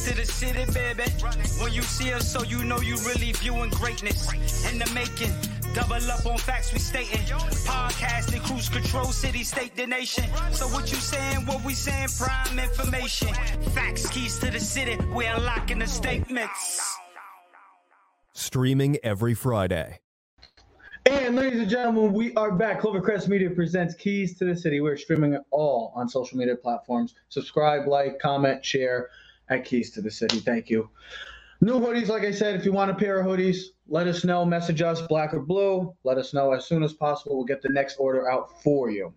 [0.00, 1.10] Keys to the city, baby.
[1.62, 4.32] When you see us, so you know you really viewing greatness
[4.70, 5.32] in the making.
[5.74, 7.20] Double up on facts we stating.
[7.66, 10.24] Podcasting, cruise control, city, state, the nation.
[10.52, 11.46] So what you saying?
[11.46, 12.08] What we saying?
[12.18, 13.34] Prime information.
[13.74, 14.96] Facts, keys to the city.
[15.12, 16.96] We're unlocking the statements.
[18.32, 20.00] Streaming every Friday.
[21.06, 22.80] And ladies and gentlemen, we are back.
[22.80, 24.80] Clovercrest Media presents Keys to the City.
[24.80, 27.14] We're streaming it all on social media platforms.
[27.28, 29.08] Subscribe, like, comment, share
[29.50, 30.38] at Keys to the City.
[30.38, 30.88] Thank you.
[31.60, 34.46] New hoodies, like I said, if you want a pair of hoodies, let us know.
[34.46, 35.94] Message us, black or blue.
[36.04, 37.36] Let us know as soon as possible.
[37.36, 39.12] We'll get the next order out for you.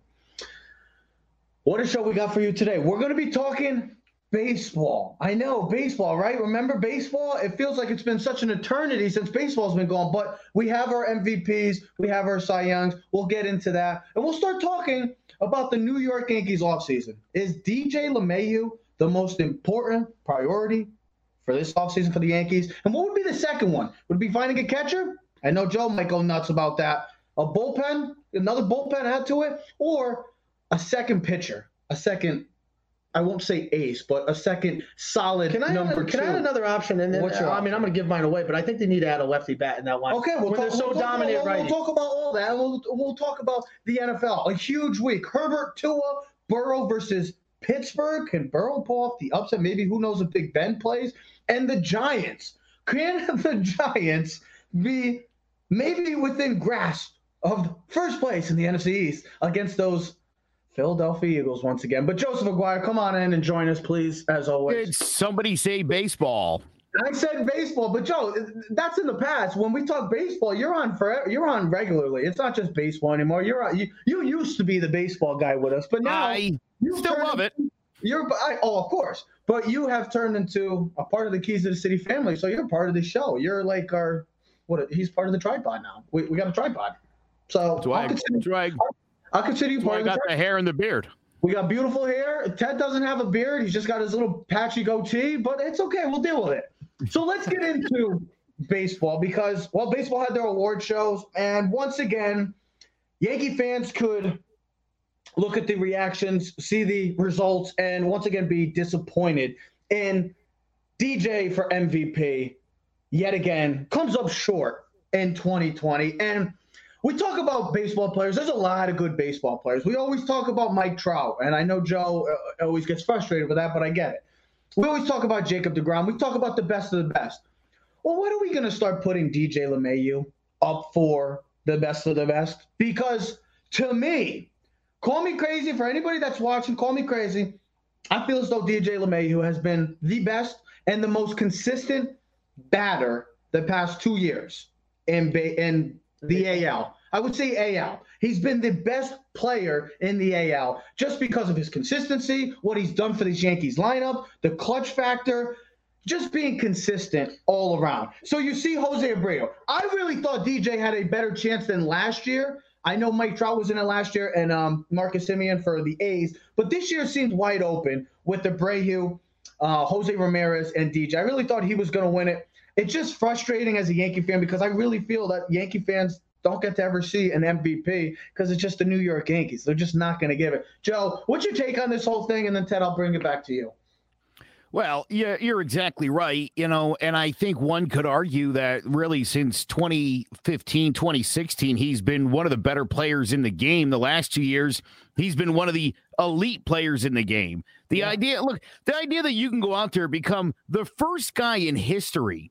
[1.62, 2.76] What a show we got for you today.
[2.76, 3.96] We're going to be talking
[4.30, 5.16] baseball.
[5.20, 6.38] I know, baseball, right?
[6.38, 7.36] Remember baseball?
[7.36, 10.88] It feels like it's been such an eternity since baseball's been gone, but we have
[10.88, 12.94] our MVPs, we have our Cy Youngs.
[13.12, 14.04] We'll get into that.
[14.14, 17.16] And we'll start talking about the New York Yankees offseason.
[17.32, 20.88] Is DJ LeMahieu the most important priority
[21.44, 22.72] for this offseason for the Yankees?
[22.84, 23.92] And what would be the second one?
[24.08, 25.16] Would it be finding a catcher?
[25.42, 27.08] I know Joe might go nuts about that.
[27.36, 30.26] A bullpen, another bullpen add to it, or
[30.70, 32.46] a second pitcher, a second
[33.16, 36.26] I won't say ace, but a second solid Can I number add, can two.
[36.26, 36.98] I add another option?
[36.98, 38.80] And then What's your I mean, I'm going to give mine away, but I think
[38.80, 40.14] they need to add a lefty bat in that one.
[40.16, 41.60] Okay, we'll talk, they're so we'll dominant about, right.
[41.60, 42.52] We'll talk about all that.
[42.56, 44.50] We'll, we'll talk about the NFL.
[44.50, 45.24] A huge week.
[45.28, 47.34] Herbert, Tua, Burrow versus
[47.64, 48.28] Pittsburgh.
[48.28, 49.60] Can Burrow off the upset?
[49.60, 51.12] Maybe who knows if Big Ben plays?
[51.48, 52.58] And the Giants.
[52.86, 54.40] Can the Giants
[54.82, 55.22] be
[55.70, 57.12] maybe within grasp
[57.42, 60.16] of first place in the NFC East against those
[60.74, 62.04] Philadelphia Eagles once again?
[62.06, 64.86] But Joseph Aguirre, come on in and join us, please, as always.
[64.86, 66.62] Did somebody say baseball?
[67.02, 68.34] I said baseball, but Joe,
[68.70, 69.56] that's in the past.
[69.56, 71.28] When we talk baseball, you're on forever.
[71.30, 72.22] You're on regularly.
[72.22, 73.42] It's not just baseball anymore.
[73.42, 73.88] You're on, you.
[74.06, 77.40] You used to be the baseball guy with us, but now I you still love
[77.40, 77.52] it.
[77.58, 77.70] into-
[78.02, 81.62] You're I, oh, of course, but you have turned into a part of the Keys
[81.64, 82.36] to the City family.
[82.36, 83.36] So you're part of the show.
[83.38, 84.26] You're like our
[84.66, 84.92] what?
[84.92, 86.04] He's part of the tripod now.
[86.12, 86.92] We, we got a tripod.
[87.48, 88.70] So why, I'll consider, that's why,
[89.32, 91.08] I'll consider you part I of the got the hair and the beard.
[91.42, 92.46] We got beautiful hair.
[92.56, 93.62] Ted doesn't have a beard.
[93.64, 96.04] He's just got his little patchy goatee, but it's okay.
[96.06, 96.72] We'll deal with it.
[97.08, 98.20] So let's get into
[98.68, 101.24] baseball because, well, baseball had their award shows.
[101.34, 102.54] And once again,
[103.20, 104.38] Yankee fans could
[105.36, 109.56] look at the reactions, see the results, and once again be disappointed.
[109.90, 110.34] And
[110.98, 112.56] DJ for MVP,
[113.10, 116.18] yet again, comes up short in 2020.
[116.20, 116.52] And
[117.02, 118.36] we talk about baseball players.
[118.36, 119.84] There's a lot of good baseball players.
[119.84, 122.26] We always talk about Mike Trout, and I know Joe
[122.60, 124.24] uh, always gets frustrated with that, but I get it.
[124.76, 126.06] We always talk about Jacob DeGrom.
[126.06, 127.40] We talk about the best of the best.
[128.02, 130.26] Well, when are we going to start putting DJ LeMahieu
[130.60, 132.66] up for the best of the best?
[132.78, 133.38] Because
[133.72, 134.50] to me,
[135.00, 136.76] call me crazy for anybody that's watching.
[136.76, 137.54] Call me crazy.
[138.10, 142.10] I feel as though DJ LeMahieu has been the best and the most consistent
[142.70, 144.68] batter the past two years
[145.06, 146.96] in in the AL.
[147.14, 148.02] I would say AL.
[148.18, 152.90] He's been the best player in the AL just because of his consistency, what he's
[152.90, 155.56] done for this Yankees lineup, the clutch factor,
[156.08, 158.08] just being consistent all around.
[158.24, 159.48] So you see Jose Abreu.
[159.68, 162.64] I really thought DJ had a better chance than last year.
[162.84, 165.96] I know Mike Trout was in it last year and um, Marcus Semien for the
[166.00, 169.20] A's, but this year seems wide open with Abreu,
[169.60, 171.14] uh, Jose Ramirez, and DJ.
[171.14, 172.48] I really thought he was going to win it.
[172.76, 176.62] It's just frustrating as a Yankee fan because I really feel that Yankee fans don't
[176.62, 179.64] get to ever see an MVP because it's just the New York Yankees.
[179.64, 180.64] They're just not going to give it.
[180.82, 182.46] Joe, what's your take on this whole thing?
[182.46, 183.72] And then Ted, I'll bring it back to you.
[184.70, 186.50] Well, yeah, you're exactly right.
[186.56, 192.32] You know, and I think one could argue that really since 2015, 2016, he's been
[192.32, 193.90] one of the better players in the game.
[193.90, 194.82] The last two years,
[195.16, 197.62] he's been one of the elite players in the game.
[197.88, 198.08] The Yeah.
[198.08, 201.76] idea, look, the idea that you can go out there become the first guy in
[201.76, 202.50] history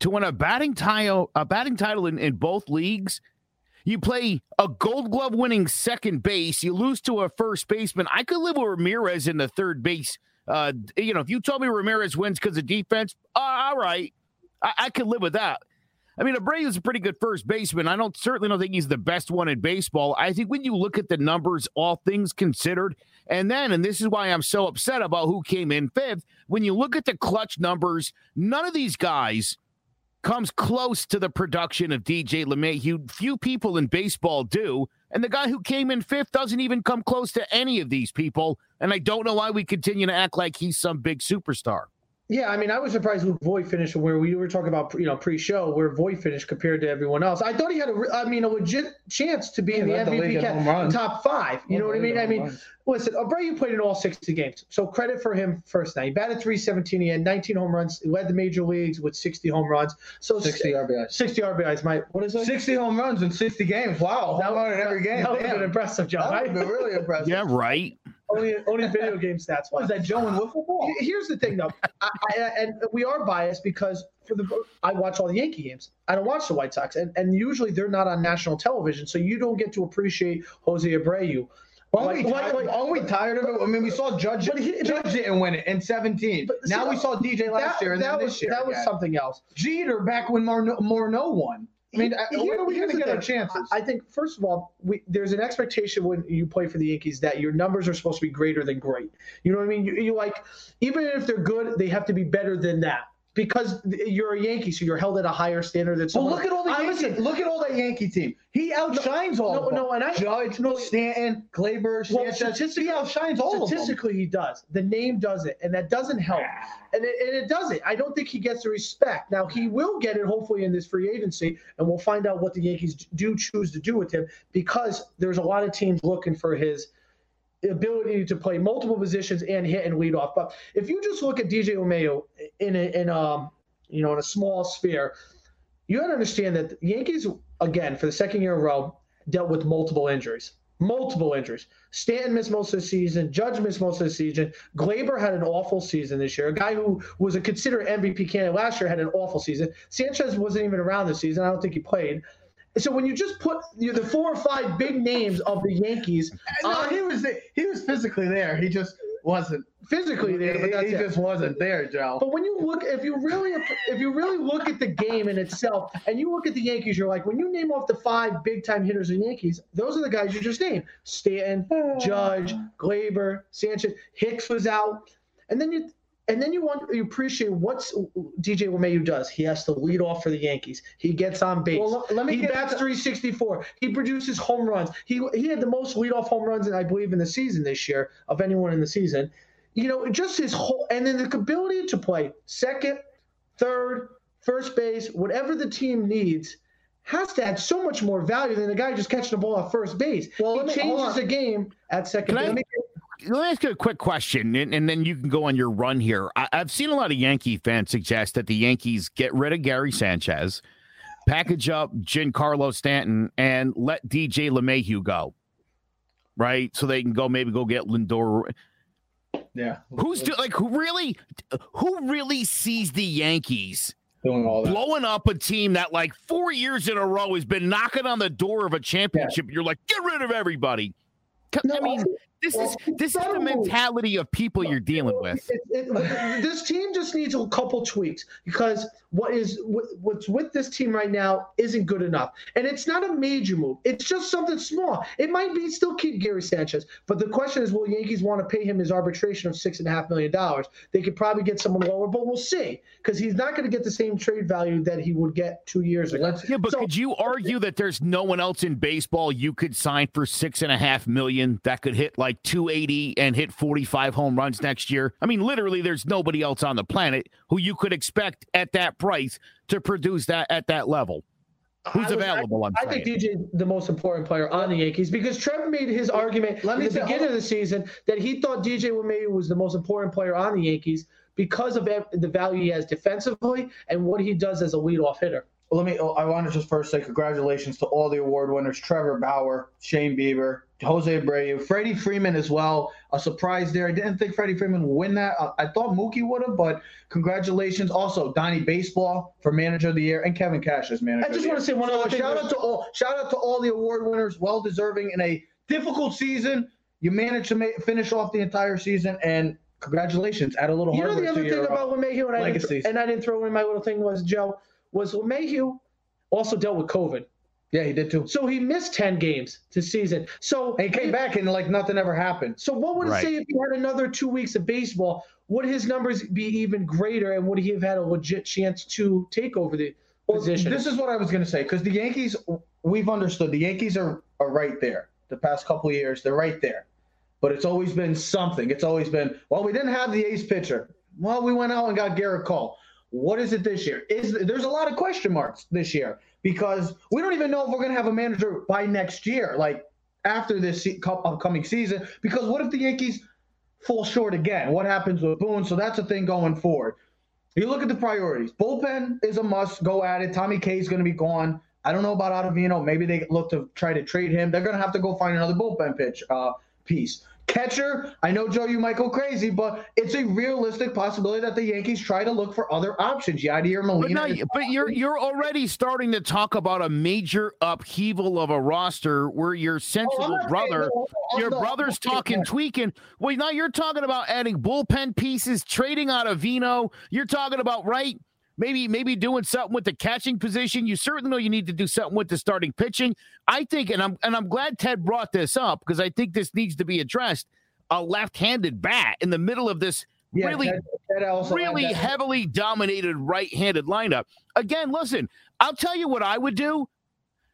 [0.00, 3.20] to win a batting title, a batting title in, in both leagues.
[3.84, 8.06] You play a gold glove winning second base, you lose to a first baseman.
[8.12, 11.60] I could live with Ramirez in the third base uh, you know, if you told
[11.60, 14.12] me Ramirez wins because of defense, uh, all right,
[14.62, 15.60] I, I could live with that.
[16.18, 17.86] I mean, Abreu is a pretty good first baseman.
[17.86, 20.16] I don't certainly don't think he's the best one in baseball.
[20.18, 22.96] I think when you look at the numbers, all things considered,
[23.28, 26.24] and then, and this is why I'm so upset about who came in fifth.
[26.48, 29.58] When you look at the clutch numbers, none of these guys
[30.22, 33.10] comes close to the production of DJ LeMahieu.
[33.10, 34.86] Few people in baseball do.
[35.10, 38.12] And the guy who came in fifth doesn't even come close to any of these
[38.12, 38.58] people.
[38.80, 41.84] And I don't know why we continue to act like he's some big superstar.
[42.30, 45.06] Yeah, I mean, I was surprised with Voit finished where we were talking about, you
[45.06, 47.40] know, pre-show where Voit finished compared to everyone else.
[47.40, 49.94] I thought he had a, I mean, a legit chance to be He in the
[49.94, 50.92] led the league MVP in ca- home runs.
[50.94, 51.60] top five.
[51.68, 52.18] You know what I mean?
[52.18, 55.96] I mean, listen, Abreu played in all 60 games, so credit for him first.
[55.96, 57.00] Now he batted 317.
[57.00, 57.98] He had 19 home runs.
[58.00, 59.94] He led the major leagues with 60 home runs.
[60.20, 61.12] So 60 RBIs.
[61.12, 61.82] 60 RBIs.
[61.82, 62.44] My what is it?
[62.44, 64.00] 60 home runs in 60 games.
[64.00, 64.36] Wow.
[64.38, 65.22] That Home run in every game.
[65.22, 66.18] That would have been impressive, Joe.
[66.18, 66.42] That Right?
[66.48, 67.28] would have been really impressive.
[67.30, 67.96] Yeah, right.
[68.30, 69.66] Only, only video game stats.
[69.70, 70.92] What is that, Joe in wiffle ball?
[70.98, 71.70] Here's the thing, though,
[72.00, 72.08] I,
[72.38, 74.46] I, and we are biased because for the
[74.82, 75.90] I watch all the Yankee games.
[76.06, 79.18] I don't watch the White Sox, and, and usually they're not on national television, so
[79.18, 81.48] you don't get to appreciate Jose Abreu.
[81.94, 83.62] Aren't, we tired, like- aren't we tired of it?
[83.62, 84.46] I mean, we saw Judge.
[84.46, 86.46] But he- Judge didn't win it in 17.
[86.46, 88.50] But see, now we saw DJ last that, year and that was this year.
[88.50, 89.40] that was something else.
[89.54, 91.66] Jeter back when Morneau, Morneau won.
[91.94, 93.68] I mean, Here- when are we going to get our chances?
[93.72, 96.86] I I think first of all, we, there's an expectation when you play for the
[96.86, 99.10] Yankees that your numbers are supposed to be greater than great.
[99.42, 99.84] You know what I mean?
[99.84, 100.44] You, you like
[100.80, 103.04] even if they're good, they have to be better than that
[103.38, 106.32] because you're a Yankee, so you're held at a higher standard than well, someone.
[106.34, 108.34] look at all the I Yankee, listen, look at all that Yankee team.
[108.50, 109.74] He outshines all no, of them.
[109.76, 112.36] no, and I- Judge, no, Stanton, Gleyber, Well, Sanchez.
[112.36, 113.68] statistically- he outshines all of them.
[113.68, 114.64] Statistically, he does.
[114.72, 116.42] The name does it, and that doesn't help.
[116.94, 117.82] And it, and it doesn't.
[117.84, 119.30] I don't think he gets the respect.
[119.30, 122.54] Now he will get it, hopefully, in this free agency, and we'll find out what
[122.54, 126.34] the Yankees do choose to do with him because there's a lot of teams looking
[126.34, 126.86] for his
[127.64, 130.34] ability to play multiple positions and hit and lead off.
[130.34, 132.22] But if you just look at DJ LeMahieu
[132.60, 133.50] in a, in um
[133.88, 135.14] you know in a small sphere,
[135.88, 137.26] you got to understand that the Yankees
[137.60, 138.96] again for the second year in a row
[139.30, 140.52] dealt with multiple injuries.
[140.80, 141.66] Multiple injuries.
[141.90, 143.32] Stanton missed most of the season.
[143.32, 144.52] Judge missed most of the season.
[144.76, 146.48] Gleyber had an awful season this year.
[146.48, 149.70] A guy who was a considered MVP candidate last year had an awful season.
[149.88, 151.42] Sanchez wasn't even around this season.
[151.42, 152.22] I don't think he played.
[152.76, 155.72] So when you just put you know, the four or five big names of the
[155.72, 156.32] Yankees
[156.62, 158.56] No, on he was he was physically there.
[158.56, 160.98] He just wasn't physically there, but that's he it.
[160.98, 162.18] just wasn't there, Joe.
[162.20, 163.50] But when you look, if you really,
[163.88, 166.96] if you really look at the game in itself, and you look at the Yankees,
[166.96, 170.02] you're like, when you name off the five big time hitters in Yankees, those are
[170.02, 171.66] the guys you just named: Stanton,
[172.00, 173.92] Judge, Gleyber, Sanchez.
[174.14, 175.10] Hicks was out,
[175.48, 175.90] and then you.
[176.28, 177.94] And then you want you appreciate what's
[178.40, 179.30] DJ LeMahieu does.
[179.30, 180.82] He has to lead off for the Yankees.
[180.98, 181.80] He gets on base.
[181.80, 183.64] Well, let me he bats into- 364.
[183.80, 184.90] He produces home runs.
[185.06, 188.10] He he had the most leadoff home runs, I believe, in the season this year
[188.28, 189.30] of anyone in the season.
[189.74, 192.98] You know, just his whole and then the ability to play second,
[193.56, 194.08] third,
[194.40, 196.56] first base, whatever the team needs,
[197.04, 199.72] has to add so much more value than the guy just catching the ball at
[199.72, 200.28] first base.
[200.38, 202.64] Well, he let me- changes the game at second Can I- base.
[203.26, 205.70] Let me ask you a quick question, and, and then you can go on your
[205.70, 206.30] run here.
[206.36, 209.62] I, I've seen a lot of Yankee fans suggest that the Yankees get rid of
[209.62, 210.62] Gary Sanchez,
[211.26, 215.34] package up Giancarlo Stanton, and let DJ LeMahieu go,
[216.36, 216.74] right?
[216.76, 218.52] So they can go maybe go get Lindor.
[219.54, 221.16] yeah, Who's do, like who really,
[221.72, 224.70] who really sees the Yankees doing all that?
[224.70, 228.20] blowing up a team that like four years in a row has been knocking on
[228.20, 229.46] the door of a championship?
[229.50, 230.94] You're like, get rid of everybody.
[231.50, 232.04] Co- I mean,
[232.42, 235.48] this well, is this is the mentality of people you're dealing with.
[235.50, 240.68] It, it, this team just needs a couple tweaks because what is what's with this
[240.68, 243.78] team right now isn't good enough, and it's not a major move.
[243.84, 245.04] It's just something small.
[245.18, 248.56] It might be still keep Gary Sanchez, but the question is, will Yankees want to
[248.56, 250.66] pay him his arbitration of six and a half million dollars?
[250.92, 253.82] They could probably get someone lower, but we'll see because he's not going to get
[253.82, 256.36] the same trade value that he would get two years ago.
[256.48, 259.74] Yeah, but So- could you argue that there's no one else in baseball you could
[259.74, 264.14] sign for six and a half million that could hit like 280 and hit 45
[264.14, 265.14] home runs next year?
[265.20, 268.98] I mean, literally, there's nobody else on the planet who you could expect at that
[268.98, 271.24] price to produce that at that level.
[271.92, 272.64] Who's I would- available?
[272.64, 276.10] I'm I think DJ the most important player on the Yankees because Trevor made his
[276.10, 279.30] argument Let me at the say- beginning of the season that he thought DJ LeMahieu
[279.30, 283.68] was the most important player on the Yankees because of the value he has defensively
[283.88, 285.46] and what he does as a leadoff hitter.
[285.70, 285.98] Let me.
[285.98, 290.16] I want to just first say congratulations to all the award winners: Trevor Bauer, Shane
[290.16, 292.90] Bieber, Jose Abreu, Freddie Freeman as well.
[293.12, 293.86] A surprise there.
[293.86, 295.34] I didn't think Freddie Freeman would win that.
[295.38, 300.02] I, I thought Mookie would have, but congratulations also Donnie Baseball for Manager of the
[300.02, 301.28] Year and Kevin Cash as Manager.
[301.28, 302.20] I just want to say one other thing.
[302.20, 302.86] shout out to all.
[302.94, 306.70] Shout out to all the award winners, well deserving in a difficult season.
[307.00, 310.56] You managed to finish off the entire season, and congratulations.
[310.56, 311.10] Add a little harder.
[311.10, 311.98] You know the other thing your, uh, about
[312.34, 314.58] I, didn't, and I didn't throw in my little thing was Joe
[314.92, 315.78] was LeMahieu
[316.30, 317.24] also dealt with COVID,
[317.70, 318.26] yeah, he did too.
[318.26, 320.26] so he missed ten games this season.
[320.40, 322.54] So And he came back and like nothing ever happened.
[322.58, 325.24] So what would it say if he had another two weeks of baseball?
[325.48, 329.26] Would his numbers be even greater, and would he have had a legit chance to
[329.30, 329.94] take over the
[330.26, 330.70] Well, position?
[330.70, 332.36] This is what I was going to say because the Yankees,
[332.82, 335.08] we've understood the Yankees are, are right there.
[335.28, 336.86] The past couple of years, they're right there.
[337.40, 338.70] But it's always been something.
[338.70, 340.90] It's always been, well, we didn't have the ace pitcher.
[341.18, 342.76] Well, we went out and got Gerrit Cole.
[343.10, 344.04] What is it this year?
[344.10, 347.70] Is there's a lot of question marks this year because we don't even know if
[347.70, 349.84] we're going to have a manager by next year, like
[350.24, 352.06] after this upcoming season.
[352.20, 353.22] Because what if the Yankees
[353.86, 354.72] fall short again?
[354.72, 355.64] What happens with Boone?
[355.64, 356.96] So that's a thing going forward.
[357.56, 358.52] You look at the priorities.
[358.52, 359.82] Bullpen is a must.
[359.82, 360.32] Go at it.
[360.32, 361.60] Tommy K is going to be gone.
[361.84, 362.84] I don't know about Ottavino.
[362.84, 364.50] Maybe they look to try to trade him.
[364.50, 366.52] They're going to have to go find another bullpen pitch uh,
[366.84, 367.24] piece.
[367.48, 371.64] Catcher, I know Joe, you might go crazy, but it's a realistic possibility that the
[371.64, 373.42] Yankees try to look for other options.
[373.42, 374.28] Yadier Molina.
[374.28, 379.30] But, but you're you're already starting to talk about a major upheaval of a roster
[379.30, 382.92] where your sensible oh, brother, saying, your brother's talking tweaking.
[383.18, 386.92] Well, now you're talking about adding bullpen pieces, trading Ottavino.
[387.10, 388.20] You're talking about right
[388.58, 390.86] maybe maybe doing something with the catching position.
[390.86, 393.16] You certainly know you need to do something with the starting pitching.
[393.46, 396.52] I think, and I'm and I'm glad Ted brought this up because I think this
[396.54, 397.46] needs to be addressed.
[397.90, 400.70] A left-handed bat in the middle of this yeah, really,
[401.50, 404.24] really heavily dominated right-handed lineup.
[404.56, 406.86] Again, listen, I'll tell you what I would do.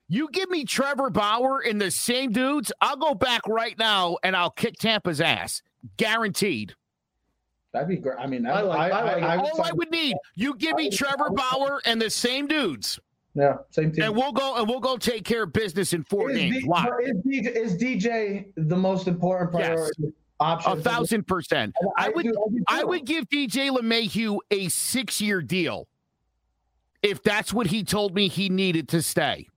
[0.09, 4.37] You give me Trevor Bauer and the same dudes, I'll go back right now and
[4.37, 5.63] I'll kick Tampa's ass,
[5.97, 6.75] guaranteed.
[7.75, 8.17] That'd be great.
[8.21, 11.31] I mean, I, like, I, I, I, all I would need, you give me Trevor
[11.31, 13.01] Bauer and the same dudes.
[13.35, 14.05] Yeah, same team.
[14.05, 16.63] And we'll go and we'll go take care of business in four is games.
[16.63, 19.91] D, is, DJ, is, DJ, the most important priority?
[19.99, 20.13] Yes.
[20.39, 21.75] Option a thousand percent.
[21.99, 25.89] I, would do, I would give DJ LeMahieu a six year deal
[27.03, 29.49] if that's what he told me he needed to stay.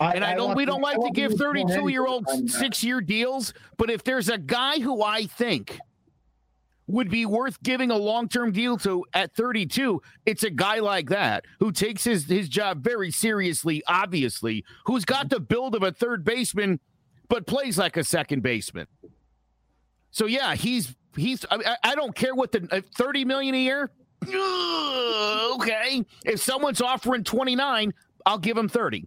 [0.00, 0.54] I, and I, don't.
[0.54, 4.36] We don't like to give 32 year old six year deals, but if there's a
[4.36, 5.78] guy who I think
[6.88, 11.44] would be worth giving a long-term deal to at 32 it's a guy like that
[11.58, 16.24] who takes his his job very seriously obviously who's got the build of a third
[16.24, 16.78] baseman
[17.28, 18.86] but plays like a second baseman.
[20.10, 23.90] So yeah he's he's i, I don't care what the uh, 30 million a year?
[24.28, 26.04] Okay.
[26.24, 27.92] If someone's offering 29
[28.24, 29.06] i'll give him 30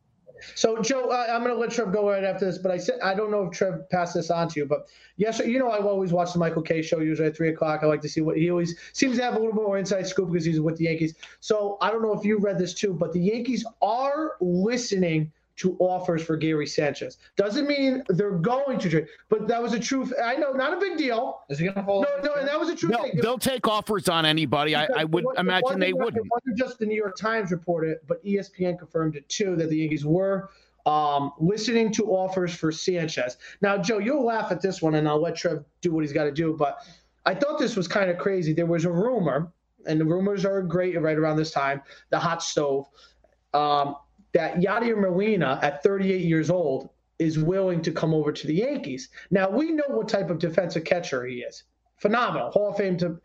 [0.56, 3.00] so, Joe, uh, I'm going to let Trev go right after this, but I said
[3.04, 5.78] I don't know if Trev passed this on to you, but yes, you know I
[5.78, 7.82] always watch the Michael Kay show usually at three o'clock.
[7.84, 10.08] I like to see what he always seems to have a little bit more inside
[10.08, 11.16] scoop because he's with the Yankees.
[11.40, 15.76] So I don't know if you read this too, but the Yankees are listening to
[15.80, 17.18] offers for Gary Sanchez.
[17.36, 20.10] Doesn't mean they're going to trade, but that was a true.
[20.24, 21.42] I know, not a big deal.
[21.50, 22.06] Is he going to hold?
[22.24, 23.20] No, no, and that was a true no, thing.
[23.22, 24.76] They'll take offers on anybody.
[24.76, 26.26] I, I, would imagine they wouldn't.
[26.26, 29.78] It wasn't just the New York Times reported, but ESPN confirmed it too that the
[29.78, 30.50] Yankees were
[30.86, 33.38] um, listening to offers for Sanchez.
[33.62, 36.24] Now, Joe, you'll laugh at this one, and I'll let Trev do what he's got
[36.24, 36.56] to do.
[36.58, 36.80] But
[37.26, 38.54] I thought this was kind of crazy.
[38.54, 39.52] There was a rumor,
[39.86, 42.88] and the rumors are great right around this time, the hot stove,
[43.54, 43.96] um,
[44.34, 49.10] that Yadier Molina, at 38 years old, is willing to come over to the Yankees.
[49.32, 51.64] Now, we know what type of defensive catcher he is.
[51.98, 53.20] Phenomenal, Hall of Fame to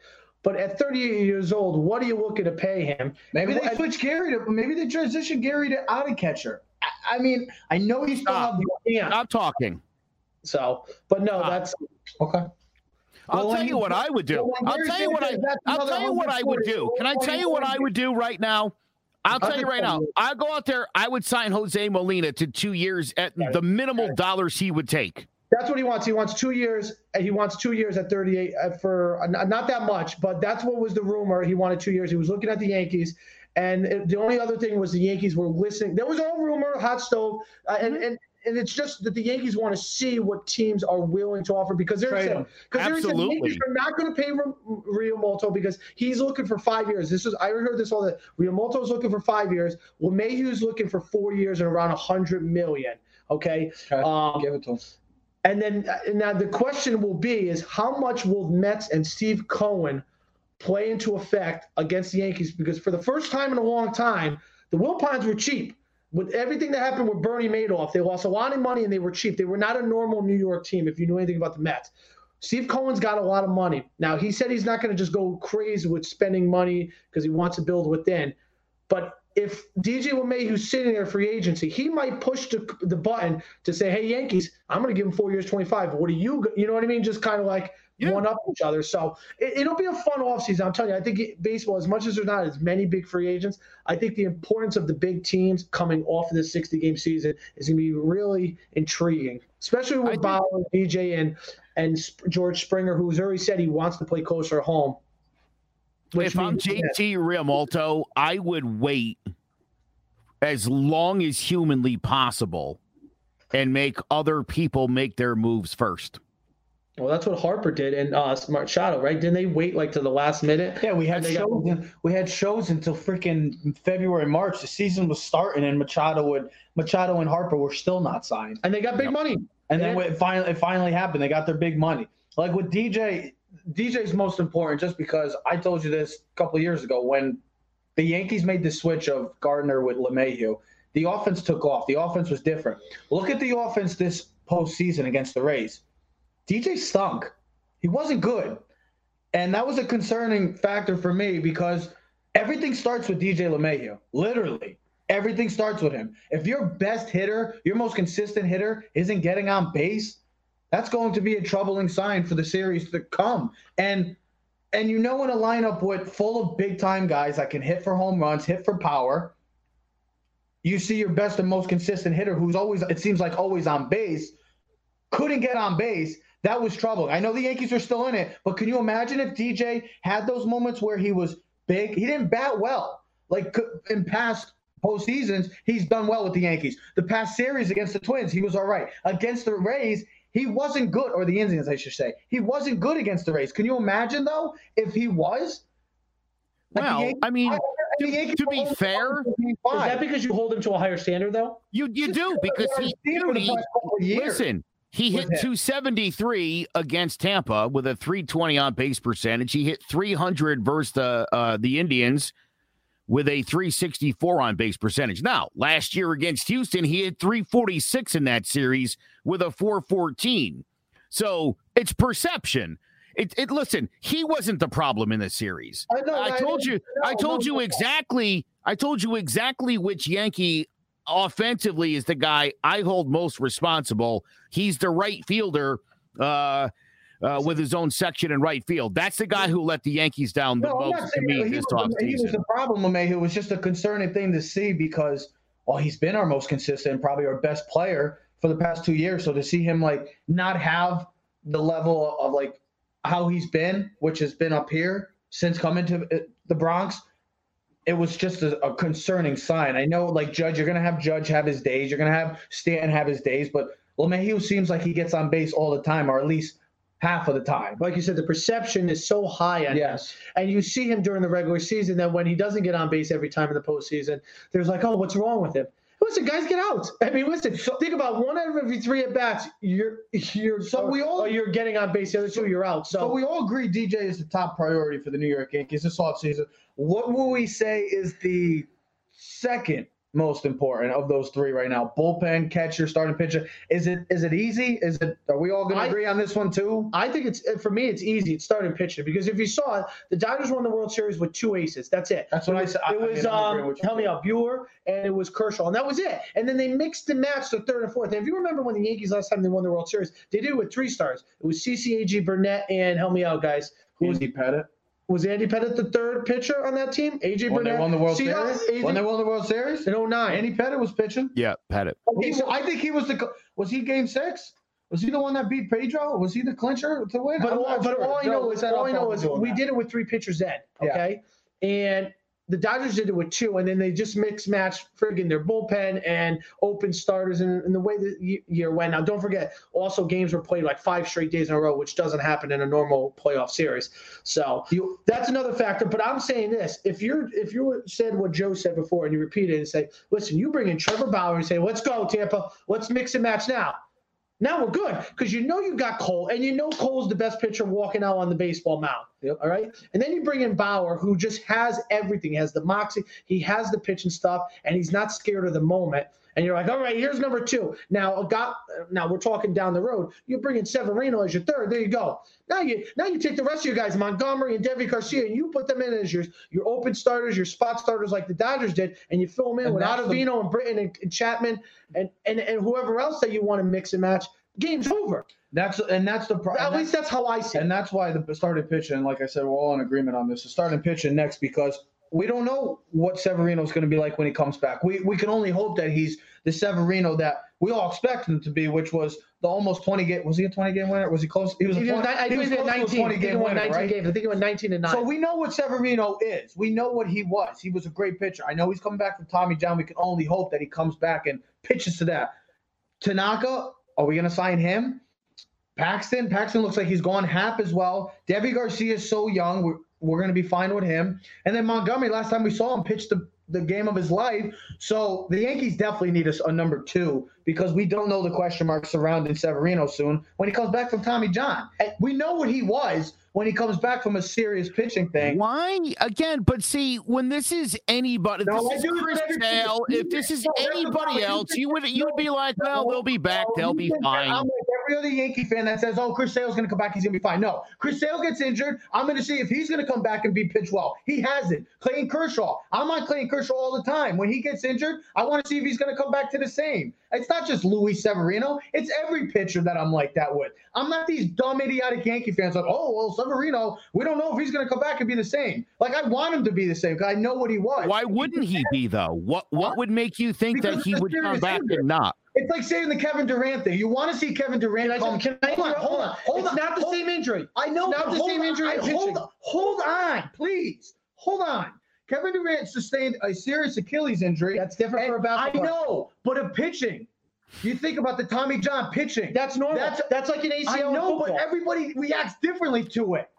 [0.45, 3.15] but at 38 years old, what are you looking to pay him?
[3.33, 6.63] Maybe they switch Gary to maybe they transition Gary to out of catcher.
[7.11, 8.97] I mean, I know he's still have the.
[9.07, 9.81] Stop talking.
[10.43, 11.51] So, but no, Stop.
[11.51, 11.75] that's
[12.21, 12.45] okay.
[13.31, 14.53] I'll well, tell you what I would do.
[14.67, 15.39] I'll tell you what I.
[15.65, 16.93] I'll tell you what I would do.
[16.99, 18.75] Can I tell you what I would do right now?
[19.25, 20.01] I'll tell you right now.
[20.17, 20.87] I'll go out there.
[20.95, 25.27] I would sign Jose Molina to two years at the minimal dollars he would take.
[25.51, 26.05] That's what he wants.
[26.05, 26.95] He wants two years.
[27.19, 30.77] He wants two years at 38 uh, for uh, not that much, but that's what
[30.77, 31.45] was the rumor.
[31.45, 32.11] He wanted two years.
[32.11, 33.17] He was looking at the Yankees.
[33.57, 35.95] And the only other thing was the Yankees were listening.
[35.95, 37.39] There was all rumor, hot stove,
[37.69, 41.01] uh, and, and and it's just that the Yankees want to see what teams are
[41.01, 44.31] willing to offer because they're saying because they're saying Yankees are not going to pay
[44.31, 47.11] Realmuto because he's looking for five years.
[47.11, 49.77] This is I heard this all that Realmuto's looking for five years.
[49.99, 52.95] Well, Mayhew's looking for four years and around a hundred million.
[53.31, 54.03] Okay, okay.
[54.03, 54.79] Um, give it to him.
[55.45, 59.47] And then uh, now the question will be is how much will Mets and Steve
[59.49, 60.03] Cohen
[60.59, 64.39] play into effect against the Yankees because for the first time in a long time,
[64.71, 65.77] the Wilpons were cheap.
[66.15, 69.01] With everything that happened with Bernie Madoff, they lost a lot of money and they
[69.01, 69.37] were cheap.
[69.37, 71.91] They were not a normal New York team if you knew anything about the Mets.
[72.39, 73.85] Steve Cohen's got a lot of money.
[73.99, 77.31] Now, he said he's not going to just go crazy with spending money because he
[77.31, 78.33] wants to build within.
[78.89, 83.73] But if DJ LeMahieu's sitting there free agency, he might push the, the button to
[83.73, 85.95] say, hey, Yankees, I'm going to give him four years, 25.
[85.95, 87.03] What do you, you know what I mean?
[87.03, 88.11] Just kind of like, yeah.
[88.11, 88.83] one up each other.
[88.83, 90.65] So it, will be a fun offseason.
[90.67, 93.29] I'm telling you, I think baseball, as much as there's not as many big free
[93.29, 96.97] agents, I think the importance of the big teams coming off of this 60 game
[96.97, 100.43] season is going to be really intriguing, especially with Bauer,
[100.75, 101.37] DJ, and
[101.77, 101.99] and
[102.29, 104.97] George Springer, who's already said he wants to play closer home.
[106.15, 109.19] If I'm JT Realmuto, I would wait
[110.41, 112.79] as long as humanly possible
[113.53, 116.21] and make other people make their moves first.
[116.97, 119.21] Well, that's what Harper did and uh, Machado, right?
[119.21, 120.79] Didn't they wait like to the last minute?
[120.81, 121.65] Yeah, we had shows.
[121.65, 124.61] got- we had shows until freaking February, March.
[124.61, 128.61] The season was starting, and Machado and Machado and Harper were still not signed.
[128.63, 129.13] And they got big Yep.
[129.13, 129.37] money.
[129.71, 129.95] And then Yeah.
[129.97, 131.21] when it finally it finally happened.
[131.23, 132.07] They got their big money.
[132.37, 133.33] Like with DJ,
[133.73, 137.39] DJ's most important just because I told you this a couple of years ago when
[137.97, 140.59] the Yankees made the switch of Gardner with LeMahieu.
[140.93, 141.87] The offense took off.
[141.89, 142.79] The offense was different.
[143.11, 145.81] Look at the offense this postseason against the Rays.
[146.49, 147.31] DJ stunk.
[147.81, 148.59] He wasn't good.
[149.33, 151.91] And that was a concerning factor for me because
[152.35, 153.99] everything starts with DJ LeMahieu.
[154.13, 154.79] Literally.
[155.09, 156.15] Everything starts with him.
[156.31, 160.21] If your best hitter, your most consistent hitter, isn't getting on base,
[160.71, 163.53] that's going to be a troubling sign for the series to come.
[163.79, 164.17] And
[164.73, 167.85] and you know in a lineup with full of big time guys that can hit
[167.85, 169.35] for home runs, hit for power,
[170.65, 173.89] you see your best and most consistent hitter who's always it seems like always on
[173.89, 174.33] base,
[175.11, 176.17] couldn't get on base.
[176.45, 177.11] That was troubling.
[177.13, 180.27] I know the Yankees are still in it, but can you imagine if DJ had
[180.27, 181.37] those moments where he was
[181.67, 181.95] big?
[181.95, 183.03] He didn't bat well.
[183.31, 183.57] Like
[183.89, 184.53] in past
[184.85, 186.77] postseasons, he's done well with the Yankees.
[186.97, 188.89] The past series against the Twins, he was all right.
[189.07, 192.13] Against the Rays, he wasn't good, or the Indians, I should say.
[192.29, 193.51] He wasn't good against the Rays.
[193.51, 195.65] Can you imagine though if he was?
[196.75, 197.61] Like, Well, Yankees- I mean, and
[198.01, 201.61] to- to be fair- Is that because you hold him to a higher standard, though?
[201.71, 203.67] you you do because he Seen for dude, the he- past
[204.01, 204.21] years.
[204.41, 204.65] listen.
[204.95, 209.51] He hit 273 against Tampa with a 320 on base percentage.
[209.51, 212.33] He hit 300 versus the uh, the Indians
[213.09, 215.21] with a 364 on base percentage.
[215.21, 220.65] Now, last year against Houston, he hit 346 in that series with a 414.
[221.09, 222.79] So it's perception.
[223.17, 225.89] It, it listen, he wasn't the problem in the series.
[225.93, 229.77] I, know, I told you, no, I told no, you exactly, I told you exactly
[229.77, 230.69] which Yankee
[231.07, 234.25] offensively is the guy I hold most responsible.
[234.51, 235.81] He's the right fielder
[236.19, 236.69] uh,
[237.23, 238.95] uh, with his own section in right field.
[238.95, 241.97] That's the guy who let the Yankees down the No, most to me this the-
[242.01, 243.17] he was the problem with Mayhew.
[243.17, 245.33] It was just a concerning thing to see because,
[245.67, 249.25] well, he's been our most consistent, probably our best player for the past two years.
[249.25, 251.07] So to see him like not have
[251.45, 252.61] the level of like
[253.05, 257.01] how he's been, which has been up here since coming to uh, the Bronx,
[257.87, 259.77] it was just a, a concerning sign.
[259.77, 262.91] I know, like Judge, you're gonna have Judge have his days, you're gonna have Stanton
[262.91, 266.19] have his days, but LeMahieu seems like he gets on base all the time, or
[266.19, 266.59] at least
[266.99, 267.77] half of the time.
[267.81, 269.79] Like you said, the perception is so high on him.
[269.79, 270.17] Yes.
[270.37, 271.97] And you see him during the regular season.
[271.97, 274.21] Then when he doesn't get on base every time in the postseason,
[274.53, 275.67] there's like, oh, what's wrong with him?
[276.05, 276.87] Listen, guys, get out.
[277.03, 277.57] I mean, listen.
[277.81, 281.29] think about one out of every three at bats, you're you're So we all- or
[281.29, 282.13] you're getting on base.
[282.13, 282.87] The other two, you're out.
[282.87, 285.83] So, So we all agree DJ is the top priority for the New York Yankees
[285.83, 286.45] this offseason.
[286.77, 288.67] What will we say is the
[289.13, 291.93] second most important of those three right now?
[291.97, 293.49] Bullpen, catcher, starting pitcher.
[293.71, 294.79] Is it is it easy?
[294.83, 296.91] Is it are we all gonna agree on this one too?
[296.93, 297.89] I think it's for me.
[297.89, 298.35] It's easy.
[298.35, 301.33] It's starting pitcher because if you saw it, the Dodgers won the World Series with
[301.33, 301.89] two aces.
[301.89, 302.29] That's it.
[302.31, 302.81] That's what I said.
[302.91, 305.87] It I was mean, um, help me out, Buehler, and it was Kershaw, and that
[305.87, 306.21] was it.
[306.35, 308.13] And then they mixed and matched the third and fourth.
[308.13, 310.41] And if you remember when the Yankees last time they won the World Series, they
[310.41, 311.25] did it with three stars.
[311.41, 313.73] It was CCAG, Burnett, and help me out, guys.
[313.99, 314.67] Who was Andy Pettitte.
[315.09, 317.19] Was Andy Pettitte the third pitcher on that team?
[317.21, 318.81] AJ When they won the World See, uh, Series?
[318.83, 319.87] AJ When they won the World Series?
[319.87, 320.35] in 09.
[320.35, 321.29] Andy Pettitte was pitching.
[321.35, 321.95] Yeah, Pettitte.
[322.23, 324.55] He- I think he was the was he game six?
[324.91, 326.17] Was he the one that beat Pedro?
[326.19, 327.43] Was he the clincher to win?
[327.43, 328.05] But, all, not but sure.
[328.05, 329.57] all I know look is that all I know is we're we that.
[329.59, 330.55] did it with three pitchers then.
[330.83, 330.91] Yeah.
[330.91, 331.23] Okay.
[331.63, 332.15] And
[332.49, 336.03] the Dodgers did it with two, and then they just mix match friggin' their bullpen
[336.07, 338.93] and open starters and, and the way the ye- year went.
[338.93, 341.95] Now, don't forget, also games were played like five straight days in a row, which
[341.95, 343.91] doesn't happen in a normal playoff series.
[344.25, 345.87] So You- that's another factor.
[345.87, 349.21] But I'm saying this: if you're if you said what Joe said before and you
[349.21, 352.51] repeat it and say, "Listen, you bring in Trevor Bauer and say, let's go Tampa,
[352.69, 353.75] let's mix and match now."
[354.45, 357.41] Now we're good because you know you got Cole, and you know Cole's the best
[357.41, 359.07] pitcher walking out on the baseball mound.
[359.23, 359.39] Yep.
[359.43, 362.33] All right, and then you bring in Bauer, who just has everything.
[362.33, 365.63] He has the moxie, he has the pitching stuff, and he's not scared of the
[365.63, 366.09] moment.
[366.37, 367.77] And you're like, all right, here's number two.
[367.91, 368.53] Now, guy,
[368.91, 370.13] now we're talking down the road.
[370.27, 371.71] You bring in Severino as your third.
[371.71, 372.21] There you go.
[372.49, 375.37] Now you now you take the rest of your guys, Montgomery and Deivi Garcia, and
[375.37, 378.75] you put them in as your your open starters, your spot starters, like the Dodgers
[378.75, 381.61] did, and you fill them in And with that's the- and Britton and, and Chapman
[381.95, 384.27] and, and and whoever else that you want to mix and match.
[384.59, 385.27] Game's over.
[385.53, 386.65] That's and that's the problem.
[386.65, 387.63] At least that's how I see it.
[387.63, 390.43] And that's why the starting pitching, like I said, we're all in agreement on this.
[390.43, 391.79] The starting pitching next because
[392.13, 394.85] we don't know what Severino's going to be like when he comes back.
[394.85, 398.51] We we can only hope that he's the Severino that we all expect him to
[398.51, 400.25] be, which was the almost 20 game.
[400.25, 401.09] Was he a 20 game winner?
[401.11, 401.57] Was he close?
[401.59, 402.87] He was a He 20, was, I think he was close 19.
[402.87, 403.89] 20 I think he game won winner, 19 right?
[403.89, 404.09] games.
[404.09, 404.93] I think he won 19 and 9.
[404.93, 406.55] So we know what Severino is.
[406.57, 407.61] We know what he was.
[407.61, 408.43] He was a great pitcher.
[408.47, 409.79] I know he's coming back from Tommy John.
[409.79, 412.35] We can only hope that he comes back and pitches to that.
[413.01, 415.01] Tanaka, are we going to sign him?
[415.77, 418.15] Paxton, Paxton looks like he's gone half as well.
[418.29, 419.63] Deivi Garcia is so young.
[419.63, 421.21] We're, we're going to be fine with him.
[421.47, 424.55] And then Montgomery, last time we saw him, pitched the, the game of his life.
[424.79, 428.67] So the Yankees definitely need a, a number two because we don't know the question
[428.67, 431.69] marks surrounding Severino soon when he comes back from Tommy John.
[432.01, 435.39] We know what he was when he comes back from a serious pitching thing.
[435.39, 436.43] Why again?
[436.43, 439.81] But see, when this is anybody, No, this is Chris Sale.
[439.89, 443.19] If this is No, anybody else, you would you would be like, well, they'll be
[443.19, 444.31] back, No, they'll be you think that fine.
[444.31, 446.95] I'm like every other Yankee fan that says, "Oh, Chris Sale's going to come back,
[446.95, 448.81] he's going to be fine." No, Chris Sale gets injured.
[448.93, 450.97] I'm going to see if he's going to come back and be pitch well.
[451.05, 451.67] He hasn't.
[451.81, 452.59] Clayton Kershaw.
[452.73, 454.17] I'm on Clayton Kershaw all the time.
[454.17, 456.39] When he gets injured, I want to see if he's going to come back to
[456.39, 456.95] the same.
[457.15, 458.59] It's not just Luis Severino.
[458.73, 460.53] It's every pitcher that I'm like that with.
[460.75, 463.79] I'm not these dumb, idiotic Yankee fans like, "Oh, well, Severino.
[463.93, 466.03] We don't know if he's going to come back and be the same." Like I
[466.03, 467.87] want him to be the same because I know what he was.
[467.87, 469.13] Why wouldn't he be though?
[469.15, 471.77] What what would make you think Because that he would come back injury.
[471.79, 472.17] and not?
[472.37, 473.79] It's like saying the Kevin Durant thing.
[473.79, 475.21] You want to see Kevin Durant Can I, come.
[475.21, 476.57] can I hold on, hold on, hold it's on.
[476.57, 477.47] not the hold- same injury.
[477.57, 477.91] I know.
[477.93, 479.17] It's Not the same on, injury I- hold, pitching.
[479.39, 480.95] hold on, please.
[481.17, 481.67] Hold on.
[482.09, 484.59] Kevin Durant sustained a serious Achilles injury.
[484.59, 485.65] That's different for a and I basketball.
[485.65, 487.07] know, but a pitching.
[487.63, 489.33] You think about the Tommy John pitching.
[489.33, 489.79] That's normal.
[489.79, 491.39] That's- That's, like an ACL I know, but football.
[491.41, 493.31] everybody reacts differently to it.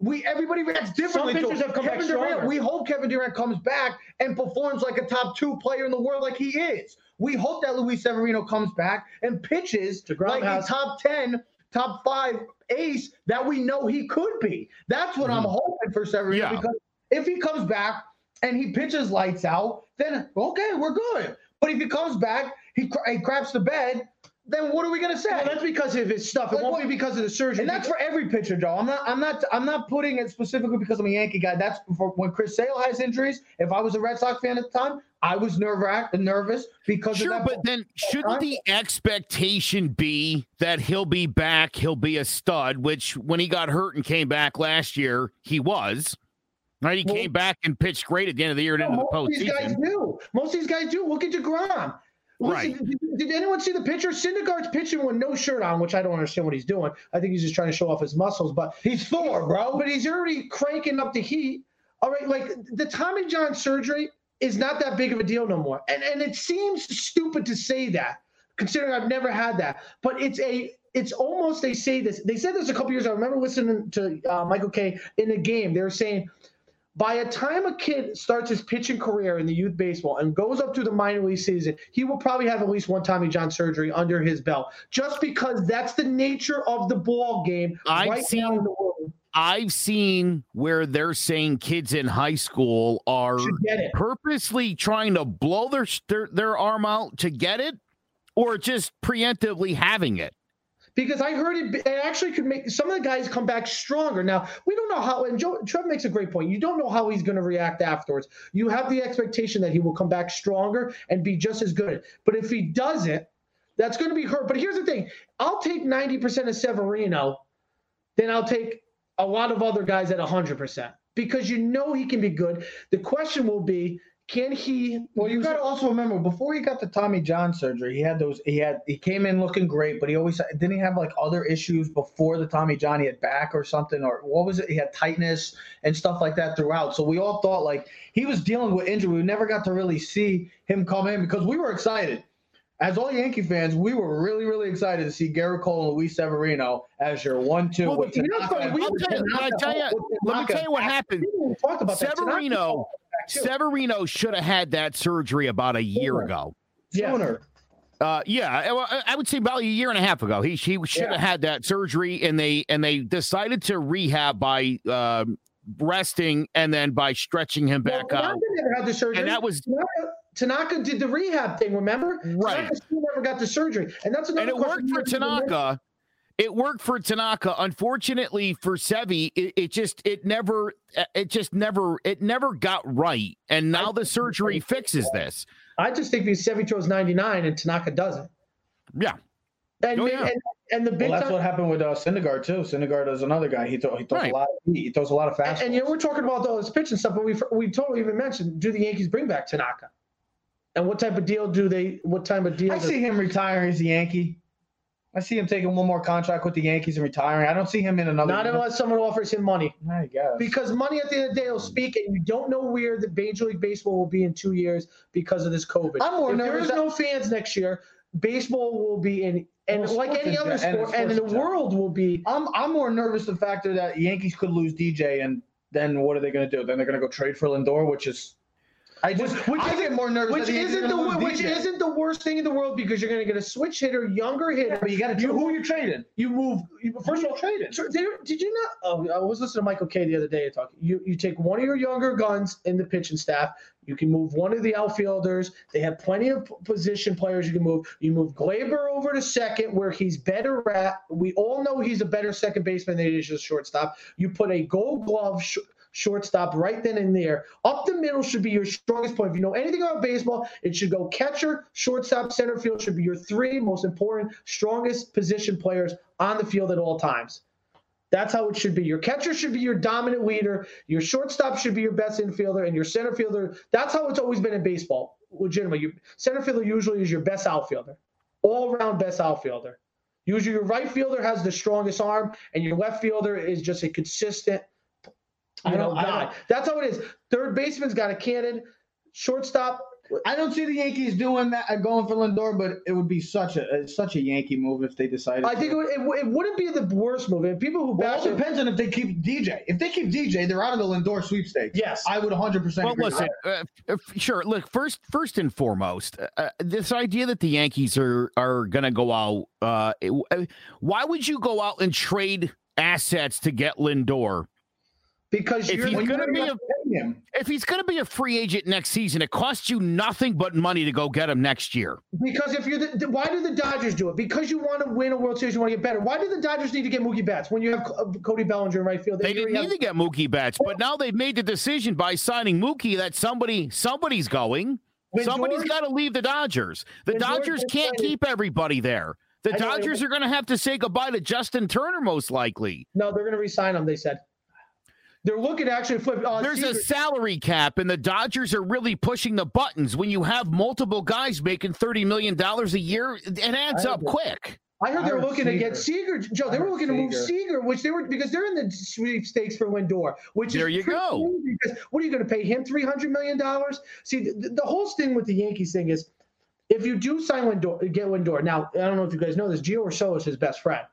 [0.00, 1.34] We everybody reacts differently.
[1.34, 1.66] to pitchers it.
[1.66, 2.28] have come back Kevin Durant.
[2.30, 2.48] stronger.
[2.48, 6.00] We hope Kevin Durant comes back and performs like a top two player in the
[6.00, 6.96] world, like he is.
[7.18, 11.42] We hope that Luis Severino comes back and pitches DeGrom like has- a top ten,
[11.72, 12.40] top five
[12.70, 14.68] ace that we know he could be.
[14.88, 15.52] That's what I'm mm-hmm.
[15.52, 16.56] hoping for Severino Yeah.
[16.56, 16.76] because
[17.14, 18.04] if he comes back
[18.42, 21.36] and he pitches lights out, then okay, we're good.
[21.60, 24.06] But if he comes back, he, cra- he craps the bed,
[24.46, 25.30] then what are we gonna say?
[25.30, 26.52] Well, that's because of his stuff.
[26.52, 27.62] It Like won't what- be because of the surgery.
[27.62, 28.76] And that's for every pitcher, Joe.
[28.78, 29.00] I'm not.
[29.08, 29.42] I'm not.
[29.52, 31.56] I'm not putting it specifically because I'm a Yankee guy.
[31.56, 33.40] That's for when Chris Sale has injuries.
[33.58, 36.22] If I was a Red Sox fan at the time, I was nerve wracked and
[36.26, 37.46] nervous because Sure, of that.
[37.56, 43.16] but then shouldn't the expectation be that he'll be back, he'll be a stud, which
[43.16, 46.14] when he got hurt and came back last year, he was.
[46.84, 46.98] Right?
[46.98, 48.96] He Well- came back and pitched great at the end of the year and into
[48.96, 49.30] the post.
[49.30, 50.18] most of these guys do.
[50.34, 51.06] Most of these guys do.
[51.06, 51.98] Look at Degrom.
[52.40, 52.76] Listen, Right.
[52.84, 54.08] Did, did anyone see the picture?
[54.10, 56.90] Syndergaard's pitching with no shirt on, which I don't understand what he's doing.
[57.12, 58.52] I think he's just trying to show off his muscles.
[58.52, 59.78] But he's Thor, bro.
[59.78, 61.62] but he's already cranking up the heat.
[62.02, 65.56] All right, like the Tommy John surgery is not that big of a deal no
[65.56, 65.80] more.
[65.88, 68.16] And and it seems stupid to say that,
[68.58, 69.82] considering I've never had that.
[70.02, 72.20] But it's a it's almost they say this.
[72.24, 73.04] They said this a couple years.
[73.04, 73.12] ago.
[73.12, 75.72] I remember listening to uh, Michael Kay in the game.
[75.72, 76.28] They were saying
[76.96, 80.60] by the time a kid starts his pitching career in the youth baseball and goes
[80.60, 83.50] up to the minor league season, he will probably have at least one Tommy John
[83.50, 88.18] surgery under his belt, just because that's the nature of the ball game I've right
[88.18, 89.12] now seen- in the world.
[89.36, 93.40] I've seen where they're saying kids in high school are
[93.92, 97.74] purposely trying to blow their, their their arm out to get it,
[98.36, 100.32] or just preemptively having it.
[100.94, 104.22] Because I heard it, it actually could make some of the guys come back stronger.
[104.22, 106.50] Now we don't know how, and Joe Trev makes a great point.
[106.50, 108.28] You don't know how he's going to react afterwards.
[108.52, 112.02] You have the expectation that he will come back stronger and be just as good.
[112.24, 113.26] But if he doesn't,
[113.76, 114.46] that's going to be hurt.
[114.46, 117.38] But here's the thing: I'll take ninety percent of Severino,
[118.16, 118.80] then I'll take
[119.18, 122.66] a lot of other guys at hundred percent because you know he can be good.
[122.90, 125.04] The question will be, can he?
[125.14, 128.18] Well, you got to also remember before he got the Tommy John surgery, he had
[128.18, 128.40] those.
[128.46, 131.44] He had he came in looking great, but he always didn't he have like other
[131.44, 133.00] issues before the Tommy John.
[133.00, 134.68] He had back or something, or what was it?
[134.70, 136.96] He had tightness and stuff like that throughout.
[136.96, 139.12] So we all thought like he was dealing with injury.
[139.12, 142.24] We never got to really see him come in because we were excited.
[142.80, 146.16] As all Yankee fans, we were really, really excited to see Gerrit Cole and Luis
[146.16, 147.88] Severino as your one-two.
[147.88, 148.38] Well, you know,
[148.74, 151.24] we- I'll tell you, tell you, let me tell you what happened.
[151.96, 152.88] Severino.
[153.28, 156.54] Severino should have had that surgery about a year ago.
[156.92, 157.12] Yeah.
[157.12, 157.40] sooner.
[158.00, 160.42] Uh, yeah, I- well, I I would say about a year and a half ago.
[160.42, 161.18] He he should have Yeah.
[161.18, 165.38] had that surgery, and they and they decided to rehab by um,
[165.78, 168.36] resting and then by stretching him back Well, out.
[168.56, 169.20] Never had the surgery.
[169.22, 171.74] And that was Tanaka, Tanaka did the rehab thing.
[171.74, 172.20] Remember?
[172.24, 172.56] Right.
[172.56, 174.40] Tanaka still never got the surgery, and that's another.
[174.42, 175.20] and it worked for we didn't.
[175.20, 175.80] Tanaka.
[176.36, 177.54] It worked for Tanaka.
[177.58, 180.74] Unfortunately for Sevi, it, it just it never
[181.14, 183.38] it just never it never got right.
[183.48, 185.46] And now the surgery fixes this.
[185.78, 188.30] I just think because Sevi throws 99 and Tanaka doesn't.
[188.98, 189.12] Yeah.
[189.82, 190.22] And, Oh, they- yeah.
[190.26, 190.42] and,
[190.72, 192.58] and the big Well, that's time, what happened with uh, Syndergaard too.
[192.62, 193.66] Syndergaard is another guy.
[193.68, 194.32] He, throw, he throws Right.
[194.32, 194.48] a lot.
[194.66, 195.60] Of, he throws a lot of fast.
[195.60, 198.00] and, and you know, we're talking about all this pitching stuff, but we we totally
[198.00, 199.90] even mentioned do the Yankees bring back Tanaka?
[200.74, 202.00] And what type of deal do they?
[202.02, 202.72] What type of deal?
[202.72, 204.38] I does- see him retiring as a Yankee.
[205.16, 207.48] I see him taking one more contract with the Yankees and retiring.
[207.48, 208.32] I don't see him in another.
[208.32, 209.74] not unless someone offers him money.
[209.90, 210.32] I guess.
[210.38, 212.98] Because money at the end of the day will speak, and you don't know where
[212.98, 215.98] the Major League Baseball will be in two years because of this COVID.
[216.00, 217.80] I'm more if nervous is that- no fans next year,
[218.18, 221.74] baseball will be in And Well, like any other and sport, and sports the world
[221.74, 222.22] will be.
[222.26, 225.40] I'm I'm more nervous the factor that Yankees could lose DJ and
[225.72, 226.64] then what are they going to do?
[226.64, 228.33] Then they're going to go trade for Lindor, which is
[229.04, 230.32] I just Which- which I get isn't- more nervous.
[230.32, 231.50] Which the isn't the which DJ.
[231.58, 234.08] isn't the worst thing in the world because you're going to get a switch hitter,
[234.08, 234.78] younger hitter.
[234.80, 236.04] But you got to who you trading?
[236.16, 236.62] You move.
[236.82, 237.70] You, First of all, trading.
[237.72, 238.70] So did you not?
[238.82, 240.78] Oh, I was listening to Michael Kay the other day talking.
[240.80, 243.50] You you take one of your younger guns in the pitching staff.
[243.86, 245.52] You can move one of the outfielders.
[245.74, 247.86] They have plenty of position players you can move.
[248.00, 251.02] You move Gleyber over to second, where he's better at.
[251.10, 253.96] We all know he's a better second baseman than he is just shortstop.
[254.16, 255.42] You put a Gold Glove.
[255.42, 255.58] Sh-
[255.96, 257.44] Shortstop right then and there.
[257.64, 259.30] Up the middle should be your strongest point.
[259.30, 263.04] If you know anything about baseball, it should go catcher, shortstop, center field should be
[263.04, 267.42] your three most important, strongest position players on the field at all times.
[268.10, 268.82] That's how it should be.
[268.82, 270.66] Your catcher should be your dominant leader.
[270.88, 273.56] Your shortstop should be your best infielder, and your center fielder.
[273.70, 275.18] That's how it's always been in baseball.
[275.30, 277.96] Legitimately, your center fielder usually is your best outfielder,
[278.42, 279.78] all-round best outfielder.
[280.26, 283.88] Usually, your right fielder has the strongest arm, and your left fielder is just a
[283.88, 284.60] consistent,
[285.66, 287.00] you I don't- I don't- That's how it is.
[287.30, 288.62] Third baseman's got a cannon.
[289.12, 289.80] Shortstop,
[290.26, 293.20] I don't see the Yankees doing that, uh, going for Lindor, but it would be
[293.20, 295.44] such a uh, such a Yankee move if they decided.
[295.44, 297.44] I think it, would, it, would- it wouldn't be the worst move.
[297.44, 299.62] And people who Well, bash it it, depends on if they keep DJ.
[299.68, 301.78] If they keep DJ, they're out of the Lindor sweepstakes.
[301.78, 302.62] yes, I would 100.
[302.64, 304.42] percent Well, listen, uh, uh, sure.
[304.44, 308.90] Look, first, first and foremost, uh, this idea that the Yankees are are going to
[308.90, 309.46] go out.
[309.62, 310.44] Uh, it- uh,
[310.80, 314.46] why would you go out and trade assets to get Lindor
[315.38, 316.56] because if you're he's gonna be a-
[317.32, 319.20] if he's going to be a free agent next season?
[319.20, 321.98] It costs you nothing but money to go get him next year.
[322.22, 324.16] Because if you're the, why do the Dodgers do it?
[324.16, 325.98] Because you want to win a World Series, you want to get better.
[326.00, 327.84] Why do the Dodgers need to get Mookie Betts when you have
[328.22, 329.20] Cody Bellinger in right field?
[329.20, 332.14] They didn't already need to get Mookie Betts, but now they've made the decision by
[332.14, 334.78] signing Mookie that somebody somebody's going.
[335.22, 336.84] Somebody's got to leave the Dodgers.
[337.06, 339.16] The when George Dodgers can't traded- keep everybody there.
[339.44, 342.30] The I know, Dodgers are going to have to say goodbye to Justin Turner, most
[342.30, 342.88] likely.
[342.94, 343.84] No, they're going to resign him.
[343.84, 344.18] They said
[345.24, 346.22] they're looking to actually flip.
[346.24, 349.96] Uh, There's a salary cap, and the Dodgers are really pushing the buttons.
[349.96, 354.10] When you have multiple guys making $30 million a year, it adds up agree.
[354.10, 354.60] quick.
[354.82, 356.18] I heard they were heard looking to get Seager.
[356.18, 357.26] Joe, they I were heard looking to move Seager.
[357.26, 360.14] Seager, which they were because they're in the sweepstakes for Lindor.
[360.34, 361.32] Which There is you go.
[361.42, 362.64] Because what are you going to pay him?
[362.64, 363.80] Three hundred million dollars.
[364.02, 366.10] See, the, the whole thing with the Yankees thing is,
[366.68, 368.42] if you do sign Lindor, get Lindor.
[368.42, 369.62] Now, I don't know if you guys know this.
[369.62, 370.86] Gio Urshela is his best friend,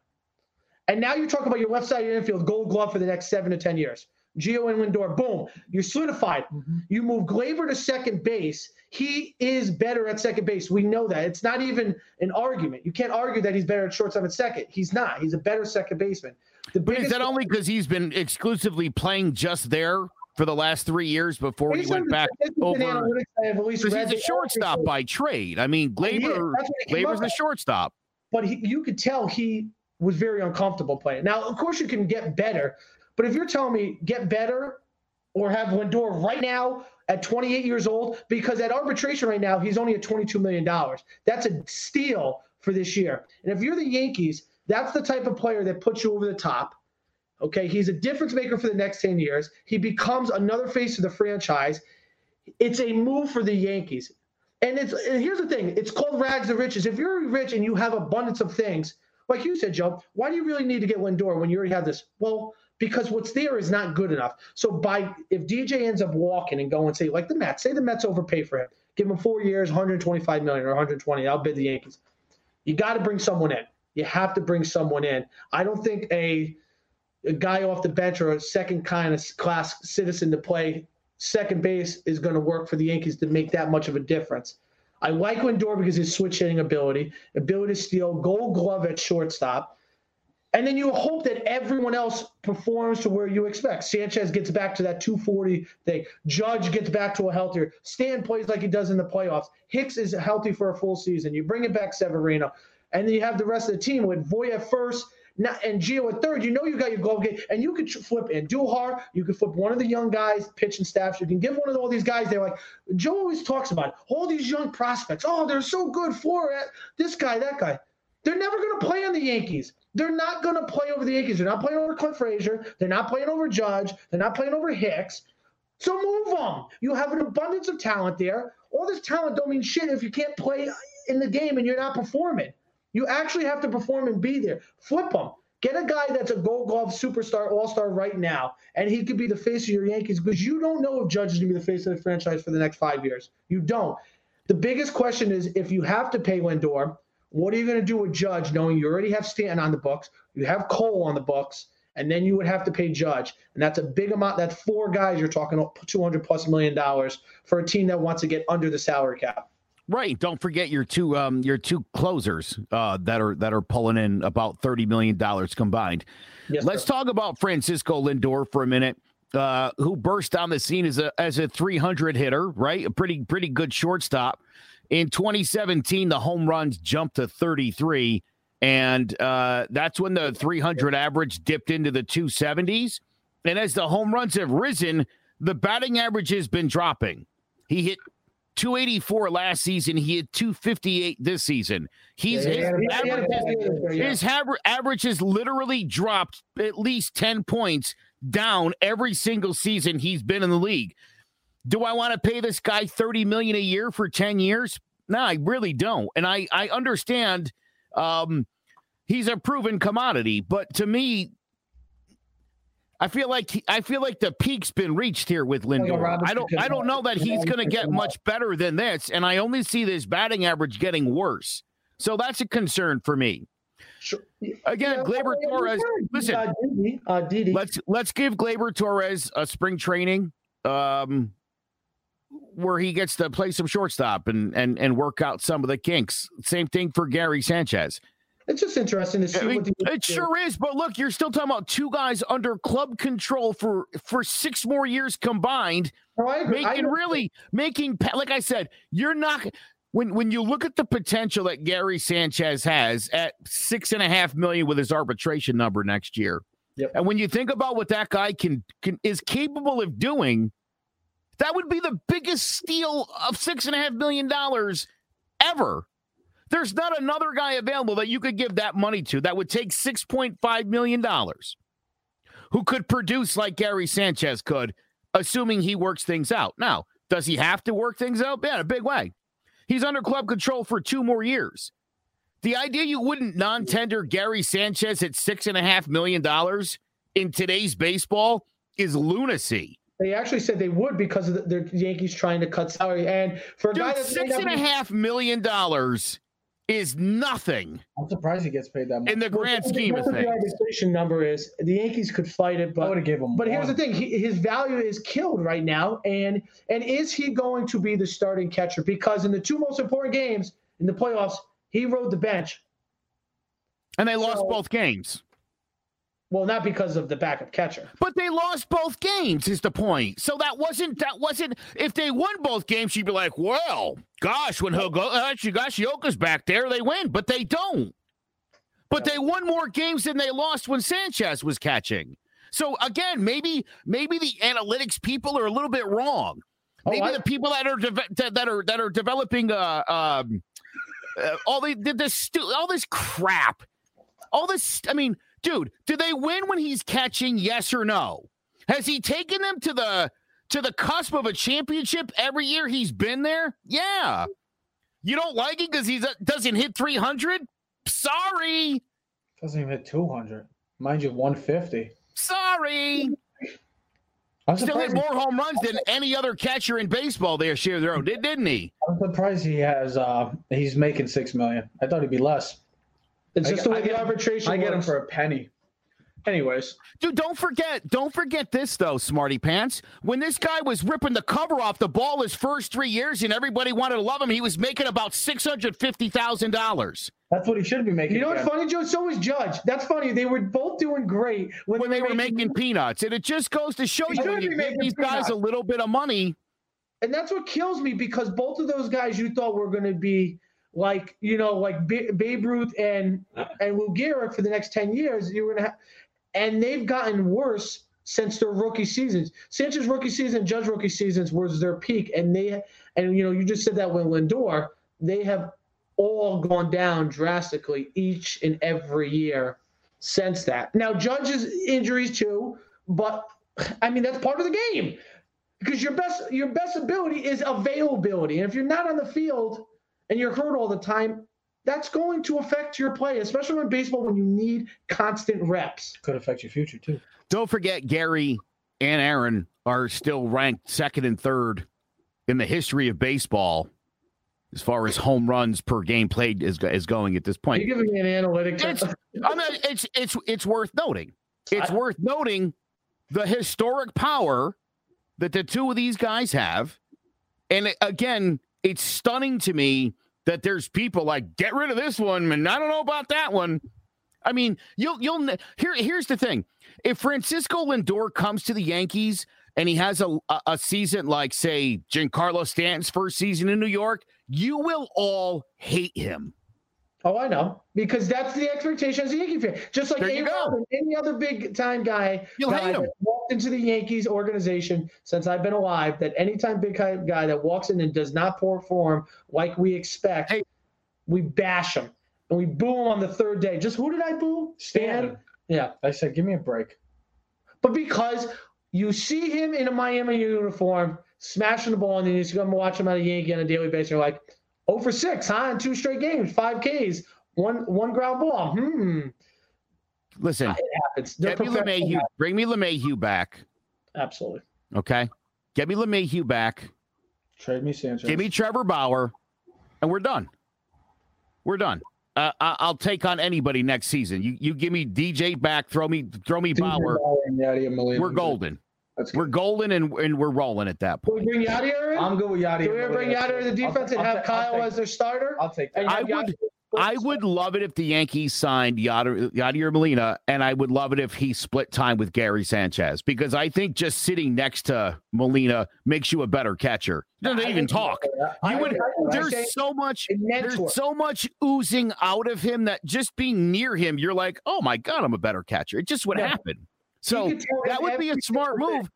[0.87, 3.05] and now you talk about your left side of your infield, Gold Glove for the
[3.05, 4.07] next seven to ten years.
[4.39, 6.45] Gio and Lindor, boom, you're solidified.
[6.53, 6.77] Mm-hmm.
[6.89, 8.71] You move Gleyber to second base.
[8.89, 10.71] He is better at second base.
[10.71, 11.25] We know that.
[11.25, 12.85] It's not even an argument.
[12.85, 14.65] You can't argue that he's better at shortstop at second.
[14.69, 15.19] He's not.
[15.19, 16.33] He's a better second baseman.
[16.73, 20.85] The But is that only because he's been exclusively playing just there for the last
[20.85, 22.79] three years before he went back and over?
[22.79, 25.59] analytics I have at least Because he's a shortstop by trade.
[25.59, 26.19] I mean, oh, is.
[26.19, 26.53] Gleyber,
[26.89, 27.93] Gleyber's a shortstop.
[28.31, 29.67] but he, you could tell he
[29.99, 31.23] was very uncomfortable playing.
[31.23, 32.75] Now, of course, you can get better,
[33.15, 34.79] but if you're telling me get better
[35.33, 39.77] or have Lindor right now at 28 years old, because at arbitration right now he's
[39.77, 41.03] only at 22 million dollars.
[41.25, 43.25] That's a steal for this year.
[43.43, 46.33] And if you're the Yankees, that's the type of player that puts you over the
[46.33, 46.75] top.
[47.41, 49.49] Okay, he's a difference maker for the next 10 years.
[49.65, 51.81] He becomes another face of the franchise.
[52.59, 54.11] It's a move for the Yankees.
[54.61, 56.85] And it's and here's the thing: it's called rags to riches.
[56.85, 58.93] If you're rich and you have abundance of things,
[59.27, 61.73] like you said, Joe, why do you really need to get Lindor when you already
[61.73, 62.05] have this?
[62.19, 64.33] Well, because what's there is not good enough.
[64.55, 67.81] So by if DJ ends up walking and going, say like the Mets, say the
[67.81, 71.65] Mets overpay for him, give him four years, 125 million or 120, I'll bid the
[71.65, 71.99] Yankees.
[72.65, 73.65] You got to bring someone in.
[73.93, 75.23] You have to bring someone in.
[75.53, 76.55] I don't think a
[77.27, 80.87] a guy off the bench or a second kind of class citizen to play
[81.19, 83.99] second base is going to work for the Yankees to make that much of a
[83.99, 84.55] difference.
[85.03, 89.77] I like Lindor because his switch hitting ability, ability to steal, gold glove at shortstop.
[90.53, 93.85] And then you hope that everyone else performs to where you expect.
[93.85, 96.05] Sanchez gets back to that 240 thing.
[96.27, 97.71] Judge gets back to a healthier.
[97.83, 99.45] Stan plays like he does in the playoffs.
[99.69, 101.33] Hicks is healthy for a full season.
[101.33, 102.51] You bring it back Severino.
[102.91, 105.05] And then you have the rest of the team with Voy at first
[105.37, 106.43] and Gio at third.
[106.43, 107.37] You know you got your glove game.
[107.49, 109.01] And you could flip in Duhar.
[109.13, 111.21] You could flip one of the young guys, pitching staffs.
[111.21, 112.59] You can give one of all these guys, they're like,
[112.97, 115.23] Joe always talks about it, all these young prospects.
[115.25, 116.65] Oh, they're so good for it.
[116.97, 117.79] This guy, that guy.
[118.23, 119.73] They're never going to play on the Yankees.
[119.95, 121.37] They're not going to play over the Yankees.
[121.37, 122.65] They're not playing over Clint Frazier.
[122.79, 123.93] They're not playing over Judge.
[124.09, 125.23] They're not playing over Hicks.
[125.79, 126.65] So move them.
[126.81, 128.53] You have an abundance of talent there.
[128.71, 130.69] All this talent don't mean shit if you can't play
[131.07, 132.53] in the game and you're not performing.
[132.93, 134.61] You actually have to perform and be there.
[134.79, 135.31] Flip them.
[135.61, 139.17] Get a guy that's a Gold Glove superstar, All Star right now, and he could
[139.17, 141.53] be the face of your Yankees because you don't know if Judge is going to
[141.53, 143.29] be the face of the franchise for the next five years.
[143.47, 143.95] You don't.
[144.47, 146.97] The biggest question is if you have to pay Lindor,
[147.31, 149.77] What are you going to do with Judge, knowing you already have Stanton on the
[149.77, 153.33] books, you have Cole on the books, and then you would have to pay Judge,
[153.53, 154.37] and that's a big amount.
[154.37, 158.27] That's four guys you're talking 200 plus million dollars for a team that wants to
[158.27, 159.49] get under the salary cap.
[159.87, 160.17] Right.
[160.19, 164.23] Don't forget your two um your two closers uh that are that are pulling in
[164.23, 166.05] about thirty million dollars combined.
[166.49, 166.93] Yes, Let's sir.
[166.93, 168.97] talk about Francisco Lindor for a minute.
[169.33, 172.85] Uh, who burst on the scene as a as a 300 hitter, right?
[172.85, 174.41] A pretty pretty good shortstop.
[174.91, 178.21] In 2017, the home runs jumped to 33,
[178.61, 182.99] and uh, that's when the 300 average dipped into the 270s.
[183.45, 185.07] And as the home runs have risen,
[185.39, 187.25] the batting average has been dropping.
[187.69, 187.99] He hit
[188.57, 189.95] 284 last season.
[189.95, 191.87] He hit 258 this season.
[192.15, 193.27] He's yeah, his, yeah, average,
[193.91, 194.25] yeah, his
[194.65, 197.95] average has literally dropped at least 10 points
[198.29, 200.95] down every single season he's been in the league.
[201.67, 204.79] Do I want to pay this guy 30 million a year for 10 years?
[205.07, 206.09] No, I really don't.
[206.15, 207.51] And I I understand
[207.95, 208.45] um
[209.05, 211.31] he's a proven commodity, but to me
[213.01, 216.21] I feel like I feel like the peak's been reached here with Lindor.
[216.23, 219.25] I don't I don't know that he's going to get much better than this, and
[219.25, 221.63] I only see this batting average getting worse.
[221.97, 223.47] So that's a concern for me.
[223.99, 224.19] Sure.
[224.65, 225.81] Again, yeah, Gleyber Torres.
[226.13, 227.53] Listen, uh, Didi, uh, Didi.
[227.53, 230.31] let's let's give Gleyber Torres a spring training,
[230.63, 231.31] um,
[232.55, 235.77] where he gets to play some shortstop and and and work out some of the
[235.77, 236.29] kinks.
[236.43, 237.99] Same thing for Gary Sanchez.
[238.47, 239.39] It's just interesting to see.
[239.39, 242.97] I mean, it sure is, but look, you're still talking about two guys under club
[242.97, 247.97] control for for six more years combined, oh, making really making.
[248.13, 249.45] Like I said, you're not
[249.91, 254.09] when when you look at the potential that Gary Sanchez has at six and a
[254.09, 256.41] half million with his arbitration number next year,
[256.75, 256.91] yep.
[256.95, 260.51] and when you think about what that guy can, can is capable of doing,
[261.41, 264.87] that would be the biggest steal of six and a half million dollars
[265.41, 265.85] ever
[266.51, 269.69] there's not another guy available that you could give that money to that would take
[269.69, 271.03] $6.5 million
[272.51, 274.73] who could produce like Gary Sanchez could,
[275.13, 276.53] assuming he works things out.
[276.57, 278.41] Now, does he have to work things out?
[278.43, 279.13] Yeah, in a big way.
[279.67, 281.71] He's under club control for two more years.
[282.43, 286.23] The idea you wouldn't non tender Gary Sanchez at $6.5 million
[287.15, 288.45] in today's baseball
[288.77, 289.79] is lunacy.
[290.01, 293.07] They actually said they would because of the, the Yankees trying to cut salary.
[293.07, 296.19] And for a Dude, guy that's six and a half million dollars
[296.67, 297.79] is nothing.
[297.99, 300.17] I'm surprised he gets paid that much in the grand well, scheme of things.
[300.17, 303.35] The arbitration number is the Yankees could fight it, but I would have him.
[303.35, 303.51] But one.
[303.51, 307.67] here's the thing: he, his value is killed right now, and and is he going
[307.67, 308.83] to be the starting catcher?
[308.83, 311.35] Because in the two most important games in the playoffs,
[311.69, 312.63] he rode the bench,
[313.99, 315.21] and they lost so, both games.
[316.31, 317.89] Well, not because of the backup catcher.
[317.99, 320.21] But they lost both games, is the point.
[320.21, 324.61] So that wasn't that wasn't if they won both games, you'd be like, well, gosh,
[324.61, 327.93] when Higashioka's back there, they win, but they don't.
[328.89, 329.13] But yeah.
[329.13, 332.15] they won more games than they lost when Sanchez was catching.
[332.51, 336.41] So again, maybe maybe the analytics people are a little bit wrong.
[336.85, 339.83] Oh, maybe oh, I, the people that are de- that are that are developing uh,
[339.85, 340.41] um,
[341.21, 343.63] uh, all the this all this crap,
[344.31, 344.81] all this.
[344.87, 347.37] I mean dude, do they win when he's catching?
[347.37, 348.29] Yes or no?
[348.67, 350.11] Has he taken them to the
[350.49, 353.55] to the cusp of a championship every year he's been there?
[353.65, 354.25] Yeah.
[355.03, 357.41] You don't like it because he doesn't hit 300?
[357.87, 358.83] Sorry.
[359.41, 360.45] Doesn't even hit 200.
[360.79, 361.91] Mind you, 150.
[362.13, 363.09] Sorry.
[364.47, 368.01] I'm Still hit more home runs than any other catcher in baseball this year, though,
[368.01, 368.73] did, didn't he?
[368.87, 369.97] I'm surprised he has.
[369.97, 371.69] Uh, he's making six million.
[371.81, 372.57] I thought he'd be less.
[373.35, 374.51] It's just I, the way I the arbitration.
[374.51, 375.49] I get him for a penny.
[376.27, 379.81] Anyways, dude, don't forget, don't forget this though, Smarty Pants.
[380.03, 383.33] When this guy was ripping the cover off the ball his first three years, and
[383.33, 387.11] everybody wanted to love him, he was making about six hundred fifty thousand dollars.
[387.31, 388.17] That's what he should be making.
[388.17, 388.83] You know what's funny, Joe?
[388.83, 389.57] So was Judge.
[389.65, 390.11] That's funny.
[390.11, 393.49] They were both doing great when, when they, were making, making, peanuts, and it just
[393.49, 396.35] goes to show you when you give these guys a little bit of money.
[397.01, 399.93] And that's what kills me because both of those guys you thought were going to
[399.93, 400.37] be
[400.73, 403.23] like you know like B- Babe Ruth and
[403.59, 405.31] and Lou Gehrig for the next ten years.
[405.31, 405.77] You're gonna have,
[406.33, 409.31] and they've gotten worse since their rookie seasons.
[409.49, 412.61] Sanchez rookie season, Judge rookie seasons was their peak, and they
[412.95, 415.51] and you know you just said that with Lindor, they have
[415.97, 419.57] all gone down drastically each and every year
[419.99, 420.73] since that.
[420.73, 423.25] Now Judge's injuries too, but
[423.81, 424.97] I mean that's part of the game
[425.59, 429.65] because your best your best ability is availability, and if you're not on the field
[430.11, 431.25] and you're hurt all the time,
[431.63, 435.97] that's going to affect your play, especially in baseball when you need constant reps.
[436.03, 436.99] Could affect your future too.
[437.29, 438.37] Don't forget, Gary
[438.81, 441.65] and Aaron are still ranked second and third
[442.27, 443.69] in the history of baseball
[444.53, 447.61] as far as home runs per game played is, is going at this point.
[447.61, 448.61] you giving me an analytic?
[448.61, 451.13] It's, I mean, it's it's it's worth noting.
[451.51, 452.53] It's I- worth noting
[453.09, 454.57] the historic power
[455.19, 456.79] that the two of these guys have,
[457.49, 459.93] and again, it's stunning to me
[460.25, 463.33] that there's people like get rid of this one, and I don't know about that
[463.33, 463.61] one.
[464.23, 465.73] I mean, you'll you'll here.
[465.75, 466.45] Here's the thing:
[466.83, 471.81] if Francisco Lindor comes to the Yankees and he has a a, season like say
[471.91, 476.33] Giancarlo Stanton's first season in New York, you will all hate him.
[477.03, 479.59] Oh, I know because that's the expectation as a Yankee fan.
[479.71, 480.49] Just like There you go.
[480.55, 485.25] and any other big time guy, You'll guy that walked into the Yankees organization since
[485.25, 485.97] I've been alive.
[485.99, 490.43] That anytime big guy that walks in and does not perform like we expect, Hey.
[491.07, 491.89] we bash him
[492.29, 493.57] and we boo him on the third day.
[493.57, 494.53] Just who did I boo?
[494.57, 495.17] Stan.
[495.47, 496.77] Yeah, I said, give me a break.
[497.61, 498.27] but because
[498.73, 502.79] you see him in a Miami uniform smashing the ball, and then you come watch
[502.79, 504.19] him at a Yankee on a daily basis, you're like,
[504.71, 505.49] oh for six, huh?
[505.51, 507.03] In two straight games, five Ks,
[507.35, 508.53] one one ground ball.
[508.57, 509.01] Hmm.
[510.19, 510.57] Listen, It
[510.89, 511.15] happens.
[511.15, 513.39] They're get me professional LeMahieu, bring me LeMahieu back.
[513.95, 514.41] Absolutely.
[514.75, 515.09] Okay.
[515.55, 516.69] Get me LeMahieu back.
[517.39, 518.07] Trade me Sanchez.
[518.07, 519.11] Give me Trevor Bauer,
[519.81, 520.29] and we're done.
[521.43, 521.81] We're done.
[522.15, 524.21] Uh, I- I'll take on anybody next season.
[524.21, 526.99] You you give me DJ back, throw me throw me DJ Bauer.
[527.25, 528.01] and Yadier Molina.
[528.01, 528.59] We're golden.
[528.97, 529.31] That's We're good.
[529.33, 531.31] golden, and and we're rolling at that Can we point.
[531.31, 531.97] bring Yadier in?
[531.99, 532.65] I'm good with Yadier.
[532.65, 534.51] Can we ever bring Yadier to the I'll- defense and I'll have take- I'll Kyle
[534.53, 535.37] take- as their starter?
[535.39, 535.87] I'll take that.
[535.87, 536.35] I would-
[536.77, 540.93] I would love it if the Yankees signed Yadier, Yadier Molina, and I would love
[540.93, 544.97] it if he split time with Gary Sanchez because I think just sitting next to
[545.11, 547.05] Molina makes you a better catcher.
[547.19, 547.99] He doesn't I even talk.
[548.41, 548.71] I- You would.
[548.73, 550.07] I- I say There's so much.
[550.29, 554.61] There's so much oozing out of him that just being near him, you're like, oh
[554.61, 555.79] my god, I'm a better catcher.
[555.79, 556.27] It just would Yeah.
[556.27, 556.67] happen.
[557.01, 558.89] So You that would be a smart move.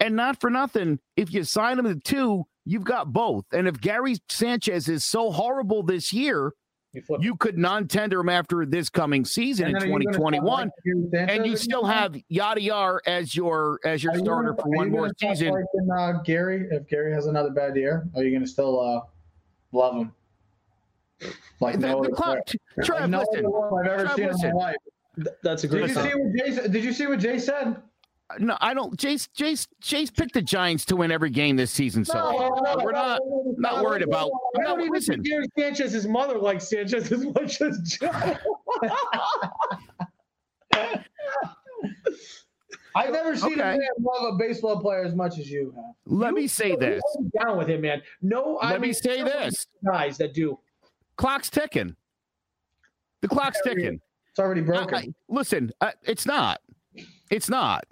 [0.00, 3.44] And not for nothing, if you sign him to two, you've got both.
[3.52, 6.52] And if Gary Sanchez is so horrible this year,
[6.92, 10.70] You you could non-tender him after this coming season in then you 2021,
[11.12, 14.68] like and you still have Yadier as your as your Are you starter gonna- for
[14.70, 15.64] one more season.
[15.96, 19.00] uh, Gary, if Gary has another bad year, are you going to still uh,
[19.72, 20.12] love him?
[21.60, 22.38] Like The, no the clock.
[22.82, 23.46] Trev, Like no listen.
[23.46, 24.52] I've ever Trev, listen.
[25.16, 25.32] In my life.
[25.32, 25.80] Th- That's a great.
[25.82, 26.12] Did you comment.
[26.12, 26.34] see what
[26.64, 26.68] Jay?
[26.68, 27.76] Did you see what Jay said?
[28.38, 28.96] No, I don't.
[28.98, 32.04] Jace, Jace, Jace picked the Giants to win every game this season.
[32.06, 32.50] So
[32.82, 33.20] we're not
[33.58, 34.30] not worried about.
[34.56, 38.36] I No, don't even listen, think Gary Sanchez's mother likes Sanchez as much as Joe.
[42.96, 43.60] I've never seen Okay.
[43.60, 45.84] a man love a baseball player as much as you have.
[46.06, 47.02] let You- me say you this.
[47.04, 48.02] hold Down with him, man.
[48.22, 49.66] No, I Let me mean, say this.
[49.84, 50.58] Guys that do.
[51.16, 51.96] Clock's ticking.
[53.20, 54.00] The clock's ticking.
[54.34, 54.94] It's already broken.
[54.96, 56.60] I- listen, uh, it's not.
[57.30, 57.84] It's not.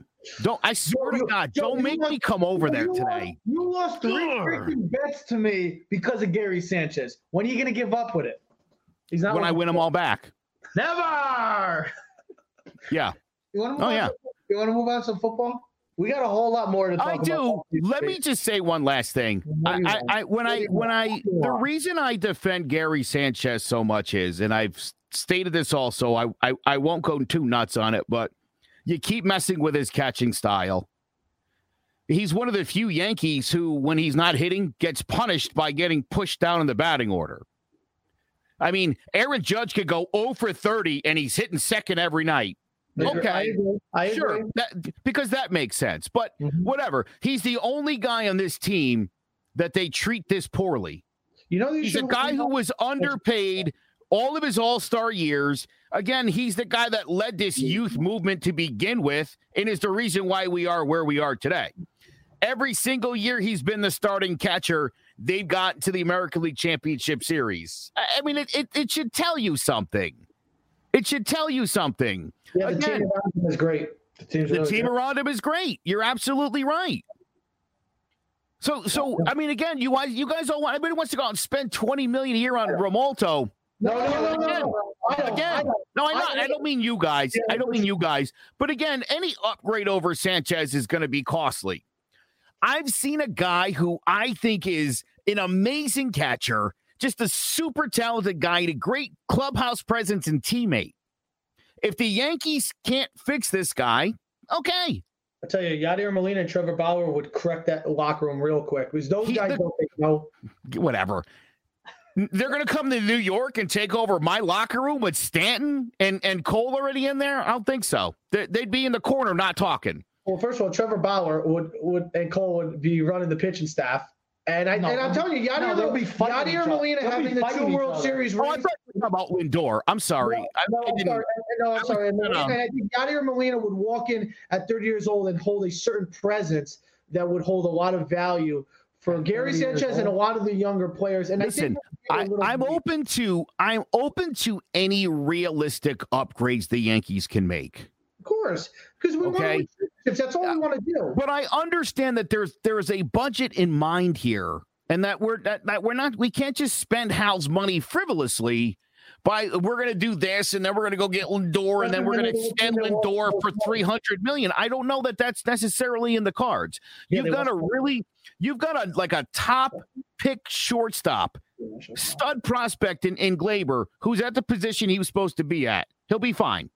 [0.43, 0.59] Don't.
[0.65, 3.39] I swear to God, Joe, don't make lost- me come over there You lost- today.
[3.47, 4.39] You lost three Ugh.
[4.49, 7.19] freaking bets to me because of Gary Sanchez.
[7.31, 8.43] When are you going to give up with it?
[9.09, 10.33] He's not When I win them all back.
[10.75, 11.93] Never.
[12.91, 13.13] Yeah,
[13.53, 13.95] You want to move Oh, on?
[13.95, 14.09] yeah.
[14.09, 14.15] To,
[14.51, 15.69] you want to move on to some football?
[15.97, 17.21] We got a whole lot more to talk about.
[17.21, 17.63] I do.
[17.83, 19.45] Let me just say one last thing.
[19.65, 20.01] I, I.
[20.09, 21.23] I when I when I want?
[21.25, 24.77] What do you the reason I defend Gary Sanchez so much is, and I've
[25.15, 26.15] stated this also.
[26.15, 28.31] I, I I won't go too nuts on it, but
[28.85, 30.89] you keep messing with his catching style.
[32.09, 36.03] He's one of the few Yankees who, when he's not hitting, gets punished by getting
[36.05, 37.47] pushed down in the batting order.
[38.61, 42.59] I mean, Aaron Judge could go 0 for 30 and he's hitting second every night.
[43.01, 43.51] I Okay.
[43.51, 43.79] agree.
[43.95, 44.17] I agree.
[44.17, 46.09] Sure, that, because that makes sense.
[46.09, 46.63] But Mhm.
[46.63, 47.07] whatever.
[47.23, 49.11] He's the only guy on this team
[49.55, 51.05] that they treat this poorly.
[51.49, 53.73] You know, He's a guy who was underpaid
[54.13, 55.67] all of his all star years.
[55.91, 57.67] Again, he's the guy that led this mm-hmm.
[57.67, 61.35] youth movement to begin with and is the reason why we are where we are
[61.35, 61.73] today.
[62.43, 67.25] Every single year he's been the starting catcher, they've gotten to the American League Championship
[67.25, 67.91] Series.
[67.97, 70.15] I I mean, it, it, it should tell you something.
[70.93, 72.33] It should tell you something.
[72.55, 72.99] Yeah, the Again.
[72.99, 73.89] team around him is great.
[74.19, 75.81] The, team's The really team around him is great.
[75.85, 77.03] You're absolutely right.
[78.61, 80.75] So, so I mean, again, you guys, you guys all want.
[80.75, 83.51] Everybody wants to go out and spend twenty million a year on Realmuto.
[83.83, 84.75] No, no, no, no, Again, no.
[85.11, 85.75] I don't, I Again, don't.
[85.97, 86.39] no, I I- not.
[86.39, 87.33] I don't mean you guys.
[87.51, 88.33] I don't mean you guys.
[88.59, 91.85] But again, any upgrade over Sanchez is going to be costly.
[92.63, 98.39] I've seen a guy who I think is an amazing catcher, just a super talented
[98.39, 100.93] guy, and a great clubhouse presence and teammate.
[101.83, 104.13] If the Yankees can't fix this guy,
[104.57, 105.03] okay,
[105.45, 108.93] I tell you, Yadier Molina and Trevor Bauer would correct that locker room real quick
[108.93, 110.29] because those He- guys the- don't think no.
[110.81, 111.25] whatever.
[112.17, 115.91] They're going to come to New York and take over my locker room with Stanton
[116.01, 117.41] and, and Cole already in there?
[117.43, 118.15] I don't think so.
[118.31, 120.05] They- They'd be in the corner not talking.
[120.27, 123.67] Well, first of all, Trevor Bauer would would and Cole would be running the pitching
[123.67, 124.09] staff.
[124.49, 126.71] And, I, No, and I'm telling you, Yadier, no, be fighting Yadier each and other.
[126.71, 128.03] Molina having the two World other.
[128.03, 128.63] Series Oh, I rings.
[128.65, 129.81] thought you were talking about Lindor.
[129.87, 130.37] I'm sorry.
[130.39, 131.25] I, No, I I'm didn't- sorry.
[131.61, 132.09] No, I'm sorry.
[132.09, 132.43] And No, no.
[132.45, 135.71] Molina, I think Yadier Molina would walk in at 30 years old and hold a
[135.71, 136.79] certain presence
[137.13, 138.65] that would hold a lot of value
[139.01, 141.31] for Gary Sanchez and a lot of the younger players.
[141.31, 141.77] And Listen,
[142.11, 146.69] I I, think a little I'm bit- open to I'm open to any realistic upgrades
[146.69, 147.89] the Yankees can make.
[148.19, 149.57] Of course, because we Okay.
[149.57, 149.71] want
[150.07, 151.13] to, that's all we want to do.
[151.17, 155.39] But I understand that there's there is a budget in mind here, and that we're
[155.43, 158.79] that, that we're not we can't just spend Hal's money frivolously.
[159.25, 161.95] By we're going to do this, and then we're going to go get Lindor, and
[161.95, 164.53] then we're going to extend Lindor for three hundred million.
[164.57, 166.81] I don't know that that's necessarily in the cards.
[167.09, 168.05] Yeah, You've got a really,
[168.41, 169.73] you've got a like a top
[170.19, 171.39] pick shortstop,
[171.97, 175.89] stud prospect in, in Gleyber, who's at the position he was supposed to be at.
[176.09, 176.71] He'll be fine.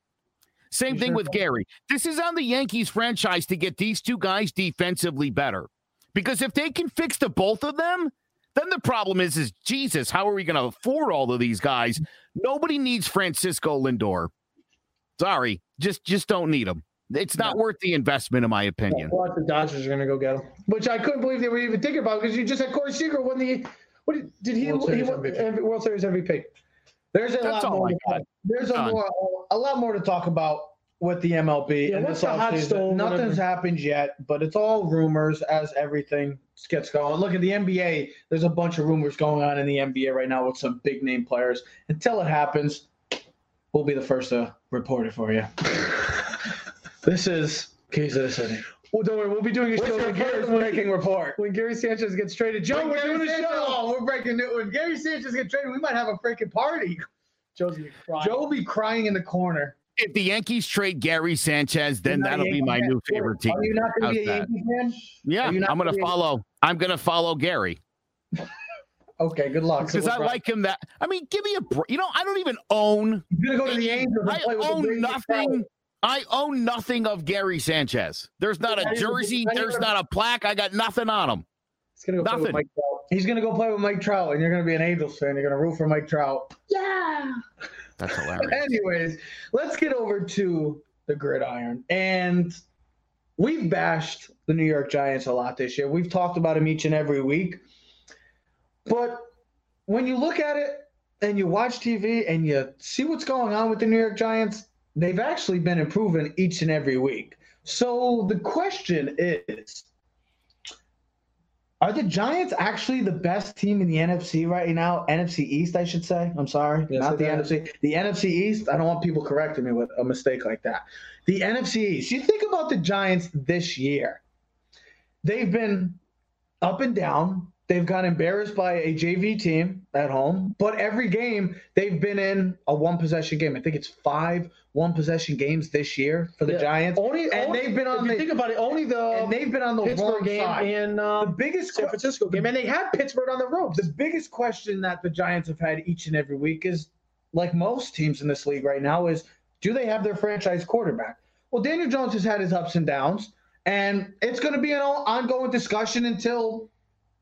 [0.70, 1.66] Same You thing sure with Gary.
[1.88, 5.68] This is on the Yankees franchise to get these two guys defensively better.
[6.14, 8.10] Because if they can fix the both of them,
[8.54, 11.60] then the problem is, is Jesus, how are we going to afford all of these
[11.60, 12.00] guys?
[12.34, 14.28] Nobody needs Francisco Lindor.
[15.20, 16.82] Sorry, just just don't need him.
[17.14, 19.10] It's not worth the investment, in my opinion.
[19.12, 21.58] Well, the Dodgers are going to go get him, which I couldn't believe they were
[21.58, 23.64] even thinking about because you just had Corey Seager win the
[24.06, 25.60] what did, did he, World he Series won- MVP.
[25.62, 26.44] World Series MVP.
[27.12, 27.90] There's a That's lot more.
[28.08, 29.10] I to- There's a more,
[29.50, 30.60] a lot more to talk about
[31.00, 31.90] with the MLB.
[31.90, 32.94] Yeah, in what's this offseason.
[32.94, 33.42] Nothing's whatever.
[33.42, 36.38] happened yet, but it's all rumors as everything
[36.68, 37.20] gets going.
[37.20, 38.10] Look at the NBA.
[38.30, 41.02] There's a bunch of rumors going on in the NBA right now with some big
[41.02, 41.62] name players.
[41.88, 42.88] Until it happens,
[43.72, 45.44] we'll be the first to report it for you.
[47.02, 48.58] this is Keys of the City.
[48.96, 51.34] Well, don't worry, we'll be doing a What's show your when Gary, breaking report?
[51.36, 52.64] when Gary Sanchez gets traded.
[52.64, 53.64] Joe, When we're Gary doing a Sanchez- show.
[53.68, 54.54] Oh, we're breaking it.
[54.54, 56.98] When Gary Sanchez gets traded, we might have a freaking party.
[57.58, 58.24] Joe's gonna cry.
[58.24, 59.76] Joe will be crying in the corner.
[59.98, 62.88] If the Yankees trade Gary Sanchez, then You're not a that'll be my fan.
[62.88, 63.52] new favorite team.
[63.54, 64.48] Are you not going to be a How's that?
[64.50, 64.94] Yankee fan?
[65.24, 66.46] Yeah, Are you not I'm going to follow.
[66.62, 67.78] I'm going to follow Gary
[69.20, 69.86] Okay, good luck.
[69.88, 70.62] because I like him.
[70.62, 71.84] That I mean, give me a break.
[71.90, 73.22] You know, I don't even own.
[73.30, 75.64] You're gonna go to the Angels I play with the own Brady nothing.
[76.06, 78.28] I own nothing of Gary Sanchez.
[78.38, 79.44] There's not a Not even- jersey.
[79.54, 80.44] There's not a plaque.
[80.44, 81.44] I got nothing on him.
[81.94, 82.52] He's gonna go play with Nothing.
[82.54, 83.00] Mike Trout.
[83.10, 85.34] He's gonna go play with Mike Trout, and you're gonna be an Angels fan.
[85.34, 86.54] You're gonna root for Mike Trout.
[86.70, 87.32] Yeah.
[87.98, 88.52] That's hilarious.
[88.52, 89.18] Anyways,
[89.52, 91.82] let's get over to the gridiron.
[91.90, 92.54] And
[93.36, 95.88] we've bashed the New York Giants a lot this year.
[95.88, 97.56] We've talked about them each and every week.
[98.84, 99.18] But
[99.86, 100.70] when you look at it
[101.22, 104.66] and you watch TV and you see what's going on with the New York Giants,
[104.96, 107.36] they've actually been improving each and every week.
[107.64, 109.84] So the question is
[111.82, 115.04] are the Giants actually the best team in the NFC right now?
[115.10, 116.32] NFC East, I should say.
[116.38, 117.50] I'm sorry, Yes, not the is.
[117.50, 117.68] NFC.
[117.82, 118.68] The NFC East.
[118.70, 120.84] I don't want people correcting me with a mistake like that.
[121.26, 122.10] The NFC East.
[122.10, 124.22] You think about the Giants this year.
[125.22, 125.94] They've been
[126.62, 127.48] up and down.
[127.68, 132.56] They've got embarrassed by a JV team at home, but every game they've been in
[132.68, 133.54] a one possession game.
[133.56, 136.58] I think it's five one possession games this year for the Yeah.
[136.58, 137.00] Giants.
[137.00, 139.32] Only, And only- they've been on If you the- think about it, only the and
[139.32, 140.66] they've been on the Pittsburgh wrong game side.
[140.68, 143.78] and the um, biggest San Francisco game, and they had Pittsburgh on the ropes.
[143.78, 146.88] the biggest question that the Giants have had each and every week is,
[147.32, 149.24] like most teams in this league right now, is
[149.62, 151.20] do they have their franchise quarterback?
[151.50, 153.32] Well, Daniel Jones has had his ups and downs,
[153.64, 156.68] and it's going to be an ongoing discussion until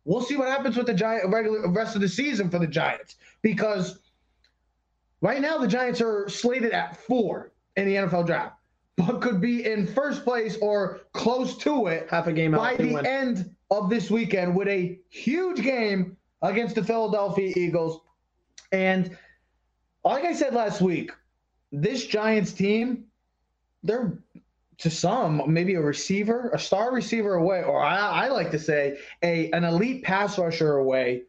[0.04, 3.14] we'll see what happens with the Giant regular rest of the season for the Giants
[3.42, 4.00] because
[5.24, 8.56] right now the Giants are slated at four in the NFL draft,
[8.98, 12.92] but could be in first place or close to it half a game by the
[12.92, 13.06] win.
[13.06, 18.02] end of this weekend with a huge game against the Philadelphia Eagles.
[18.70, 19.16] And
[20.04, 21.10] like I said last week,
[21.72, 23.04] this Giants team,
[23.82, 24.18] they're
[24.76, 28.98] to some maybe a receiver, a star receiver away, or I, I like to say
[29.22, 31.22] a an elite pass rusher away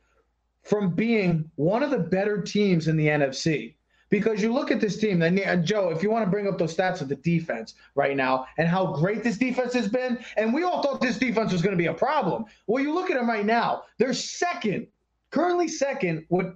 [0.63, 3.74] from being one of the better teams in the NFC.
[4.09, 6.75] Because you look at this team, and Joe, if you want to bring up those
[6.75, 10.63] stats of the defense right now and how great this defense has been, and we
[10.63, 12.45] all thought this defense was going to be a problem.
[12.67, 14.87] Well, you look at them right now; they're second,
[15.31, 16.53] currently second with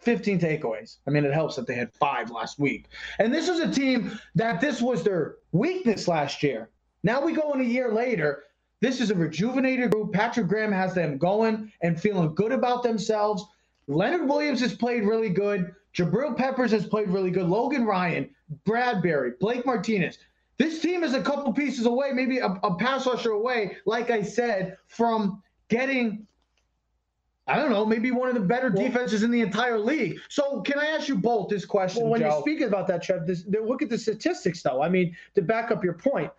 [0.00, 0.98] 15 takeaways.
[1.06, 2.86] I mean, it helps that they had five last week.
[3.18, 6.70] And this is a team that this was their weakness last year.
[7.02, 8.44] Now we go in a year later.
[8.80, 10.12] This is a rejuvenated group.
[10.12, 13.44] Patrick Graham has them going and feeling good about themselves.
[13.88, 15.74] Leonard Williams has played really good.
[15.96, 17.46] Jabril Peppers has played really good.
[17.46, 18.28] Logan Ryan,
[18.66, 20.18] Bradberry, Blake Martinez.
[20.58, 24.22] This team is a couple pieces away, maybe a, a pass rusher away, like I
[24.22, 26.26] said, from getting
[27.48, 30.18] I don't know, maybe one of the better Well- defenses in the entire league.
[30.28, 32.30] So, can I ask you both this question, Well, when Joe?
[32.30, 34.82] you're speaking about that, Trev, this, look at the statistics, though.
[34.82, 36.32] I mean, to back up your point,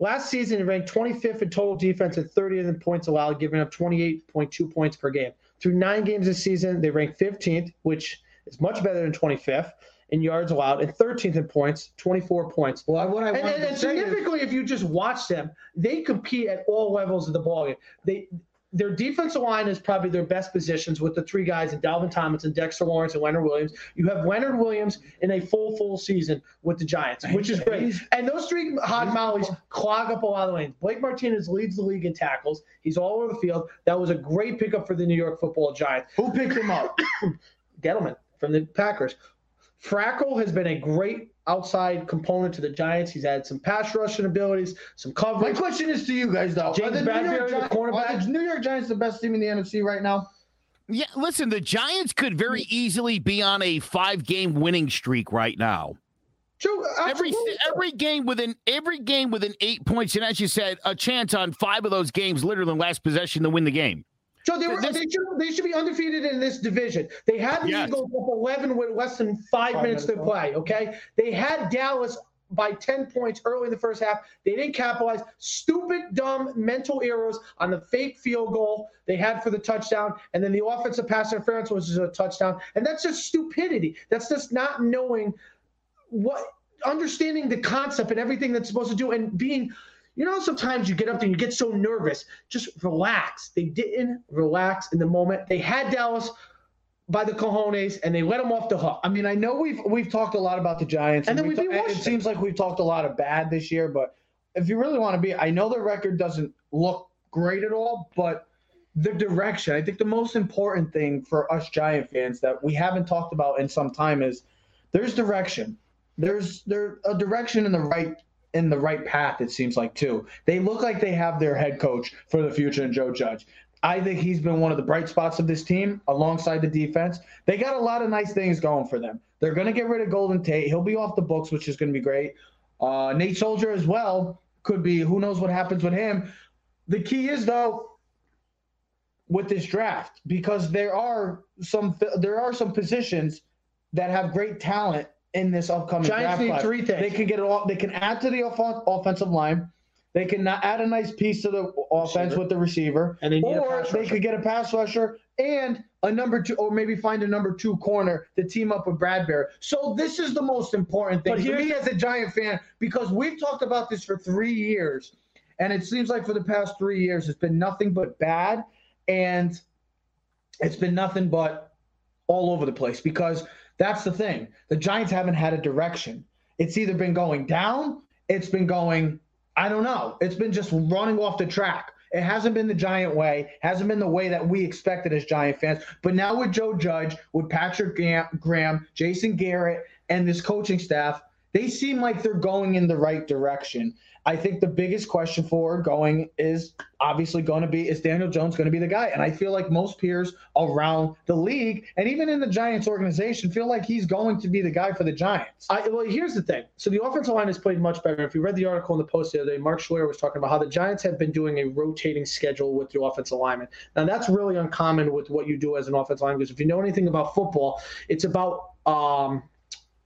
[0.00, 4.72] Last season, ranked 25th in total defense and 30th in points allowed, giving up 28.2
[4.72, 5.30] points per game.
[5.60, 9.72] Through nine games this season, they ranked 15th, which is much better than 25th
[10.10, 12.84] in yards allowed and 13th in points, 24 points.
[12.86, 16.48] Well, what I And, and, say is- significantly, if you just watch them, they compete
[16.48, 17.76] at all levels of the ballgame.
[18.04, 18.28] They
[18.76, 22.42] their defensive line is probably their best positions with the three guys in Dalvin Thomas
[22.42, 23.72] and Dexter Lawrence and Leonard Williams.
[23.94, 27.94] You have Leonard Williams in a full full season with the Giants, which is great.
[28.10, 30.74] And those three hog mollies clog up a lot of lanes.
[30.80, 32.64] Blake Martinez leads the league in tackles.
[32.80, 33.70] He's all over the field.
[33.84, 36.12] That was a great pickup for the New York Football Giants.
[36.16, 36.98] Who picked him up?
[37.80, 39.16] Gettleman from the Packers.
[39.82, 43.10] Fackrell has been a great outside component to the Giants.
[43.12, 45.54] He's had some pass rushing abilities, some coverage.
[45.54, 46.72] My question is to you guys, though.
[46.74, 48.10] James are the New York Bradberry, the cornerback?
[48.10, 50.28] Are the New York Giants the best team in the NFC right now?
[50.88, 55.58] Yeah, listen, the Giants could very easily be on a five game winning streak right
[55.58, 55.96] now.
[56.58, 57.32] Joe, Every
[57.68, 61.52] every game within every game within eight points, and as you said, a chance on
[61.52, 64.04] five of those games, literally in last possession to win the game.
[64.44, 67.08] Joe, they, were, this- they, should, they should be undefeated in this division.
[67.26, 67.88] They had the Yes.
[67.88, 70.98] Eagles up 11 with less than five, Five minutes to play, okay?
[71.16, 72.18] They had Dallas
[72.50, 74.20] by 10 points early in the first half.
[74.44, 75.22] They didn't capitalize.
[75.38, 80.14] Stupid, dumb mental errors on the fake field goal they had for the touchdown.
[80.34, 82.60] And then the offensive pass interference was a touchdown.
[82.74, 83.96] And that's just stupidity.
[84.10, 85.34] That's just not knowing
[86.10, 86.44] what,
[86.84, 89.72] understanding the concept and everything that's supposed to do and being.
[90.16, 92.24] You know, sometimes you get up there and you get so nervous.
[92.48, 93.48] Just relax.
[93.48, 95.48] They didn't relax in the moment.
[95.48, 96.30] They had Dallas
[97.08, 99.00] by the cojones and they let them off the hook.
[99.02, 101.54] I mean, I know we've we've talked a lot about the Giants, And then we
[101.54, 103.88] ta- it seems like we've talked a lot of bad this year.
[103.88, 104.16] But
[104.54, 108.10] if you really want to be, I know the record doesn't look great at all,
[108.16, 108.46] but
[108.96, 109.74] the direction.
[109.74, 113.58] I think the most important thing for us Giant fans that we haven't talked about
[113.58, 114.44] in some time is
[114.92, 115.76] there's direction.
[116.16, 118.16] There's there a direction in the right
[118.54, 119.40] in the right path.
[119.40, 120.26] It seems like too.
[120.46, 123.46] They look like they have their head coach for the future in Joe Judge.
[123.82, 127.18] I think he's been one of the bright spots of this team alongside the defense.
[127.44, 129.20] They got a lot of nice things going for them.
[129.40, 130.68] They're going to get rid of Golden Tate.
[130.68, 132.32] He'll be off the books, which is going to be great.
[132.80, 135.00] Uh, Nate Solder as well could be.
[135.00, 136.32] Who knows what happens with him?
[136.88, 137.90] The key is though
[139.28, 143.42] with this draft because there are some there are some positions
[143.92, 146.62] that have great talent in this upcoming Giants draft need class.
[146.62, 147.00] three things.
[147.00, 147.66] They can get it all.
[147.66, 149.68] They can add to the offen- offensive line.
[150.14, 152.38] They can add a nice piece to the offense Receiver.
[152.40, 155.82] with the receiver, And they need or pass they could get a pass rusher and
[156.04, 159.46] a number two, or maybe find a number two corner to team up with Bradberry.
[159.58, 163.10] So this is the most important thing But for me as a Giant fan because
[163.10, 165.16] we've talked about this for three years,
[165.58, 168.62] and it seems like for the past three years it's been nothing but bad,
[169.08, 169.60] and
[170.60, 171.74] it's been nothing but
[172.28, 173.44] all over the place because
[173.78, 174.48] that's the thing.
[174.68, 176.24] The Giants haven't had a direction.
[176.58, 179.18] It's either been going down, it's been going,
[179.56, 181.90] I don't know, it's been just running off the track.
[182.12, 185.58] It hasn't been the Giant way, hasn't been the way that we expected as Giant
[185.58, 185.82] fans.
[186.00, 187.96] But now with Joe Judge, with Patrick
[188.38, 191.22] Graham, Jason Garrett, and this coaching staff,
[191.52, 193.94] they seem like they're going in the right direction.
[194.26, 198.56] I think the biggest question for going is obviously going to be is Daniel Jones
[198.56, 199.08] going to be the guy?
[199.08, 203.50] And I feel like most peers around the league and even in the Giants organization
[203.50, 205.66] feel like he's going to be the guy for the Giants.
[205.68, 206.64] I, well, here's the thing.
[206.76, 208.24] So the offensive line has played much better.
[208.24, 210.38] If you read the article in the Post the other day, Mark Schler was talking
[210.38, 213.68] about how the Giants have been doing a rotating schedule with the offensive linemen.
[213.94, 216.66] Now that's really uncommon with what you do as an offensive lineman because if you
[216.66, 219.42] know anything about football, it's about um,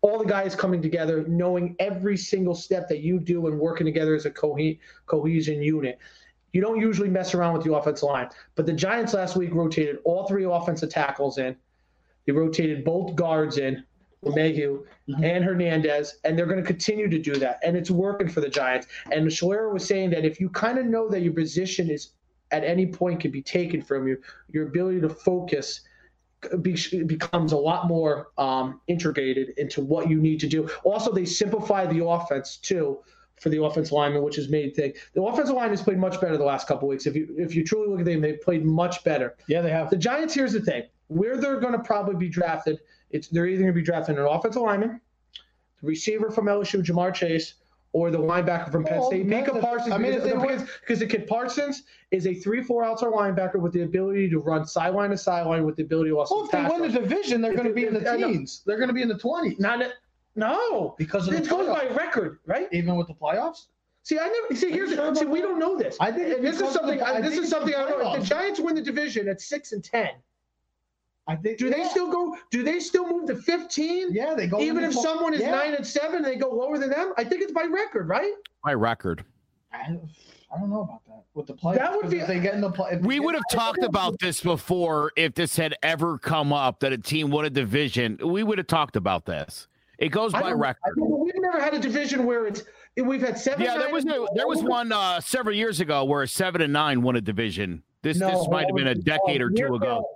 [0.01, 4.15] all the guys coming together, knowing every single step that you do and working together
[4.15, 5.99] as a cohe- cohesion unit.
[6.53, 8.29] You don't usually mess around with the offensive line.
[8.55, 11.57] But the Giants last week rotated all three offensive tackles in.
[12.27, 13.85] They rotated both guards in,
[14.25, 15.25] Lemieux mm-hmm.
[15.25, 17.61] and Hernandez, and they're going to continue to do that.
[17.63, 18.87] And it's working for the Giants.
[19.13, 22.11] And Schler was saying that if you kind of know that your position is
[22.51, 24.19] at any point can be taken from you,
[24.51, 25.83] your ability to focus
[26.63, 30.69] be, becomes a lot more um, integrated into what you need to do.
[30.85, 32.99] Also, they simplify the offense too
[33.41, 34.93] for the offensive lineman, which has made thing.
[35.15, 37.07] The offensive line has played much better the last couple weeks.
[37.07, 39.37] If you if you truly look at them, they've played much better.
[39.49, 39.91] Yeah, they have.
[39.91, 42.81] The Giants, here's the thing: where they're going to probably be drafted,
[43.11, 45.01] it's they're either going to be drafting an offensive lineman,
[45.81, 47.55] the receiver from LSU, Ja'Marr Chase,
[47.99, 49.93] or the linebacker from Penn Well, State, Micah a- Parsons.
[49.93, 51.83] I mean, because, they because, because the kid Parsons
[52.13, 55.83] is a three-four outside linebacker with the ability to run sideline to sideline with the
[55.83, 58.01] ability to also Well, if they win the division, they're going to be in the
[58.17, 58.63] teens.
[58.65, 59.85] They're going to be in the 20s Not
[60.37, 62.69] no, because of the it goes by record, right?
[62.71, 63.67] Even with the playoffs?
[64.05, 64.71] See, I never see.
[64.71, 65.97] Here's sure see, we don't know this.
[66.01, 66.99] I think this is something.
[66.99, 68.15] the- I, this is something I don't know.
[68.15, 68.27] If the.
[68.27, 70.11] Giants win the division at six and ten,
[71.29, 71.59] I think.
[71.59, 71.89] do they yeah.
[71.89, 72.37] still go?
[72.51, 74.09] Do they still move to fifteen?
[74.13, 74.61] Yeah, they go.
[74.61, 75.51] Even if tw- someone is yeah.
[75.51, 77.13] nine and seven, they go lower than them.
[77.19, 78.33] I think it's by record, right?
[78.65, 79.25] By record.
[79.73, 81.77] I, I don't know about that with the play.
[81.77, 82.97] That would be- if they get in the play.
[83.03, 86.99] We would have talked about this before if this had ever come up that a
[86.99, 88.19] team won a division.
[88.25, 89.69] We would have talked about this.
[89.99, 90.95] It goes I by don't- record.
[90.97, 92.63] We've never had a division where it's
[92.97, 93.63] we've had seven.
[93.67, 96.73] Yeah, there was a, there was one uh, several years ago where a seven and
[96.73, 97.83] nine won a division.
[98.03, 100.09] This No, this might have been a decade or two ago.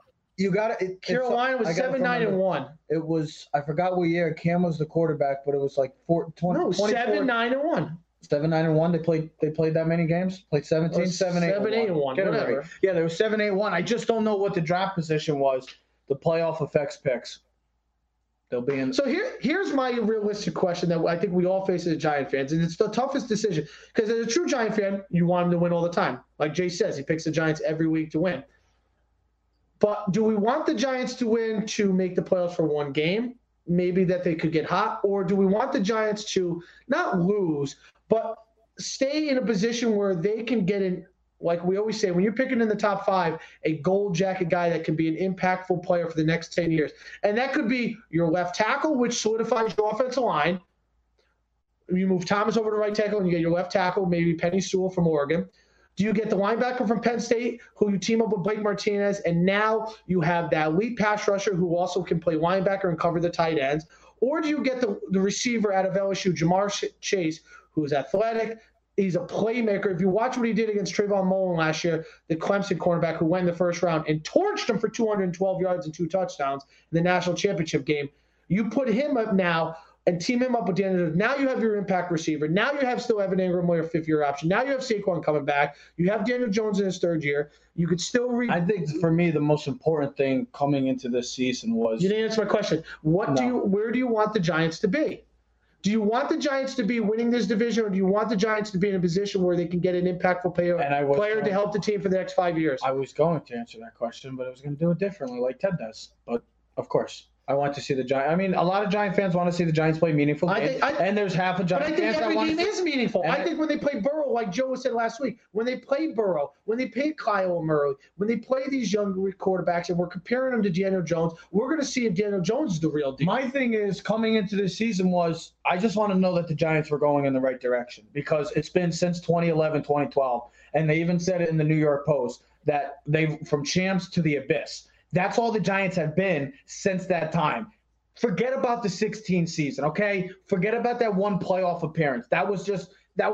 [0.43, 1.01] You got it.
[1.03, 2.67] Carolina was seven nine and one.
[2.89, 6.33] It was I forgot what year Cam was the quarterback, but it was like four,
[6.37, 7.99] 20, No, 24 seven nine and one.
[8.23, 8.93] seven, nine and one.
[8.93, 10.41] They played they played that many games.
[10.51, 12.59] Played 17, 7, 8, seven, eight, and one, Get it whatever.
[12.59, 12.67] right.
[12.83, 13.73] Yeah, there was seven, eight, one.
[13.73, 15.67] I just don't know what the draft position was.
[16.09, 17.41] The playoff effects picks.
[18.51, 18.93] They'll be in.
[18.93, 22.53] So here, here's my realistic question that I think we all face as Giant fans,
[22.53, 25.59] and it's the toughest decision because as a true Giant fan, you want them to
[25.59, 26.21] win all the time.
[26.39, 28.45] Like Jay says, he picks the Giants every week to win.
[29.83, 33.35] But do we want the Giants to win to make the playoffs for one game?
[33.67, 37.75] Maybe that they could get hot, or do we want the Giants to not lose,
[38.09, 38.37] but
[38.79, 41.05] stay in a position where they can get in?
[41.41, 44.71] Like we always say, when you're picking in the top five, a gold jacket guy
[44.71, 46.93] that can be an impactful player for the next 10 years.
[47.25, 50.61] And that could be your left tackle, which solidifies your offensive line.
[51.89, 54.63] You move Thomas over to right tackle and you get your left tackle, maybe Penei
[54.63, 55.49] Sewell from Oregon.
[55.97, 59.21] Do you get the linebacker from Penn State, who you team up with Blake Martinez,
[59.21, 63.21] and now you have that elite pass rusher who also can play linebacker and cover
[63.21, 63.87] the tight ends?
[64.21, 67.41] Or do you get the, the receiver out of LSU, Ja'Marr Chase,
[67.73, 68.59] who's athletic?
[68.97, 69.93] He's a playmaker.
[69.95, 73.25] If you watch what he did against Trayvon Mullen last year, the Clemson cornerback who
[73.25, 77.03] went the first round and torched him for 212 yards and two touchdowns in the
[77.03, 78.09] national championship game,
[78.49, 79.77] you put him up now
[80.07, 81.17] and team him up with Daniel Jones.
[81.17, 82.49] Now you have your impact receiver.
[82.49, 84.49] Now you have still Evan Engram, your fifth year option.
[84.49, 85.77] Now you have Saquon coming back.
[85.97, 87.53] You have Daniel Jones in his third year.
[87.75, 88.51] You could still read.
[88.51, 92.25] I think for me the most important thing coming into this season was You didn't
[92.25, 92.83] answer my question.
[93.03, 93.59] What do you?
[93.59, 95.25] Where do you want the Giants to be?
[95.83, 98.37] Do you want the Giants to be winning this division, or do you want the
[98.37, 101.03] Giants to be in a position where they can get an impactful player, And I
[101.03, 102.81] was player to help the team for the next five years?
[102.85, 105.41] I was going to answer that question, but I was going to do it differently,
[105.41, 106.11] like Ted does.
[106.25, 106.45] But
[106.77, 108.31] of course, I want to see the Giants.
[108.33, 110.61] I mean, a lot of Giant fans want to see the Giants play meaningful I
[110.61, 111.85] games, think- I- and there's half a giant.
[111.87, 112.63] But I think every game see.
[112.63, 113.25] is meaningful.
[113.25, 116.13] I I- think when they play Burrow, like Joe said last week, when they play
[116.13, 120.53] Burrow, when they play Kyle Murray, when they play these young quarterbacks, and we're comparing
[120.53, 123.27] them to Daniel Jones, we're going to see if Daniel Jones is the real deal.
[123.27, 126.55] My thing is coming into this season was I just want to know that the
[126.55, 131.01] Giants were going in the right direction because it's been since 2011, 2012, and they
[131.01, 134.87] even said it in the New York Post that they from champs to the abyss.
[135.13, 137.69] That's all the Giants have been since that time.
[138.17, 140.31] Forget about the 16 season, okay?
[140.47, 142.27] Forget about that one playoff appearance.
[142.31, 143.33] That was just that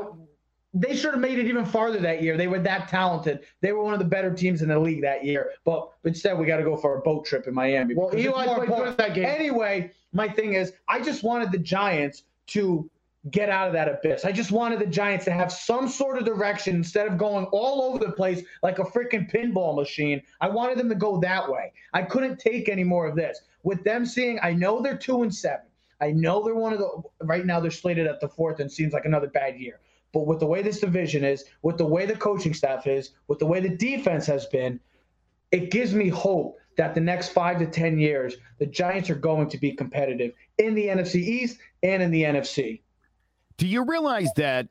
[0.73, 2.37] they should have made it even farther that year.
[2.37, 3.41] They were that talented.
[3.61, 5.51] They were one of the better teams in the league that year.
[5.65, 7.95] But instead, we got to go for a boat trip in Miami.
[7.95, 9.25] well, Eli played that game.
[9.25, 12.89] Anyway, my thing is, I just wanted the Giants to
[13.31, 14.25] get out of that abyss.
[14.25, 17.81] I just wanted the Giants to have some sort of direction instead of going all
[17.83, 20.21] over the place like a freaking pinball machine.
[20.41, 21.73] I wanted them to go that way.
[21.93, 23.41] I couldn't take any more of this.
[23.63, 25.65] With them seeing, I know they're two and seven.
[26.01, 28.93] I know they're one of the right now they're slated at the fourth and seems
[28.93, 29.79] like another bad year.
[30.13, 33.39] But with the way this division is, with the way the coaching staff is, with
[33.39, 34.79] the way the defense has been,
[35.51, 39.49] it gives me hope that the next five to 10 years, the Giants are going
[39.49, 42.81] to be competitive in the NFC East and in the NFC.
[43.59, 44.67] Do you realize that?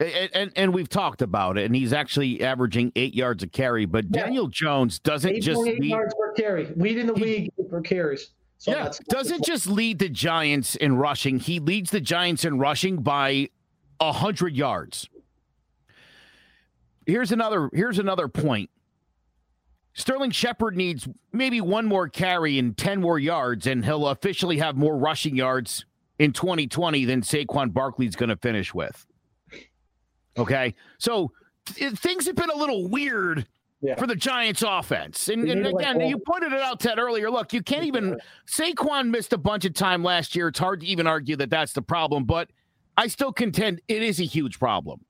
[0.00, 3.84] And, and and we've talked about it, and he's actually averaging eight yards a carry.
[3.84, 4.24] But Yeah.
[4.24, 8.30] Daniel Jones doesn't just 8.8 lead, yards per carry, leading the He- league for carries.
[8.58, 11.38] So yeah, that's- doesn't just lead the Giants in rushing.
[11.38, 13.50] He leads the Giants in rushing by
[14.00, 15.08] a hundred yards.
[17.06, 17.68] Here's another.
[17.72, 18.70] Here's another point.
[19.94, 24.76] Sterling Shepard needs maybe one more carry and ten more yards, and he'll officially have
[24.76, 25.84] more rushing yards
[26.18, 29.06] in 2020 than Saquon Barkley's going to finish with.
[30.38, 31.30] Okay, so
[31.66, 33.46] th- things have been a little weird
[33.82, 33.96] Yeah.
[33.96, 35.28] for the Giants offense.
[35.28, 36.06] And, and need to let again, go.
[36.08, 37.30] you pointed it out, Ted, earlier.
[37.30, 40.48] Look, you can't even, Saquon missed a bunch of time last year.
[40.48, 42.48] It's hard to even argue that that's the problem, but
[42.96, 45.00] I still contend it is a huge problem.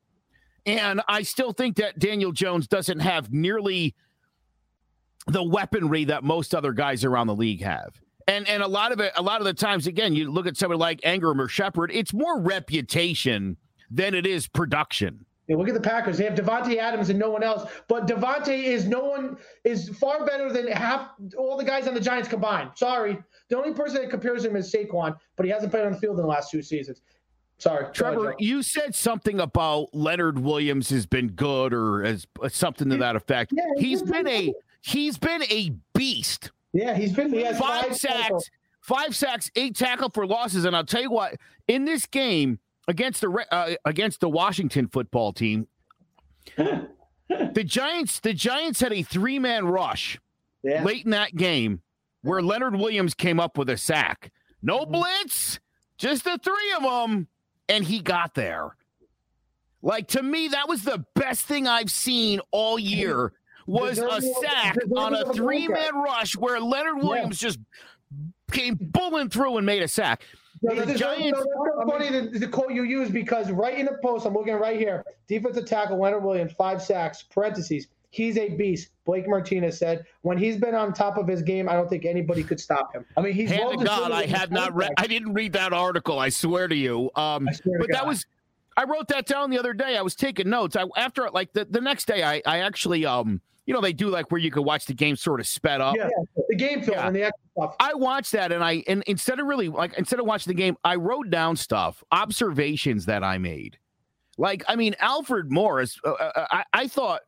[0.67, 3.95] And I still think that Daniel Jones doesn't have nearly
[5.27, 8.01] the weaponry that most other guys around the league have.
[8.29, 10.57] And and a lot of it, a lot of the times, again, you look at
[10.57, 13.57] somebody like Engram or Shepard, it's more reputation
[13.91, 15.25] than it is production.
[15.49, 16.19] Yeah, look at the Packers.
[16.19, 17.71] They have Davante Adams and no one else.
[17.89, 22.01] But Davante is no one is far better than half all the guys on the
[22.01, 22.71] Giants combined.
[22.77, 23.19] Sorry.
[23.49, 26.17] The only person that compares him is Saquon, but he hasn't played on the field
[26.17, 27.03] in the last two seasons.
[27.59, 27.81] Sorry.
[27.81, 32.89] Go ahead, Trevor, you said something about Leonard Williams has been good or as something
[32.91, 33.53] to that effect.
[33.55, 36.51] Yeah, he's he's been been a he's been a beast.
[36.73, 38.51] Yeah, he's been he has Five five sacks,
[38.81, 40.65] five sacks, eight tackle for losses.
[40.65, 41.37] And I'll tell you what,
[41.69, 42.59] in this game,
[42.89, 45.69] against the uh, against the Washington football team.
[46.57, 50.19] the Giants the Giants had a three man rush
[50.63, 50.83] yeah.
[50.83, 51.83] late in that game
[52.23, 54.33] where Leonard Williams came up with a sack.
[54.63, 54.93] No mm-hmm.
[54.93, 55.61] blitz,
[55.99, 57.29] just the three of them,
[57.69, 58.77] and he got there.
[59.83, 63.33] Like to me, that was the best thing I've seen all year.
[63.67, 67.49] Was a sack on a three man rush where Leonard Williams yeah.
[67.49, 67.61] just
[68.51, 70.23] came bulling through and made a sack.
[70.63, 71.41] No, the Giants.
[71.41, 74.79] so funny the, the quote you use because right in the post, I'm looking right
[74.79, 75.05] here.
[75.27, 77.89] Defensive tackle Leonard Williams, five sacks, parentheses.
[78.11, 78.91] He's a beast.
[79.05, 82.45] Blake Martinez said when he's been on top of his game, I don't think anybody
[82.45, 83.05] could stop him.
[83.17, 84.93] I mean, he's hand to God, I have not read.
[84.99, 86.19] I didn't read that article.
[86.19, 87.11] I swear to you.
[87.17, 88.25] Um, but to that was.
[88.75, 89.99] I wrote that down the other day.
[89.99, 90.77] I was taking notes.
[90.77, 94.09] I after like the, the next day, I I actually um you know, they do
[94.09, 95.97] like where you could watch the game sort of sped up.
[95.97, 96.09] Yeah,
[96.49, 97.07] the game film yeah.
[97.07, 97.77] and the extra stuff.
[97.79, 100.77] I watched that and I and instead of really like instead of watching the game,
[100.85, 103.79] I wrote down stuff, observations that I made.
[104.39, 107.21] Like, I mean, Alfred Morris, uh, uh, uh I, I thought,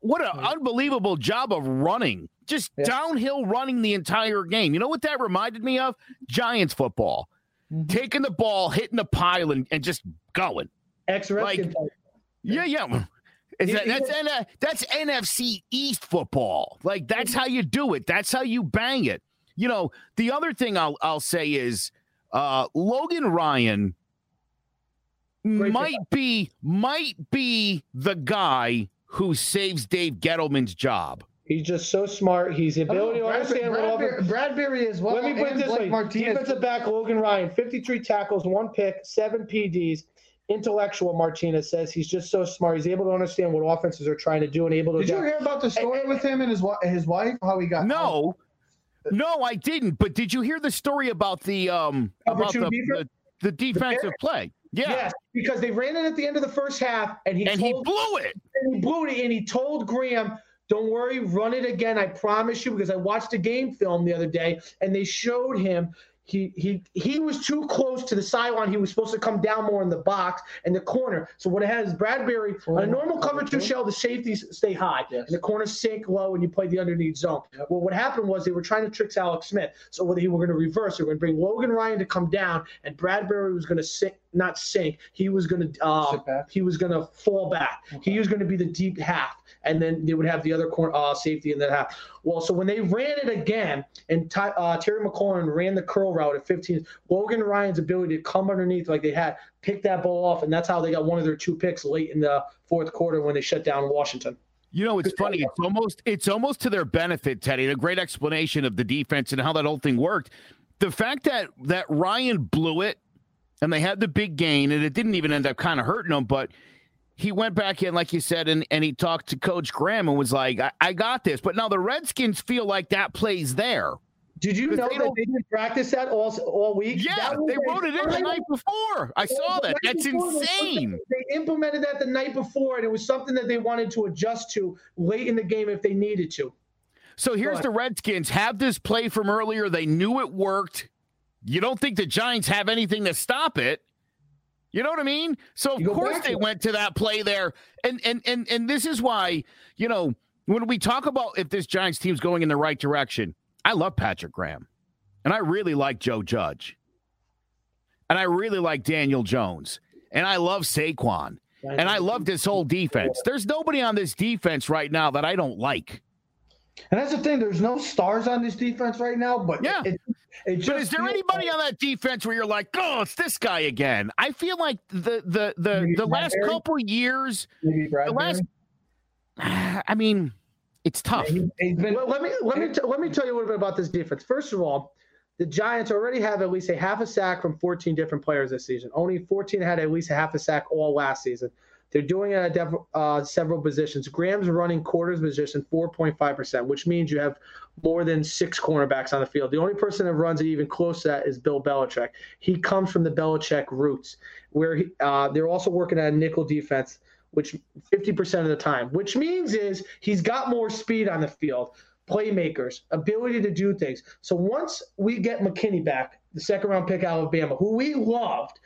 [0.00, 2.84] what an unbelievable job of running, just yeah.
[2.84, 4.74] downhill running the entire game.
[4.74, 5.94] You know what that reminded me of?
[6.28, 7.28] Giants football,
[7.72, 7.86] mm-hmm.
[7.86, 10.02] taking the ball, hitting the pile, and, and just
[10.32, 10.68] going.
[11.08, 11.72] X like,
[12.42, 13.04] yeah, yeah.
[13.66, 16.78] That, that's N- that's NFC East football.
[16.82, 18.06] Like that's how you do it.
[18.06, 19.22] That's how you bang it.
[19.56, 21.92] You know, the other thing I'll I'll say is
[22.32, 23.94] uh, Logan Ryan
[25.44, 31.24] Great might be might be the guy who saves Dave Gettleman's job.
[31.44, 32.54] He's just so smart.
[32.54, 35.16] He's the ability oh, to understand Bradberry, what Bradberry is well.
[35.16, 36.28] Let me put it this Blake way: Martinez.
[36.38, 40.04] defensive back Logan Ryan, 53 tackles, one pick, seven PDs
[40.48, 42.76] intellectual Martinez says he's just so smart.
[42.76, 44.98] He's able to understand what offenses are trying to do and able to.
[45.00, 45.14] Did do.
[45.14, 47.34] you hear about the story and, with him and his his wife?
[47.42, 47.86] How he got?
[47.86, 48.36] No,
[49.06, 49.12] out?
[49.12, 49.98] no, I didn't.
[49.98, 53.08] But did you hear the story about the um about the, the,
[53.40, 54.52] the defensive the play?
[54.72, 54.90] Yeah.
[54.90, 57.60] Yes, because they ran it at the end of the first half, and he and
[57.60, 58.34] told, he blew it.
[58.62, 60.38] And he blew it, and he told Graham.
[60.68, 61.98] Don't worry, run it again.
[61.98, 65.58] I promise you, because I watched a game film the other day and they showed
[65.58, 65.92] him
[66.24, 68.70] he he he was too close to the sideline.
[68.70, 71.28] He was supposed to come down more in the box and the corner.
[71.36, 74.44] So what it has is Bradberry oh, on a normal cover two shell, the safeties
[74.50, 75.26] stay high yes.
[75.26, 77.42] and the corners sink low and you play the underneath zone.
[77.56, 77.66] Yep.
[77.70, 79.72] Well, what happened was they were trying to trick Alex Smith.
[79.90, 82.06] So whether he were going to reverse, they were going to bring Logan Ryan to
[82.06, 84.98] come down and Bradberry was going to sink, not sink.
[85.12, 87.82] He was going to uh, he was going to fall back.
[87.92, 88.12] Okay.
[88.12, 90.68] He was going to be the deep half and then they would have the other
[90.68, 91.98] corner uh, safety in that half.
[92.22, 96.12] Well, so when they ran it again, and Ty, uh, Terry McLaurin ran the curl
[96.12, 100.24] route at 15, Logan Ryan's ability to come underneath like they had, pick that ball
[100.24, 102.92] off, and that's how they got one of their two picks late in the fourth
[102.92, 104.36] quarter when they shut down Washington.
[104.72, 105.42] You know, it's funny.
[105.42, 107.66] It's almost it's almost to their benefit, Teddy.
[107.66, 110.30] A great explanation of the defense and how that whole thing worked.
[110.78, 112.98] The fact that that Ryan blew it,
[113.60, 116.10] and they had the big gain, and it didn't even end up kind of hurting
[116.10, 116.50] them, but
[117.22, 120.18] he went back in, like you said, and, and he talked to Coach Graham and
[120.18, 121.40] was like, I, I got this.
[121.40, 123.94] But now the Redskins feel like that plays there.
[124.40, 127.04] Did you know they that they didn't practice that all all week?
[127.04, 129.12] Yeah, they wrote it in the night before.
[129.16, 129.76] I saw that.
[129.84, 130.98] That's insane.
[131.10, 134.50] They implemented that the night before, and it was something that they wanted to adjust
[134.54, 136.52] to late in the game if they needed to.
[137.14, 139.68] So here's the Redskins have this play from earlier.
[139.68, 140.88] They knew it worked.
[141.44, 143.82] You don't think the Giants have anything to stop it?
[144.72, 145.36] You know what I mean?
[145.54, 147.52] So of course they went to that play there.
[147.84, 149.44] And and and and this is why,
[149.76, 150.14] you know,
[150.46, 153.96] when we talk about if this Giants team's going in the right direction, I love
[153.96, 154.66] Patrick Graham.
[155.24, 156.76] And I really like Joe Judge.
[158.10, 159.78] And I really like Daniel Jones.
[160.10, 161.38] And I love Saquon.
[161.64, 163.20] And I love this whole defense.
[163.24, 166.02] There's nobody on this defense right now that I don't like.
[166.90, 167.38] And that's the thing.
[167.38, 169.82] There's no stars on this defense right now, but yeah.
[170.46, 173.14] It, it but is there anybody like, on that defense where you're like, oh, it's
[173.14, 174.10] this guy again?
[174.18, 176.48] I feel like the the the the last Barry?
[176.48, 178.42] couple years, the last.
[179.38, 180.32] I mean,
[180.84, 181.28] it's tough.
[181.28, 181.50] Been,
[181.94, 183.88] well, let me let me t- let me tell you a little bit about this
[183.88, 184.24] defense.
[184.24, 184.94] First of all,
[185.38, 188.66] the Giants already have at least a half a sack from 14 different players this
[188.66, 188.90] season.
[188.94, 191.50] Only 14 had at least a half a sack all last season.
[191.92, 194.08] They're doing it at dev- uh, several positions.
[194.08, 197.36] Graham's running quarters position 4.5%, which means you have
[197.82, 199.50] more than six cornerbacks on the field.
[199.50, 202.08] The only person that runs it even close to that is Bill Belichick.
[202.40, 204.16] He comes from the Belichick roots,
[204.50, 206.98] where he, uh, they're also working at a nickel defense,
[207.32, 207.56] which
[207.92, 211.76] 50% of the time, which means is he's got more speed on the field,
[212.08, 214.02] playmakers, ability to do things.
[214.20, 218.60] So once we get McKinney back, the second round pick Alabama, who we loved,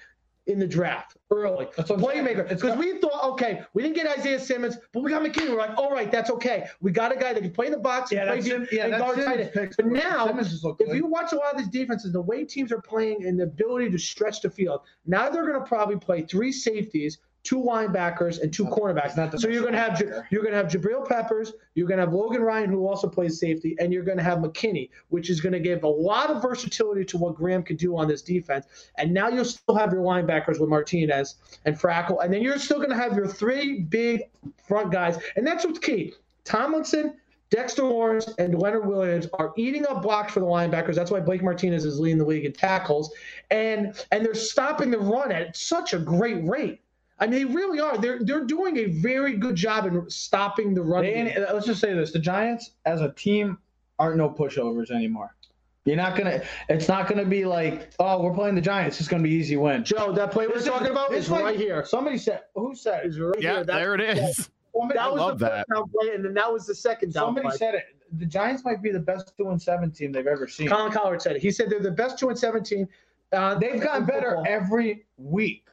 [0.46, 1.66] in the draft early.
[1.76, 2.48] That's Playmaker.
[2.48, 5.50] Because we thought, okay, we didn't get Isaiah Simmons, but we got McKinney.
[5.50, 6.68] We're like, all right, that's okay.
[6.80, 8.86] We got a guy that can play in the box Yeah, and play deep yeah,
[8.86, 9.74] and guard tight end.
[9.76, 12.44] But now, Simmons has looked if you watch a lot of these defenses, the way
[12.44, 15.96] teams are playing and the ability to stretch the field, now they're going to probably
[15.96, 19.16] play three safeties, two linebackers, and two Not- cornerbacks.
[19.16, 22.04] not So you're going to have you're going to have Jabril Peppers, you're going to
[22.04, 25.40] have Logan Ryan, who also plays safety, and you're going to have McKinney, which is
[25.40, 28.66] going to give a lot of versatility to what Graham could do on this defense.
[28.98, 32.78] And now you'll still have your linebackers with Martinez and Fackrell, and then you're still
[32.78, 34.22] going to have your three big
[34.66, 36.14] front guys, and that's what's key.
[36.44, 37.14] Tomlinson.
[37.48, 40.96] Dexter Lawrence and Leonard Williams are eating up blocks for the linebackers.
[40.96, 43.12] That's why Blake Martinez is leading the league in tackles,
[43.52, 46.80] and and they're stopping the run at such a great rate.
[47.18, 47.96] I mean, they really are.
[47.96, 51.02] They're they're doing a very good job in stopping the run.
[51.04, 51.32] They game.
[51.52, 53.58] let's just say this: the Giants, as a team,
[53.98, 55.34] aren't no pushovers anymore.
[55.86, 56.42] You're not gonna.
[56.68, 58.98] It's not gonna be like, oh, we're playing the Giants.
[59.00, 59.84] It's gonna be easy win.
[59.84, 61.84] Joe, that play we're talking about is might- right here.
[61.86, 63.08] Somebody said, who said it?
[63.10, 63.64] Is right Yeah, here.
[63.64, 64.50] That, there it is.
[64.74, 65.66] Somebody, That was love the that.
[65.72, 67.56] down play, and then that was the second down somebody play.
[67.56, 67.84] said it.
[68.18, 70.68] The Giants might be the best two and seven team they've ever seen.
[70.68, 71.40] Colin Cowherd said it.
[71.42, 72.86] He said they're the best two and seventeen.
[73.32, 74.44] Uh, They've gotten better football.
[74.46, 75.64] every week.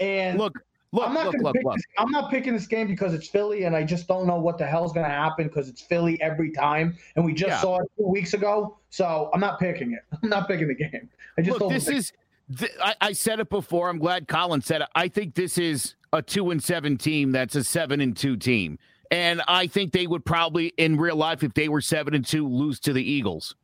[0.00, 0.58] And Look,
[0.92, 1.74] look, I'm not look, look, look.
[1.76, 4.58] This, I'm not picking this game because it's Philly, and I just don't know what
[4.58, 7.60] the hell's gonna happen because it's Philly every time, and we just Yeah.
[7.60, 8.78] saw it two weeks ago.
[8.90, 10.00] So I'm not picking it.
[10.22, 11.08] I'm not picking the game.
[11.38, 12.12] I just Look, don't this is.
[12.58, 13.88] Th- I, I said it before.
[13.88, 14.88] I'm glad Colin said it.
[14.94, 17.32] I think this is a two and seven team.
[17.32, 18.78] That's a seven and two team,
[19.10, 22.46] and I think they would probably, in real life, if they were seven and two,
[22.46, 23.54] lose to the Eagles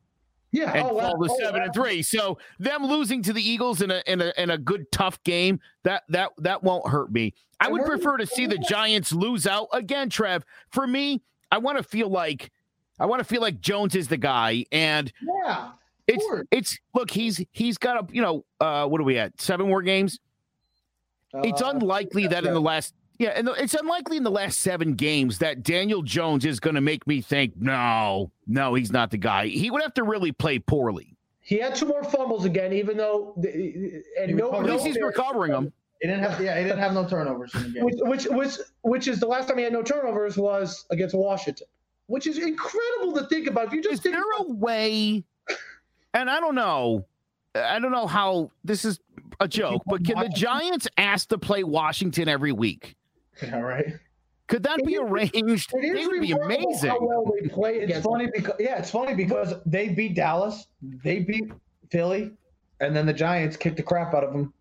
[0.53, 0.73] Yeah.
[0.73, 1.11] and oh, wow.
[1.13, 1.65] fall to Oh, seven wow.
[1.67, 2.03] and three.
[2.03, 5.61] So them losing to the Eagles in a in a in a good tough game
[5.85, 7.35] that that that won't hurt me.
[7.61, 10.45] I And would prefer to see the Giants lose out again, Trev.
[10.73, 11.23] For me,
[11.53, 12.51] I want to feel like
[12.99, 15.13] I want to feel like Jones is the guy, and
[15.45, 15.71] yeah.
[16.07, 16.47] it's course.
[16.51, 19.83] it's look he's he's got a you know uh what are we at seven more
[19.83, 20.19] games.
[21.45, 24.95] It's Uh, unlikely that in the last yeah, and it's unlikely in the last seven
[24.95, 29.19] games that Daniel Jones is going to make me think no, no, he's not the
[29.19, 29.47] guy.
[29.47, 31.19] He would have to really play poorly.
[31.43, 35.53] He had two more fumbles again, even though and He no, At least he's recovering
[35.53, 35.71] them.
[36.01, 36.41] He didn't have.
[36.41, 37.85] Yeah, he didn't have no turnovers in the game.
[37.85, 41.67] which, which which which is the last time he had no turnovers was against Washington,
[42.07, 43.67] which is incredible to think about.
[43.67, 45.25] If you Is just think there a way?
[46.15, 47.05] And I don't know.
[47.55, 48.99] I don't know how this is
[49.41, 52.97] a joke, but can the Giants ask to play Washington every week?
[53.47, 53.87] Yeah, right.
[54.49, 55.71] Could that It be is- arranged?
[55.75, 56.91] it would be amazing.
[56.91, 60.67] How well they play It's against funny because yeah, it's funny because they beat Dallas,
[61.05, 61.53] they beat
[61.91, 62.33] Philly,
[62.81, 64.53] and then the Giants kicked the crap out of them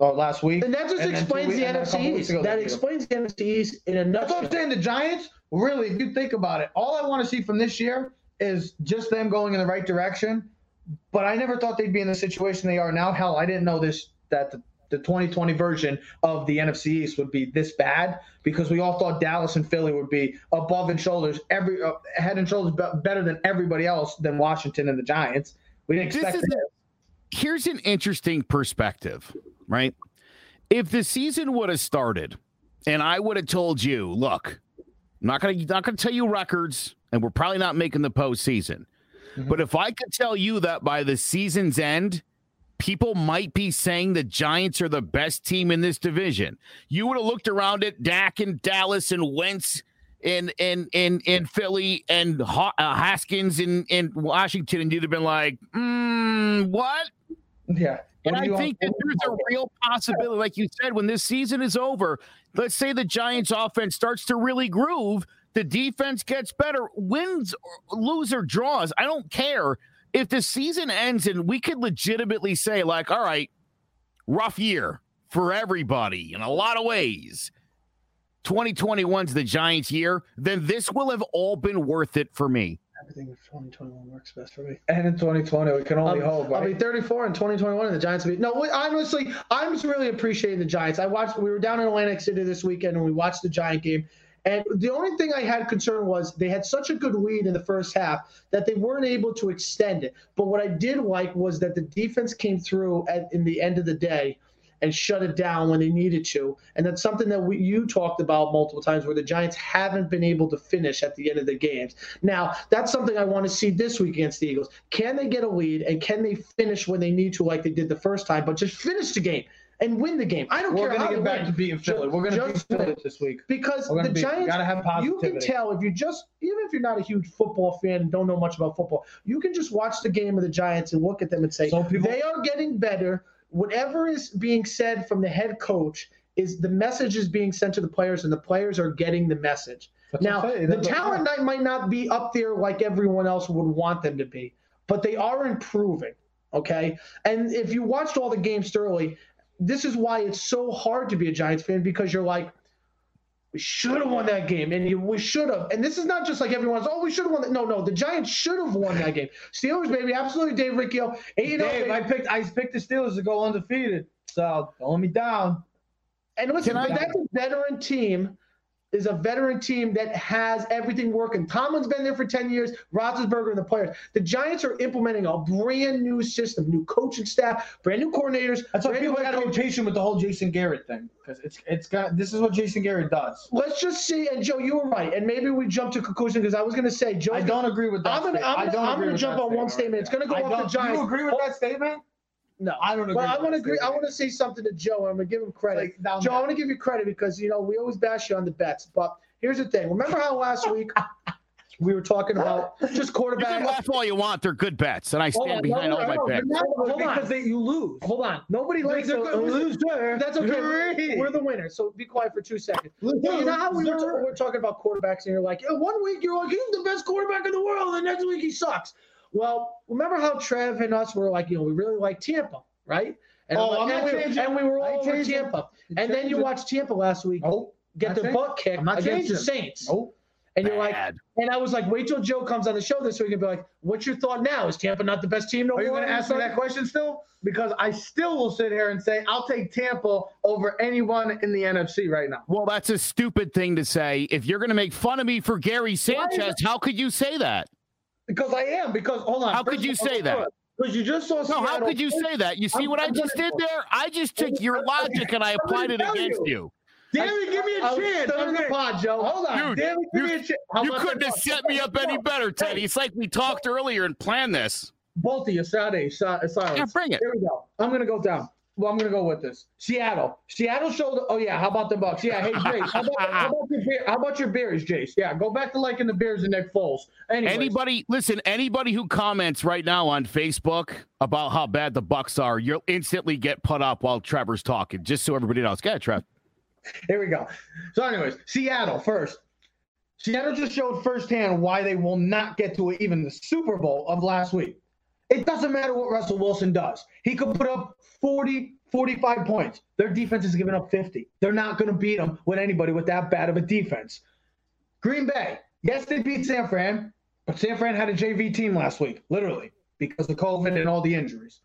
[0.00, 0.64] uh, last week.
[0.64, 2.42] And that just And explains the we- and then a NFC East.
[2.42, 4.50] That explains the NFC East in a That's what I'm nutshell.
[4.60, 4.68] saying.
[4.70, 7.78] The Giants, really, if you think about it, all I want to see from this
[7.78, 10.48] year is just them going in the right direction.
[11.12, 13.12] But I never thought they'd be in the situation they are now.
[13.12, 17.30] Hell, I didn't know this that the, the 2020 version of the NFC East would
[17.30, 21.40] be this bad because we all thought Dallas and Philly would be above and shoulders,
[21.50, 25.54] every uh, head and shoulders be- better than everybody else than Washington and the Giants.
[25.86, 26.66] We didn't This expect that.
[27.30, 29.34] here's an interesting perspective,
[29.66, 29.94] right?
[30.70, 32.36] If the season would have started
[32.86, 36.94] and I would have told you, look, I'm not gonna not gonna tell you records,
[37.12, 38.86] and we're probably not making the postseason.
[39.36, 39.48] Mhm.
[39.48, 42.22] But if I could tell you that by the season's end,
[42.78, 46.56] people might be saying the Giants are the best team in this division,
[46.88, 49.82] you would have looked around at Dak and Dallas and Wentz
[50.20, 55.10] in in in in Philly and Ho- uh, Haskins in in Washington, and you'd have
[55.10, 57.10] been like, mm, what?
[57.68, 57.98] Yeah.
[58.24, 61.76] And I think that there's a real possibility, like you said, when this season is
[61.76, 62.18] over,
[62.56, 65.24] let's say the Giants offense starts to really groove,
[65.54, 67.54] the defense gets better, wins,
[67.90, 68.92] lose or draws.
[68.98, 69.78] I don't care.
[70.12, 73.50] If the season ends and we could legitimately say, like, all right,
[74.26, 77.52] rough year for everybody in a lot of ways.
[78.44, 82.80] 2021's the Giants year, then this will have all been worth it for me.
[83.02, 84.78] Everything in 2021 works best for me.
[84.88, 86.52] And in 2020, we can only I'll, hope.
[86.52, 88.38] I'll be 34 in 2021, and the Giants will be.
[88.38, 90.98] No, wait, honestly, I'm just really appreciating the Giants.
[90.98, 91.38] I watched.
[91.38, 94.08] We were down in Atlantic City this weekend, and we watched the Giant game.
[94.48, 97.52] And the only thing I had concern was they had such a good lead in
[97.52, 100.14] the first half that they weren't able to extend it.
[100.36, 103.76] But what I did like was that the defense came through at in the end
[103.76, 104.38] of the day
[104.80, 106.56] and shut it down when they needed to.
[106.76, 110.24] And that's something that we, you talked about multiple times where the Giants haven't been
[110.24, 111.96] able to finish at the end of the games.
[112.22, 114.70] Now, that's something I want to see this week against the Eagles.
[114.88, 117.70] Can they get a lead and can they finish when they need to, like they
[117.70, 119.44] did the first time, but just finish the game
[119.80, 120.46] and win the game?
[120.50, 122.08] I don't We're care how going to get back to beating Philly.
[122.08, 123.40] We're going to Just- Philly this week.
[123.48, 126.82] because the be, Giants gotta have you can tell if you just even if you're
[126.82, 129.96] not a huge football fan and don't know much about football, you can just watch
[130.02, 132.40] the game of the Giants and look at them and say So people- they are
[132.42, 137.52] getting better whatever is being said from the head coach is the message is being
[137.52, 139.90] sent to the players, and the players are getting the message.
[140.20, 140.70] Now, what I'm saying.
[140.70, 144.24] the talent night might not be up there like everyone else would want them to
[144.24, 144.54] be,
[144.86, 146.12] but they are improving.
[146.54, 146.96] Okay.
[147.24, 149.18] And if you watched all the games thoroughly,
[149.58, 152.52] this is why it's so hard to be a Giants fan because you're like,
[153.52, 155.70] we should have won that game, and you, we should have.
[155.70, 156.86] And this is not just like everyone's.
[156.88, 157.40] Oh, we should have won.
[157.42, 157.50] That.
[157.50, 159.28] No, no, the Giants should have won that game.
[159.52, 160.54] Steelers, baby, absolutely.
[160.54, 164.06] Dave Riccio, eight and Dave, I picked I picked the Steelers to go undefeated.
[164.26, 165.62] So don't let me down.
[166.36, 168.36] And listen, Can I- that's a veteran team.
[168.90, 171.46] Is a veteran team that has everything working.
[171.46, 173.94] Tomlin's been there for 10 years, Roethlisberger and the players.
[174.14, 178.62] The Giants are implementing a brand new system, new coaching staff, brand new coordinators.
[178.72, 181.58] That's why people got to be patient with the whole Jason Garrett thing because it's
[181.66, 183.46] it's got this is what Jason Garrett does.
[183.52, 184.28] Let's just see.
[184.28, 185.12] And Joe, you were right.
[185.12, 187.66] And maybe we jump to conclusion because I was going to say, Joe, I don't
[187.66, 188.14] agree with that.
[188.14, 190.00] I'm gonna- I'm I don't I'm agree gonna with jump on one statement.
[190.00, 190.98] It's gonna go I off the Giants.
[190.98, 192.00] You agree with that statement?
[192.60, 193.14] No, I don't agree.
[193.16, 193.78] Well, I want to agree.
[193.78, 194.98] I want to say something to Joe.
[195.02, 195.94] and I'm going to give him credit.
[196.02, 198.36] Like, Joe, I want to give you credit because you know we always bash you
[198.36, 199.88] on the bets, but here's the thing.
[199.88, 200.90] Remember how last week
[201.80, 204.42] we were talking about just You can laugh all you want.
[204.42, 206.46] They're good bets, and I stand on, behind no, all no, my no, bets.
[206.46, 207.14] no, hold on.
[207.14, 207.98] because they, you lose.
[208.02, 208.42] Hold on.
[208.48, 210.18] Nobody likes They're a, loser.
[210.18, 210.60] That's okay.
[210.60, 211.68] We're, we're the winner.
[211.68, 212.92] So be quiet for two seconds.
[213.00, 214.06] You know how we were, Loser.
[214.06, 217.04] ta- we're talking about quarterbacks, and you're like, one week you're like, he's the best
[217.04, 218.94] quarterback in the world, and next week he sucks.
[219.32, 223.16] Well, remember how Trev and us were like, you know, we really like Tampa, right?
[223.48, 224.44] And, Oh, I'm I'm like- not and, we, changing.
[224.44, 225.34] and we were I all ain't over changing.
[225.34, 225.68] Tampa.
[225.96, 227.74] And then you watch Tampa last week Nope.
[227.96, 228.40] get Not their changing.
[228.40, 229.36] butt kicked I'm not against the.
[229.38, 229.88] Saints.
[229.88, 230.14] Nope.
[230.56, 231.16] And you're like, Bad.
[231.36, 233.46] and I was like, wait till Joe comes on the show this week and be
[233.46, 234.66] like, what's your thought now?
[234.66, 235.98] Is Tampa not the best team no Are you more?
[235.98, 237.22] going to ask me that question still?
[237.44, 241.62] Because I still will sit here and say I'll take Tampa over anyone in the
[241.62, 242.42] NFC right now.
[242.48, 244.22] Well, that's a stupid thing to say.
[244.32, 247.38] If you're going to make fun of me for Gary Sanchez, how could you say
[247.38, 247.68] that?
[248.28, 248.92] Because I am.
[248.92, 249.52] Because hold on.
[249.52, 250.48] How could you say that?
[250.76, 251.42] Because you just saw.
[251.42, 252.58] No, how could you say that?
[252.58, 253.84] You see I'm- what I I'm just gonna- did there?
[253.90, 256.46] I just took your logic and I applied it against you.
[256.46, 256.72] you.
[257.14, 258.30] Damn give me a I chance.
[258.30, 259.22] stirring the pod, Joe.
[259.22, 259.58] Hold on.
[259.68, 260.52] Dude, Damn give you- me a chance.
[260.72, 262.84] How You couldn't have set me up any better, Teddy.
[262.84, 264.92] It's like we talked earlier and planned this.
[265.16, 266.52] Both of you, Saturday, si- silence.
[266.52, 267.20] Yeah, bring it.
[267.20, 267.64] Here we go.
[267.78, 268.48] I'm gonna go down.
[268.78, 269.66] Well, I'm gonna go with this.
[269.78, 270.38] Seattle.
[270.46, 271.18] Seattle showed.
[271.28, 271.58] Oh yeah.
[271.58, 272.22] How about the Bucks?
[272.22, 272.40] Yeah.
[272.40, 272.88] Hey Jace.
[272.92, 275.14] How about, how about your beer, How about your beers, Jace?
[275.16, 275.34] Yeah.
[275.34, 277.00] Go back to liking the beers and Nick Foles.
[277.28, 282.38] Anyways, Anybody, listen, anybody who comments right now on Facebook about how bad the Bucks
[282.38, 285.80] are, you'll instantly get put up while Trevor's talking, just so everybody knows.
[285.80, 286.22] Go ahead, Trev.
[287.08, 287.48] Here we go.
[287.94, 289.40] So, anyways, Seattle first.
[290.18, 294.22] Seattle just showed firsthand why they will not get to even the Super Bowl of
[294.22, 294.78] last week.
[295.30, 297.04] It doesn't matter what Russell Wilson does.
[297.22, 299.82] He could put up 40, 45 points.
[299.96, 301.28] Their defense is giving up 50.
[301.40, 304.20] They're not going to beat them with anybody with that bad of a defense.
[305.00, 305.58] Green Bay.
[305.82, 307.12] Yes, they beat San Fran,
[307.46, 311.00] but San Fran had a JV team last week, literally, because of COVID and all
[311.00, 311.60] the injuries.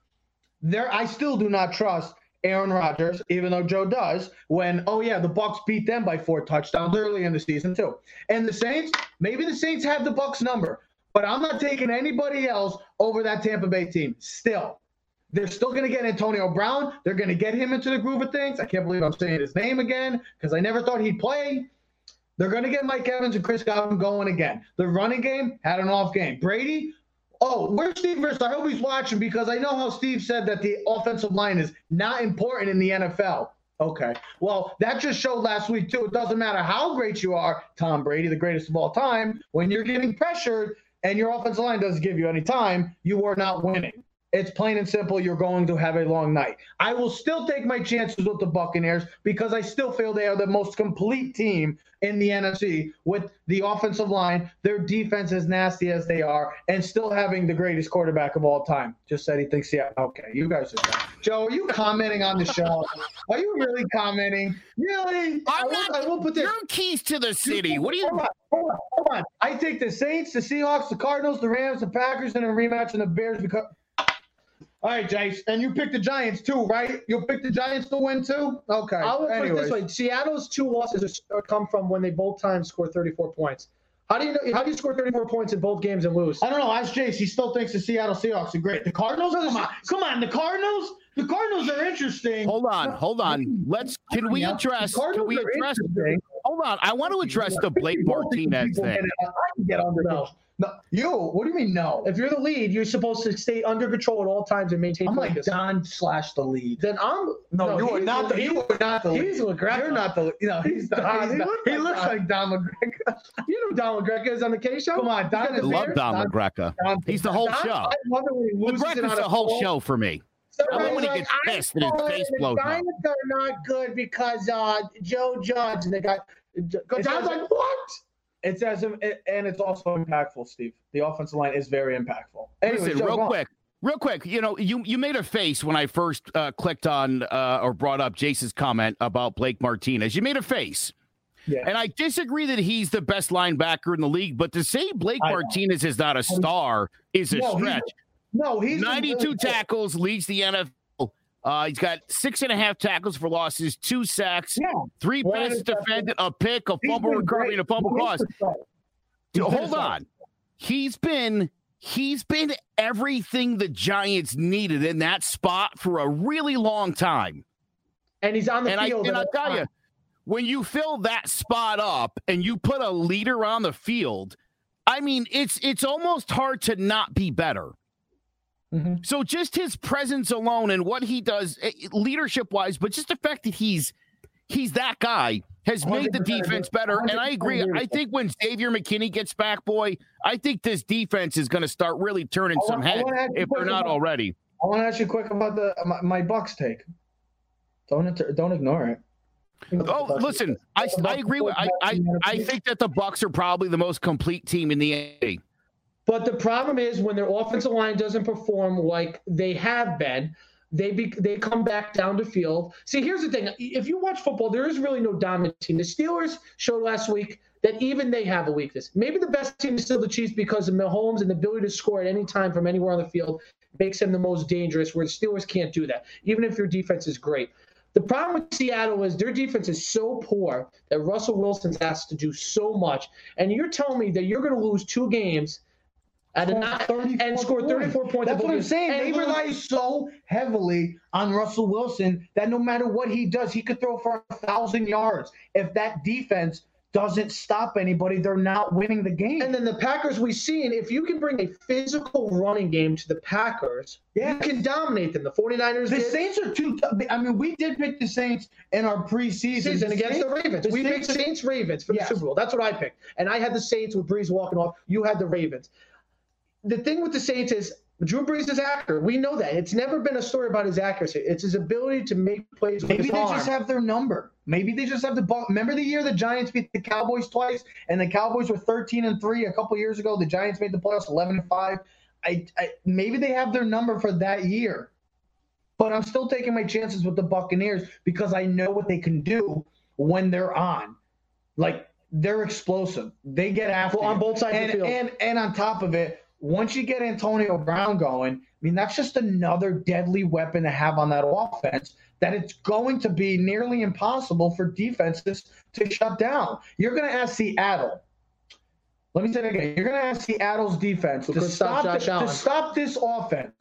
[0.61, 5.19] There, I still do not trust Aaron Rodgers, even though Joe does, when, oh yeah,
[5.19, 7.97] the Bucks beat them by four touchdowns early in the season too.
[8.29, 10.81] And the Saints, maybe the Saints have the Bucks number,
[11.13, 14.15] but I'm not taking anybody else over that Tampa Bay team.
[14.19, 14.79] Still.
[15.31, 16.93] They're still going to get Antonio Brown.
[17.03, 18.59] They're going to get him into the groove of things.
[18.59, 21.67] I can't believe I'm saying his name again because I never thought he'd play.
[22.37, 24.63] They're going to get Mike Evans and Chris Godwin going again.
[24.77, 26.39] The running game had an off game.
[26.39, 26.93] Brady,
[27.41, 28.39] oh, where's Steve Verse?
[28.41, 31.73] I hope he's watching because I know how Steve said that the offensive line is
[31.89, 33.49] not important in the NFL.
[33.79, 34.13] Okay.
[34.39, 36.05] Well, that just showed last week, too.
[36.05, 39.71] It doesn't matter how great you are, Tom Brady, the greatest of all time, when
[39.71, 43.63] you're getting pressured and your offensive line doesn't give you any time, you are not
[43.63, 44.02] winning.
[44.33, 45.19] It's plain and simple.
[45.19, 46.57] You're going to have a long night.
[46.79, 50.35] I will still take my chances with the Buccaneers because I still feel they are
[50.35, 55.91] the most complete team in the NFC with the offensive line, their defense as nasty
[55.91, 58.95] as they are, and still having the greatest quarterback of all time.
[59.07, 60.99] Just said he thinks, yeah, okay, you guys are done.
[61.21, 62.83] Joe, are you commenting on the show?
[63.29, 64.55] Are you really commenting?
[64.77, 65.43] Really?
[65.47, 65.95] I I'm will- not.
[65.95, 66.43] I will put this.
[66.43, 67.77] You're keys to the city.
[67.77, 68.07] What do you?
[68.09, 69.23] Hold on, hold on, hold on.
[69.41, 72.93] I take the Saints, the Seahawks, the Cardinals, the Rams, the Packers, and a rematch,
[72.93, 73.65] and the Bears because.
[74.83, 77.01] All right, Jace, and you pick the Giants too, right?
[77.07, 78.59] You'll pick the Giants to win too.
[78.69, 78.97] Okay.
[78.97, 79.61] I will put it Anyways.
[79.69, 83.31] this way: Seattle's two losses are, are come from when they both times score 34
[83.33, 83.69] points.
[84.09, 84.39] How do you know?
[84.53, 86.43] How do you score 34 points in both games and lose?
[86.43, 86.69] I don't know.
[86.71, 87.15] Ask Jace.
[87.15, 88.83] He still thinks the Seattle Seahawks are great.
[88.83, 89.33] The Cardinals?
[89.33, 90.19] Come on, come on.
[90.19, 90.91] The Cardinals.
[91.15, 92.45] The Cardinals are interesting.
[92.47, 93.63] Hold on, hold on.
[93.65, 93.95] Let's.
[94.11, 94.91] Can we Yeah, address?
[94.91, 95.77] the Cardinals Can we are address?
[95.79, 96.21] interesting.
[96.43, 96.77] Hold on.
[96.81, 98.97] I want to address the Blake Martinez People thing.
[99.21, 99.25] I
[99.55, 100.27] can get under No.
[100.59, 101.09] No, you.
[101.09, 102.03] What do you mean no?
[102.05, 105.07] If you're the lead, you're supposed to stay under control at all times and maintain
[105.07, 105.41] I'm like.
[105.41, 106.79] Don slash the lead.
[106.79, 108.35] then I'm No, you are not the.
[108.35, 109.23] he- You are not the lead.
[109.23, 109.79] he's LaGreca.
[109.79, 110.31] You're not the.
[110.39, 111.21] You know, he's the, Don.
[111.23, 111.47] He's He Don.
[111.47, 112.07] looks He like looks Don.
[112.07, 113.17] like Don McGregor.
[113.47, 114.95] You know Don McGregor is on the Kay show.
[114.97, 116.75] Come on, Don got is the I love Don Don- LaGreca.
[116.85, 117.71] Don- He's the whole Don- show.
[117.71, 120.21] I love when he loses it on the whole show for me.
[120.71, 122.65] I love when he gets pissed and his face the blows up.
[122.65, 126.19] Giants are not good because uh, Joe Judge and they got.
[126.55, 127.89] Because I was like, what?
[128.43, 130.73] It's as if, and it's also impactful, Steve.
[130.91, 132.47] The offensive line is very impactful.
[132.61, 133.47] Anyways, Listen, Joe, real quick,
[133.81, 134.25] real quick.
[134.25, 137.73] You know, you you made a face when I first uh, clicked on uh, or
[137.73, 140.15] brought up Jace's comment about Blake Martinez.
[140.15, 140.91] You made a face.
[141.45, 141.63] Yeah.
[141.67, 145.19] And I disagree that he's the best linebacker in the league, but to say Blake.
[145.21, 147.81] Martinez is not a star is a No, stretch.
[148.33, 150.71] No, he's 92 really tackles, leads the NFL.
[151.43, 154.71] Uh, he's got six and a half tackles for losses, two sacks, Yeah.
[155.01, 157.51] three One passes defended, a pick, a fumble recovery, great.
[157.53, 158.19] and a fumble He's cross.
[158.19, 158.55] been great.
[159.33, 160.05] He's been Hold on.
[160.57, 161.49] He's been
[161.79, 167.43] he's been everything the Giants needed in that spot for a really long time.
[168.21, 169.05] And he's on the And I field.
[169.07, 169.65] and I'll all tell you,
[170.23, 174.37] when you fill that spot up and you put a leader on the field,
[174.87, 177.71] I mean, it's it's almost hard to not be better.
[178.73, 179.05] Mhm.
[179.05, 181.59] So just his presence alone and what he does
[181.91, 183.93] leadership wise, but just the fact that he's
[184.49, 186.99] he's that guy has made the defense better.
[186.99, 187.63] And I agree.
[187.75, 189.95] I think when Xavier McKinney gets back, boy,
[190.25, 193.21] I think this defense is going to start really turning I some want- heads wanna
[193.21, 194.35] ask you if they're not about- already.
[194.61, 196.83] I want to ask you quick about the my, my Bucks take.
[197.89, 198.99] Don't don't ignore it.
[199.87, 203.69] Oh, listen, I, I agree with I, I I think that the Bucks are probably
[203.69, 204.91] the most complete team in the
[205.21, 205.39] NBA.
[206.05, 210.35] But the problem is when their offensive line doesn't perform like they have been,
[210.71, 212.73] they be, they come back down to field.
[212.85, 215.77] See, here's the thing: if you watch football, there is really no dominant team.
[215.77, 218.89] The Steelers showed last week that even they have a weakness.
[218.95, 221.69] Maybe the best team is still the Chiefs because of Mahomes and the ability to
[221.69, 223.41] score at any time from anywhere on the field
[223.79, 224.93] makes them the most dangerous.
[224.93, 227.51] Where the Steelers can't do that, even if your defense is great.
[227.93, 232.15] The problem with Seattle is their defense is so poor that Russell Wilson has to
[232.15, 233.07] do so much.
[233.37, 235.59] And you're telling me that you're going to lose two games
[236.35, 238.31] at a not, and scored 34 points.
[238.31, 238.89] That's what I'm saying.
[238.91, 243.53] They and lose- rely so heavily on Russell Wilson that no matter what he does,
[243.53, 245.31] he could throw for a thousand yards.
[245.53, 249.41] If that defense doesn't stop anybody, they're not winning the game.
[249.41, 253.07] And then the Packers, we've seen if you can bring a physical running game to
[253.07, 254.33] the Packers, Yeah.
[254.33, 255.23] you can dominate them.
[255.23, 256.93] The 49ers the did Saints are too tough.
[257.09, 260.65] I mean, we did pick the Saints in our preseason season against the Ravens.
[260.67, 262.35] the we picked Saints- Saints Ravens for the Super Bowl.
[262.35, 262.97] That's what I picked.
[263.17, 264.75] And I had the Saints with Brees walking off.
[264.87, 265.69] You had the Ravens.
[266.63, 267.73] The thing with the Saints is
[268.03, 269.03] Drew Brees is accurate.
[269.03, 269.53] We know that.
[269.53, 271.19] It's never been a story about his accuracy.
[271.19, 273.35] It's his ability to make plays Maybe they arm.
[273.35, 274.31] just have their number.
[274.45, 275.45] Maybe they just have the ball.
[275.47, 279.21] Remember the year the Giants beat the Cowboys twice, and the Cowboys were 13 and
[279.21, 280.17] three a couple years ago.
[280.17, 281.79] The Giants made the playoffs 11 and five.
[282.25, 284.91] I, I maybe they have their number for that year,
[285.77, 289.21] but I'm still taking my chances with the Buccaneers because I know what they can
[289.21, 289.65] do
[289.97, 290.95] when they're on.
[291.57, 293.11] Like they're explosive.
[293.23, 294.87] They get after Well, on both sides of the field.
[294.87, 298.97] and and on top of it, once you get Antonio Brown going, I mean that's
[298.97, 301.95] just another deadly weapon to have on that offense.
[302.19, 306.57] That it's going to be nearly impossible for defenses to shut down.
[306.77, 308.01] You're going to ask Seattle.
[309.13, 309.73] Let me say it again.
[309.77, 313.53] You're going to ask Seattle's defense to stop stop, the- to stop this offense.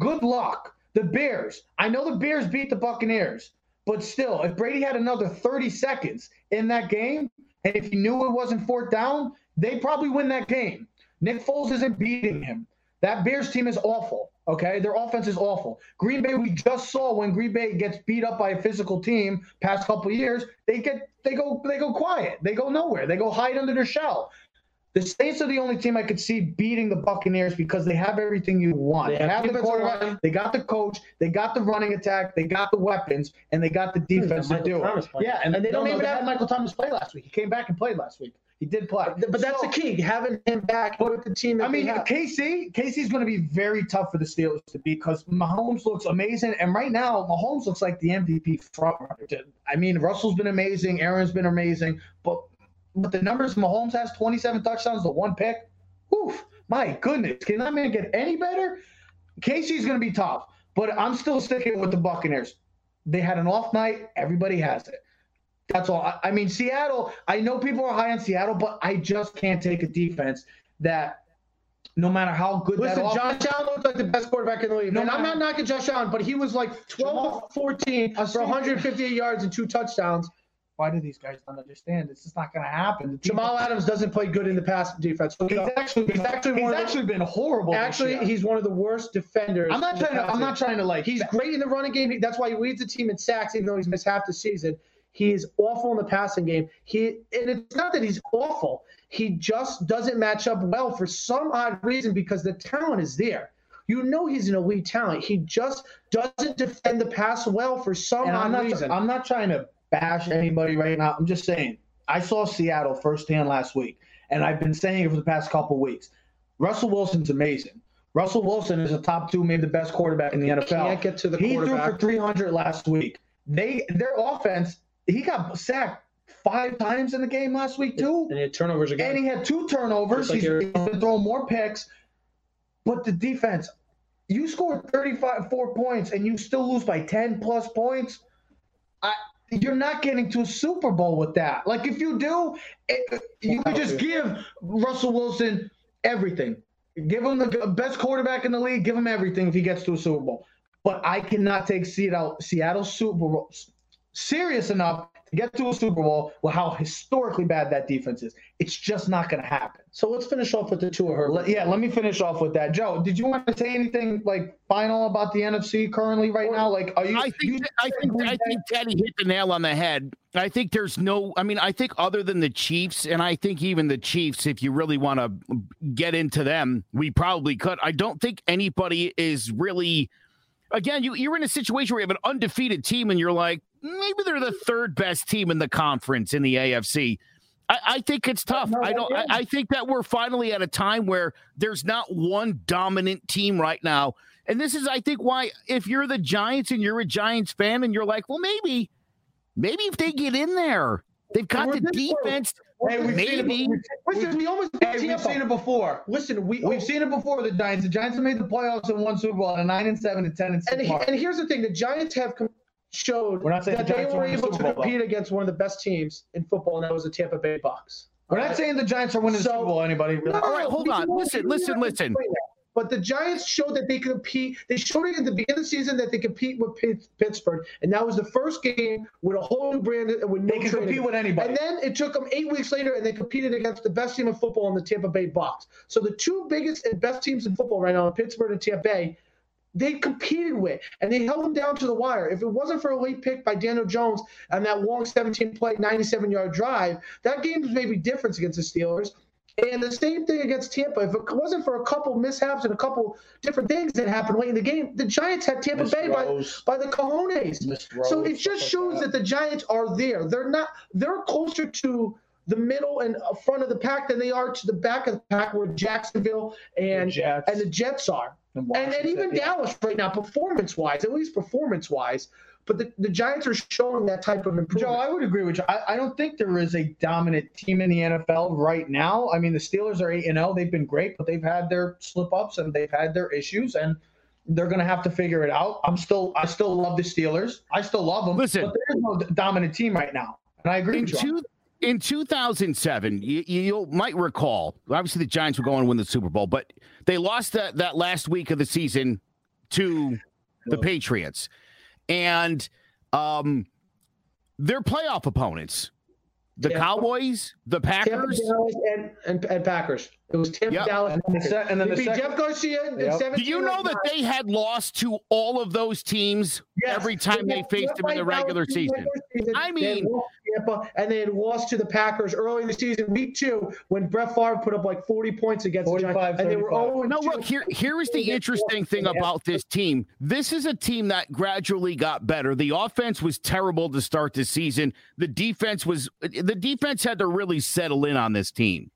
[0.00, 0.74] Good luck.
[0.94, 1.62] The Bears.
[1.78, 3.52] I know the Bears beat the Buccaneers,
[3.86, 7.30] but still, if Brady had another 30 seconds in that game,
[7.64, 10.86] and if he knew it wasn't fourth down, they probably win that game.
[11.22, 12.66] Nick Foles isn't beating him.
[13.00, 14.30] That Bears team is awful.
[14.48, 15.80] Okay, their offense is awful.
[15.98, 19.46] Green Bay, we just saw when Green Bay gets beat up by a physical team
[19.60, 22.38] past couple years, they get they go they go quiet.
[22.42, 23.06] They go nowhere.
[23.06, 24.32] They go hide under their shell.
[24.94, 28.18] The Saints are the only team I could see beating the Buccaneers because they have
[28.18, 29.08] everything you want.
[29.12, 30.18] They They, have have the quarterback, line.
[30.22, 33.70] they got the coach, they got the running attack, they got the weapons, and they
[33.70, 35.08] got the defense to do it.
[35.20, 37.24] Yeah, and, And they don't no, even have- Michael Thomas play last week.
[37.24, 38.34] He came back and played last week.
[38.62, 39.08] He did play.
[39.28, 41.58] But that's So- the key, having him back with the team.
[41.58, 41.88] That I mean.
[41.88, 46.04] KC, KC's going to be very tough for the Steelers to beat because Mahomes looks
[46.04, 49.42] amazing, and right now Mahomes looks like the MVP front runner.
[49.66, 52.40] I mean, Russell's been amazing, Aaron's been amazing, but
[52.94, 55.68] but the numbers Mahomes has 27 touchdowns to one pick.
[56.14, 58.78] Oof, my goodness, can that man get any better?
[59.40, 62.54] KC's going to be tough, but I'm still sticking with the Buccaneers.
[63.06, 64.10] They had an off night.
[64.14, 65.01] Everybody has it.
[65.72, 66.02] That's all.
[66.02, 67.12] I, I mean, Seattle.
[67.28, 70.44] I know people are high on Seattle, but I just can't take a defense
[70.80, 71.24] that,
[71.96, 74.92] no matter how good Listen, Josh Allen looked like the best quarterback in the league.
[74.92, 78.40] No and I'm not knocking Josh Allen, but he was like 12 of 14 for
[78.40, 80.28] 158 yards and two touchdowns.
[80.76, 82.08] Why do these guys not understand?
[82.10, 83.20] It's just not going to happen.
[83.22, 85.36] Jamal Adams doesn't play good in the pass defense.
[85.38, 87.74] He's actually been, He's actually he's of the- actually been horrible.
[87.74, 89.70] Actually, he's one of the worst defenders.
[89.72, 90.24] I'm not trying to.
[90.24, 91.04] I'm not trying to like.
[91.04, 92.18] He's great in the running game.
[92.20, 94.76] That's why he leads the team in sacks, even though he's missed half the season.
[95.12, 96.68] He is awful in the passing game.
[96.84, 98.84] He and it's not that he's awful.
[99.08, 103.50] He just doesn't match up well for some odd reason because the talent is there.
[103.86, 105.22] You know he's an elite talent.
[105.22, 108.90] He just doesn't defend the pass well for some And odd I'm not, reason.
[108.90, 111.14] I'm not trying to bash anybody right now.
[111.18, 111.76] I'm just saying,
[112.08, 113.98] I saw Seattle firsthand last week,
[114.30, 116.10] and I've been saying it for the past couple weeks.
[116.58, 117.80] Russell Wilson's amazing.
[118.14, 120.68] Russell Wilson is a top two, maybe the best quarterback in the NFL.
[120.68, 123.18] Can't get to the he threw for 300 last week.
[123.46, 124.78] They their offense.
[125.06, 126.04] He got sacked
[126.44, 129.10] five times in the game last week too, and he had turnovers again.
[129.10, 130.30] and he had two turnovers.
[130.30, 131.88] Like he's, he's been throwing more picks,
[132.84, 133.68] but the defense.
[134.28, 138.20] You scored 35 four points and you still lose by 10 plus points.
[139.02, 139.12] I
[139.50, 141.66] you're not getting to a Super Bowl with that.
[141.66, 142.56] Like if you do,
[142.88, 145.70] it, you could just give Russell Wilson
[146.04, 146.56] everything.
[147.06, 148.84] Give him the best quarterback in the league.
[148.84, 150.46] Give him everything if he gets to a Super Bowl.
[150.84, 153.50] But I cannot take Seattle Seattle Super Bowl
[154.12, 158.34] serious enough to get to a Super Bowl with how historically bad that defense is.
[158.58, 159.80] It's just not going to happen.
[159.90, 161.48] so let's finish off with the two of her.
[161.48, 162.72] Yeah, let me finish off with that.
[162.72, 166.68] Joe, did you want to say anything like final about the NFC currently right now?
[166.68, 167.18] Like, are you?
[167.18, 170.12] I think you I think I think Teddy hit the nail on the head.
[170.34, 173.62] I think there's no I mean I think other than the Chiefs and I think
[173.62, 175.62] even the Chiefs if you really want to
[175.94, 177.78] get into them we probably could.
[177.82, 180.10] I don't think anybody is really
[180.70, 183.60] again you you're in a situation where you have an undefeated team and you're like
[183.82, 187.18] maybe they're the third best team in the conference in the AFC.
[187.68, 188.70] I, I think it's tough.
[188.70, 189.12] No, I don't.
[189.14, 193.60] I, I think that we're finally at a time where there's not one dominant team
[193.60, 194.14] right now,
[194.46, 197.84] and this is, I think, why if you're the Giants and you're a Giants fan
[197.84, 198.90] and you're like, well, maybe,
[199.56, 201.04] maybe if they get in there,
[201.34, 202.52] they've got We're the defense.
[202.88, 203.68] Hey, we've seen it Maybe.
[203.68, 203.80] before.
[204.12, 206.02] Listen, we almost Hey, beat we've seen it before.
[206.08, 207.40] Listen, we We've seen it before.
[207.40, 207.84] The Giants.
[207.84, 210.24] The Giants have made the playoffs and won Super Bowl at a nine and seven
[210.24, 210.72] and ten and six.
[210.76, 212.48] and, he- and here's the thing: the Giants have com-
[212.92, 215.00] showed We're not saying that the they were will win the able to Bowl, compete
[215.00, 218.08] against one of the best teams in football, and that was the Tampa Bay Bucks.
[218.28, 219.82] We're not saying the Giants are winning the So- Super Bowl.
[219.82, 220.20] Anybody?
[220.24, 221.08] No, All right, hold on.
[221.08, 222.14] Listen, listen, listen.
[222.74, 224.56] But the Giants showed that they could compete.
[224.66, 226.74] They showed it at the beginning of the season that they compete with
[227.18, 230.54] Pittsburgh, and that was the first game with a whole new brand and with no
[230.54, 230.88] They can training.
[230.88, 231.48] compete with anybody.
[231.50, 234.26] And then it took them eight weeks later, and they competed against the best team
[234.26, 235.66] in football in the Tampa Bay Bucks.
[235.88, 239.18] So the two biggest and best teams in football right now, Pittsburgh and Tampa Bay,
[239.74, 242.28] they competed with, and they held them down to the wire.
[242.28, 244.20] If it wasn't for a late pick by Daniel Jones
[244.50, 248.62] and that long 17 play, 97 yard drive, that game was maybe different against the
[248.62, 249.10] Steelers.
[249.70, 251.00] And the same thing against Tampa.
[251.00, 254.48] If it wasn't for a couple mishaps and a couple different things that happened late
[254.48, 257.66] in the game, the Giants had Tampa Missed Bay by, by the cojones.
[257.66, 259.12] Missed So it just shows like that.
[259.12, 260.26] the Giants are there.
[260.26, 260.68] They're not.
[260.94, 264.72] They're closer to the middle and front of the pack than they are to the
[264.72, 267.50] back of the pack, where Jacksonville and The Jets.
[267.50, 269.46] and the Jets are, And and, and even yeah.
[269.46, 272.28] Dallas right now, performance wise, at least performance wise.
[272.64, 274.92] But the, the Giants are showing that type of improvement.
[274.92, 275.64] Joe, I would agree with you.
[275.68, 279.28] I, I don't think there is a dominant team in the NFL right now.
[279.30, 280.54] I mean, the Steelers are eight and zero.
[280.54, 283.96] They've been great, but they've had their slip ups and they've had their issues, and
[284.46, 285.80] they're going to have to figure it out.
[285.82, 287.60] I'm still, I still love the Steelers.
[287.72, 288.36] I still love them.
[288.36, 288.66] Listen.
[288.66, 291.40] but there is no dominant team right now, and I agree In with you.
[291.40, 291.42] two,
[291.82, 296.28] in 2007, you, you might recall, obviously the Giants were going to win the Super
[296.30, 296.72] Bowl, but
[297.06, 299.20] they lost that, that last week of the season
[299.70, 300.18] to
[300.66, 301.48] the Patriots.
[302.08, 302.68] And
[303.12, 303.66] um,
[304.58, 305.90] their playoff opponents,
[306.58, 306.78] the Yeah.
[306.78, 308.40] Cowboys, the Packers.
[308.94, 310.10] And, and, and Packers.
[310.32, 310.86] It was Tim Yep.
[310.86, 311.50] Dallas, And then the Packers.
[311.50, 313.36] se- and then the second- Jeff Garcia Yep.
[313.36, 316.96] Do you know that they had lost to all of those teams Yes.
[316.96, 319.06] every time they got faced them in the regular season?
[319.36, 319.54] season.
[319.56, 322.74] I mean- lost to Tampa, and they had lost to the Packers early in the
[322.74, 326.40] season, week two, when Brett Favre put up like 40 points against the 45, Giants,
[326.40, 326.92] and they were 35.
[326.92, 327.64] 0 No, look here.
[327.68, 330.06] Here is the interesting thing about this team.
[330.20, 332.54] This is a team that gradually got better.
[332.54, 334.92] The offense was terrible to start the season.
[335.18, 336.08] The defense was.
[336.20, 338.90] The defense had to really settle in on this team.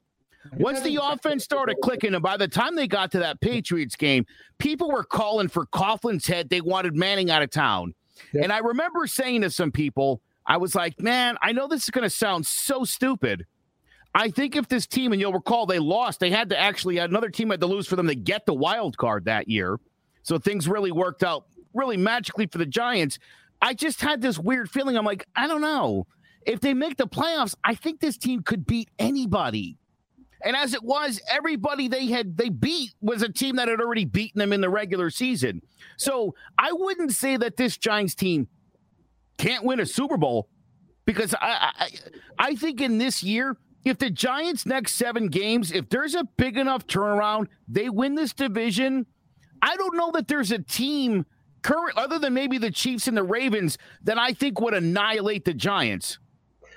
[0.59, 4.25] Once the offense started clicking, and by the time they got to that Patriots game,
[4.59, 6.49] people were calling for Coughlin's head.
[6.49, 7.95] They wanted Manning out of town.
[8.41, 11.91] And I remember saying to some people, I was like, man, I know this is
[11.91, 13.47] going to sound so stupid.
[14.15, 17.29] I think if this team, and you'll recall they lost, they had to actually, another
[17.29, 19.79] team had to lose for them to get the wild card that year.
[20.23, 23.19] So things really worked out really magically for the Giants.
[23.61, 24.97] I just had this weird feeling.
[24.97, 26.07] I'm like, I don't know.
[26.47, 29.77] If they make the playoffs, I think this team could beat anybody.
[30.43, 34.05] And as it was, everybody they had they beat was a team that had already
[34.05, 35.61] beaten them in the regular season.
[35.97, 38.47] So I wouldn't say that this Giants team
[39.39, 40.49] can't win a Super Bowl
[41.05, 41.91] because I, I
[42.39, 46.57] I think in this year, if the Giants next seven games, if there's a big
[46.57, 49.07] enough turnaround, they win this division.
[49.63, 51.25] I don't know that there's a team
[51.63, 55.55] current other than maybe the Chiefs and the Ravens that I think would annihilate the
[55.55, 56.19] Giants.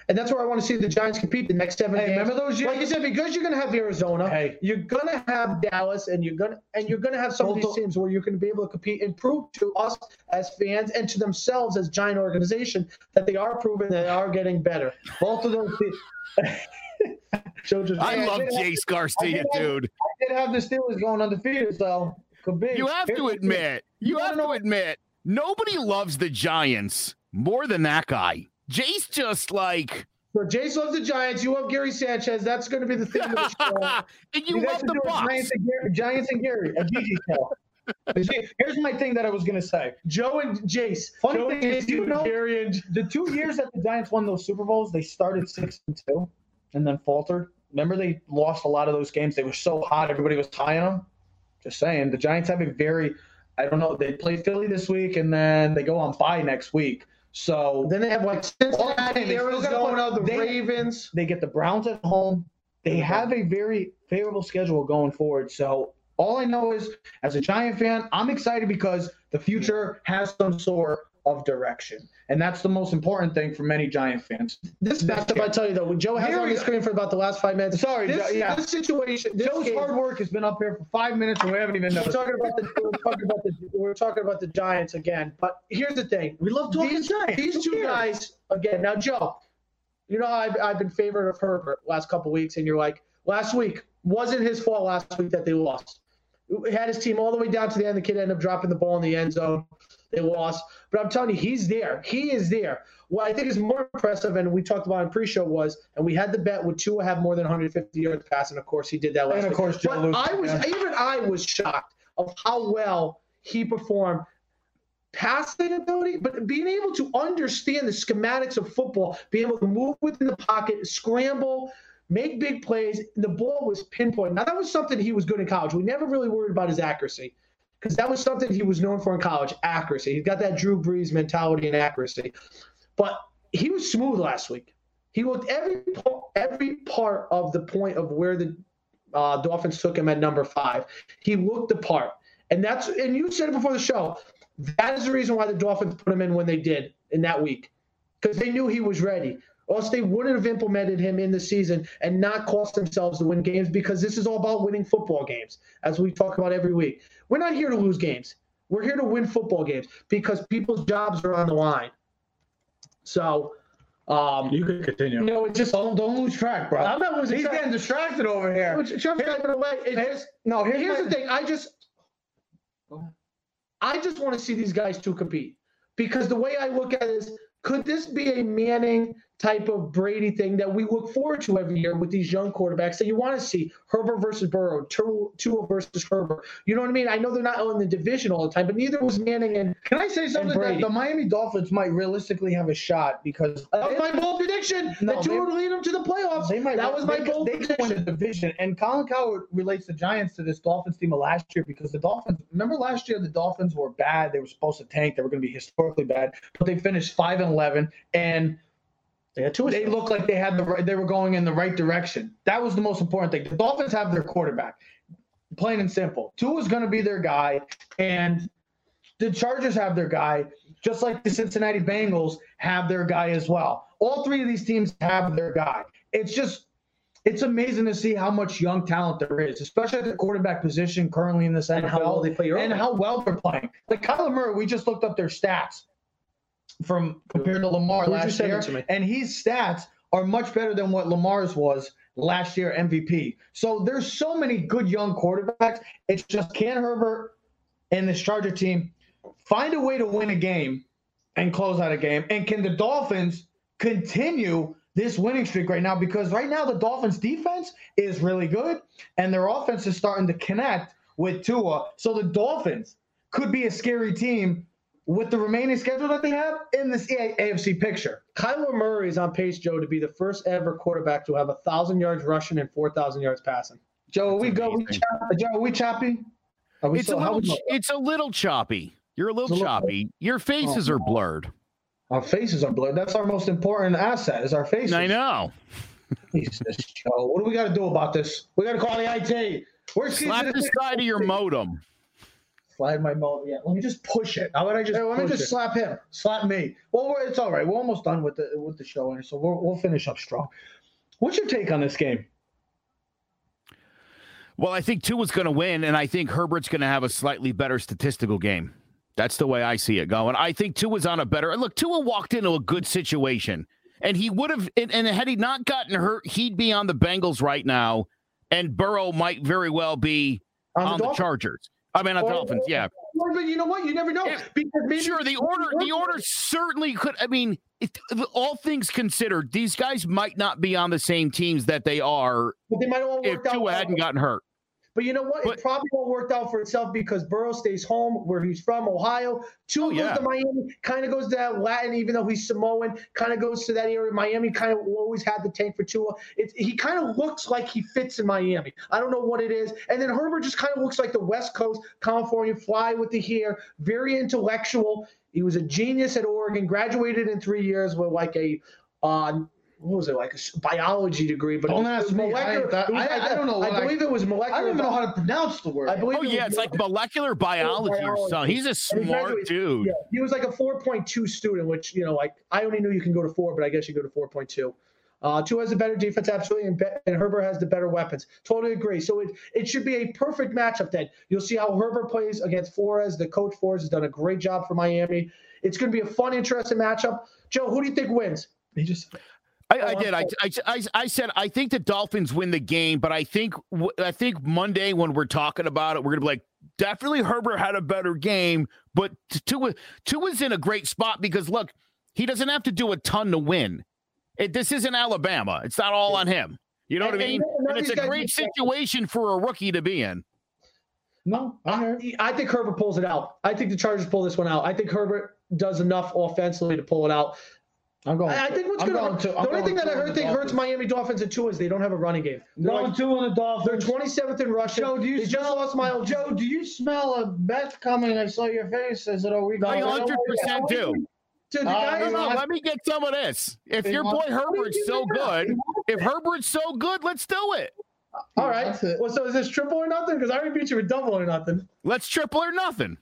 [0.10, 2.18] And that's where I want to see the Giants compete the next seven Hey, games.
[2.20, 2.72] remember those years?
[2.72, 4.58] Like you said, because you're going to have Arizona, Hey.
[4.62, 7.48] you're going to have Dallas, and you're going to and you're going to have some
[7.48, 9.98] of these teams where you're going to be able to compete and prove to us
[10.34, 14.62] as fans and to themselves as giant organization that they are proving they are getting
[14.62, 14.92] better.
[15.22, 15.98] Both of those teams.
[17.64, 19.56] Just I Yeah, love I did have- Jace Garcia, dude.
[19.56, 19.90] I did dude.
[20.28, 22.72] did have the Steelers going undefeated, so could be.
[22.76, 27.16] You have Here's to admit, you wanna have to know- admit, nobody loves the Giants
[27.32, 28.48] more than that guy.
[28.70, 31.44] Jace just like, So Jace loves the Giants.
[31.44, 32.44] You love Gary Sanchez.
[32.44, 33.24] That's going to be the thing.
[33.24, 34.04] Of the show.
[34.34, 35.28] and you, guys love the do Bucks.
[35.28, 37.52] Giants and Gary, Giants and Gary, a Gigi show.
[38.16, 39.94] Here's my thing that I was gonna say.
[40.06, 41.10] Joe and Jace.
[41.22, 44.46] Funny Joe thing is, you know- and The two years that the Giants won those
[44.46, 46.30] Super Bowls, they started six and two,
[46.76, 47.48] and then faltered.
[47.72, 49.36] Remember, they lost a lot of those games.
[49.36, 51.06] They were so hot, everybody was tying them.
[51.64, 53.16] Just saying, the Giants have a very,
[53.58, 53.96] I don't know.
[53.96, 57.06] They play Philly this week, and then they go on bye next week.
[57.32, 61.10] So then they have like Cincinnati, They Arizona, the they- Ravens.
[61.14, 62.46] they get the Browns at home.
[62.84, 65.52] They have a very favorable schedule going forward.
[65.52, 66.90] So all I know is,
[67.24, 72.42] as a Giant fan, I'm excited because the future has some sort of direction, and
[72.42, 74.58] that's the most important thing for many Giant fans.
[74.82, 77.18] This matchup, I tell you though, Joe has Here on the screen for about the
[77.18, 77.80] last five minutes.
[77.80, 78.56] Sorry, this, yeah.
[78.56, 81.52] this situation, this Joe's game, hard work has been up here for five minutes, and
[81.52, 82.16] we haven't even we're noticed.
[82.16, 85.34] talking about the we're talking about the we're talking about the Giants again.
[85.40, 87.36] But here's the thing: We love talking these, Giants.
[87.36, 87.86] these two cares?
[87.86, 88.82] guys again.
[88.82, 89.38] Now, Joe,
[90.08, 93.54] you know I've I've been favorite of Herbert last couple weeks, and you're like last
[93.54, 96.00] week wasn't his fault last week that they lost.
[96.48, 97.98] He had his team all the way down to the end.
[97.98, 99.66] The kid ended up dropping the ball in the end zone.
[100.12, 102.02] They lost, but I'm telling you, he's there.
[102.04, 102.84] He is there.
[103.10, 106.16] What I think is more impressive, and we talked about in pre-show was, and we
[106.16, 108.58] had the bet would Tua have more than 150 yards passing.
[108.58, 110.64] Of course, he did that last And of course, Joe But Luke, I was yeah.
[110.68, 114.22] even I was shocked of how well he performed
[115.12, 119.96] passing ability, but being able to understand the schematics of football, being able to move
[120.02, 121.72] within the pocket, scramble,
[122.10, 123.00] make big plays.
[123.00, 124.34] and The ball was pinpoint.
[124.34, 125.74] Now that was something he was good in college.
[125.74, 127.36] We never really worried about his accuracy
[127.80, 129.54] because that was something he was known for in college.
[129.64, 130.16] Accuracy.
[130.16, 132.34] He's got that Drew Brees mentality and accuracy.
[132.96, 133.20] But
[133.52, 134.76] he was smooth last week.
[135.14, 135.82] He looked every
[136.36, 138.56] every part of the point of where the
[139.14, 140.86] uh, Dolphins took him at number five.
[141.22, 142.12] He looked the part,
[142.52, 144.18] and that's and you said it before the show.
[144.78, 147.42] That is the reason why the Dolphins put him in when they did in that
[147.42, 147.72] week,
[148.22, 149.38] because they knew he was ready.
[149.68, 153.26] Or else they wouldn't have implemented him in the season and not cost themselves to
[153.26, 156.74] win games because this is all about winning football games, as we talk about every
[156.74, 157.04] week.
[157.30, 158.36] We're not here to lose games.
[158.70, 161.92] We're here to win football games because people's jobs are on the line.
[163.04, 163.54] So,
[164.08, 165.22] um, You can continue.
[165.22, 166.84] no, it just Don't don't lose track, bro.
[166.84, 167.58] I'm not losing He's track.
[167.58, 168.76] getting distracted over here.
[168.78, 169.80] Which- Trump's it away.
[169.86, 171.30] It's Here's- no, here's, here's my- the thing.
[171.30, 171.70] I just,
[173.82, 175.56] I just want to see these guys two compete
[175.96, 179.92] because the way I look at it is, could this be a Manning type of
[179.92, 183.16] Brady thing that we look forward to every year with these young quarterbacks that you
[183.16, 186.44] want to see Herbert versus Burrow, Tua versus Herbert.
[186.66, 187.08] You know what I mean?
[187.08, 189.76] I know they're not in the division all the time, but neither was Manning and
[189.86, 190.60] Can I say something?
[190.60, 194.96] That the Miami Dolphins might realistically have a shot because that was my bold prediction
[195.02, 196.50] No, that Tua they- would lead them to the playoffs.
[196.50, 196.76] They might.
[196.76, 199.94] that was my they, bold They could win the division, and Colin Cowherd relates the
[199.94, 202.40] Giants to this Dolphins team of last year because the Dolphins.
[202.52, 204.34] Remember last year, the Dolphins were bad.
[204.34, 205.16] They were supposed to tank.
[205.16, 208.58] They were going to be historically bad, but they finished five and eleven, and
[209.36, 209.72] They had Tua.
[209.72, 210.86] they looked like they had the right.
[210.86, 212.34] They were going in the right direction.
[212.46, 213.44] That was the most important thing.
[213.44, 214.80] The Dolphins have their quarterback,
[215.56, 216.34] plain and simple.
[216.38, 217.62] Tua is going to be their guy,
[218.00, 218.50] and
[219.20, 220.46] the Chargers have their guy,
[220.82, 223.88] just like the Cincinnati Bengals have their guy as well.
[224.00, 225.84] All three of these teams have their guy.
[226.14, 226.68] It's just,
[227.26, 231.12] it's amazing to see how much young talent there is, especially at the quarterback position
[231.12, 233.70] currently in this NFL, and how well they play and how well they're playing.
[233.90, 235.84] Like Kyler Murray, we just looked up their stats
[236.84, 241.08] from compared to Lamar Who'd last year, and his stats are much better than what
[241.08, 243.38] Lamar's was last year MVP.
[243.54, 245.82] So there's so many good young quarterbacks.
[246.08, 247.36] It's just can Herbert
[247.92, 248.92] and this Charger team
[249.38, 250.86] find a way to win a game
[251.36, 252.26] and close out a game?
[252.30, 253.48] And can the Dolphins
[253.78, 255.96] continue this winning streak right now?
[255.96, 258.82] Because right now the Dolphins defense is really good
[259.18, 261.90] and their offense is starting to connect with Tua.
[261.98, 262.96] So the Dolphins
[263.32, 264.66] could be a scary team
[265.10, 268.22] with the remaining schedule that they have in this A- AFC picture.
[268.36, 271.56] Kyler Murray is on pace, Joe, to be the first ever quarterback to have a
[271.66, 273.80] thousand yards rushing and four thousand yards passing.
[274.12, 274.70] Joe, are we That's go.
[274.70, 275.02] We amazing.
[275.02, 276.20] chop, Joe, are we choppy?
[276.84, 278.94] Are we It's a still- how little, we it's a little choppy.
[279.16, 280.10] You're a little a little- choppy.
[280.20, 281.52] Your faces Oh, are blurred.
[282.12, 282.94] Our faces are blurred.
[282.96, 284.44] That's our most important asset.
[284.44, 284.94] Is our faces.
[284.94, 285.52] I know.
[286.36, 287.26] Jesus, Joe.
[287.26, 288.46] What do we got to do about this?
[288.56, 289.64] We got to call the IT.
[289.96, 291.82] Where's Slap the side of your modem.
[292.80, 293.44] Slide my mo.
[293.46, 294.52] Yeah, let me just push it.
[294.56, 294.98] How about I just?
[294.98, 295.48] Hey, let me just it?
[295.48, 295.98] slap him.
[296.12, 296.78] slap me.
[296.94, 297.68] Well, we're, it's all right.
[297.68, 300.48] We're almost done with the with the show, and so we'll we'll finish up strong.
[301.20, 302.26] What's your take on this game?
[304.56, 307.10] Well, I think Tua's going to win, and I think Herbert's going to have a
[307.10, 308.74] slightly better statistical game.
[309.18, 310.38] That's the way I see it going.
[310.38, 311.76] I think Tua's on a better look.
[311.76, 313.68] Tua walked into a good situation,
[314.02, 314.70] and he would have.
[314.78, 318.06] And, and had he not gotten hurt, he'd be on the Bengals right now,
[318.52, 320.42] and Burrow might very well be
[320.78, 321.18] On on, the the, Dolphins?
[321.18, 321.70] Chargers.
[321.94, 322.64] I mean, on Or- Dolphins.
[322.68, 322.88] Yeah,
[323.34, 323.86] But you know what?
[323.86, 324.26] You never know.
[324.26, 325.24] Yeah, because maybe sure.
[325.24, 327.16] The order, the order certainly could.
[327.20, 327.98] I mean, it,
[328.34, 332.54] all things considered, these guys might not be on the same teams that they are
[332.70, 333.42] But they might have all if.
[333.44, 334.44] Tua hadn't gotten hurt.
[334.96, 335.44] But you know what?
[335.44, 338.88] But- it probably all worked out for itself because Burrow stays home where he's from,
[338.88, 339.42] Ohio.
[339.68, 340.10] Tua Oh, yeah.
[340.10, 343.40] goes to Miami, kind of goes to that Latin, even though he's Samoan, kind of
[343.40, 344.12] goes to that area.
[344.12, 346.14] Miami kind of always had the tank for Tua.
[346.38, 348.74] It, he kind of looks like he fits in Miami.
[348.92, 349.74] I don't know what it is.
[349.90, 353.22] And then Herbert just kind of looks like the West Coast, California, fly with the
[353.22, 355.08] hair, very intellectual.
[355.32, 358.60] He was a genius at Oregon, graduated in three years with like a.
[359.04, 359.42] Uh,
[359.80, 361.58] what was it like a biology degree?
[361.58, 362.26] But Don't ask me.
[362.26, 364.12] I- molecular- that- was I- like I a- don't know what I I- believe it
[364.12, 364.58] was molecular.
[364.58, 365.90] I don't even know how to pronounce the word.
[365.90, 368.54] I believe Oh it yeah, it's like molecular biology or something.
[368.54, 369.88] He's a And he smart graduated- dude.
[369.88, 373.02] Yeah, he was like a 4.2 student, which you know, like I only knew you
[373.02, 374.74] can go to four, but I guess you go to 4.2.
[375.22, 378.28] Uh, Tua has a better defense, absolutely, and, Be- and Herbert has the better weapons.
[378.46, 379.02] Totally agree.
[379.02, 380.92] So it, it should be a perfect matchup.
[380.92, 383.18] Then you'll see how Herbert plays against Flores.
[383.18, 385.30] The coach Flores has done a great job for Miami.
[385.62, 387.26] It's going to be a fun, interesting matchup.
[387.50, 388.48] Joe, who do you think wins?
[388.76, 389.14] he just
[389.70, 390.14] I, I oh, did.
[390.14, 390.26] I,
[390.66, 393.54] I, I, said I think the Dolphins win the game, but I think
[394.00, 396.42] I think Monday when we're talking about it, we're gonna be like,
[396.78, 399.12] definitely Herbert had a better game, but
[399.46, 399.76] Tua
[400.06, 401.72] Tua's in a great spot because look,
[402.14, 403.86] he doesn't have to do a ton to win.
[404.38, 405.62] It, this isn't Alabama.
[405.64, 406.58] It's not all on him.
[406.88, 407.42] You know what I mean?
[407.60, 410.24] and And it's a great situation for a rookie to be in.
[411.26, 411.60] no.
[411.66, 413.36] I, I think Herbert pulls it out.
[413.44, 414.66] I think the Chargers pull this one out.
[414.66, 417.38] I think Herbert does enough offensively to pull it out.
[418.06, 418.32] I'm going.
[418.32, 419.34] I, I think what's I'm going going to to.
[419.34, 421.82] the only thing that I heard think hurts Miami Dolphins at two is they don't
[421.82, 422.42] have a running game.
[422.56, 423.86] They're, Going like, two on the Dolphins.
[423.86, 424.84] they're 27th in rushing.
[424.86, 425.56] Joe, do you they just smell?
[425.58, 426.08] lost Myles.
[426.10, 428.18] Joe, do you smell a bet coming?
[428.18, 429.06] I saw your face.
[429.08, 429.64] Is it a week?
[429.66, 430.94] I No, hundred percent do.
[431.52, 433.58] Dude, the Uh, guy No, no, let me get some of this.
[433.66, 435.54] If You your boy Herbert's so good,
[435.90, 437.74] if Herbert's so good, let's do it.
[438.38, 438.78] all right.
[439.00, 440.16] Well, so is this triple or nothing?
[440.16, 441.68] Because I already beat you with double or nothing.
[441.84, 442.98] Let's triple or nothing.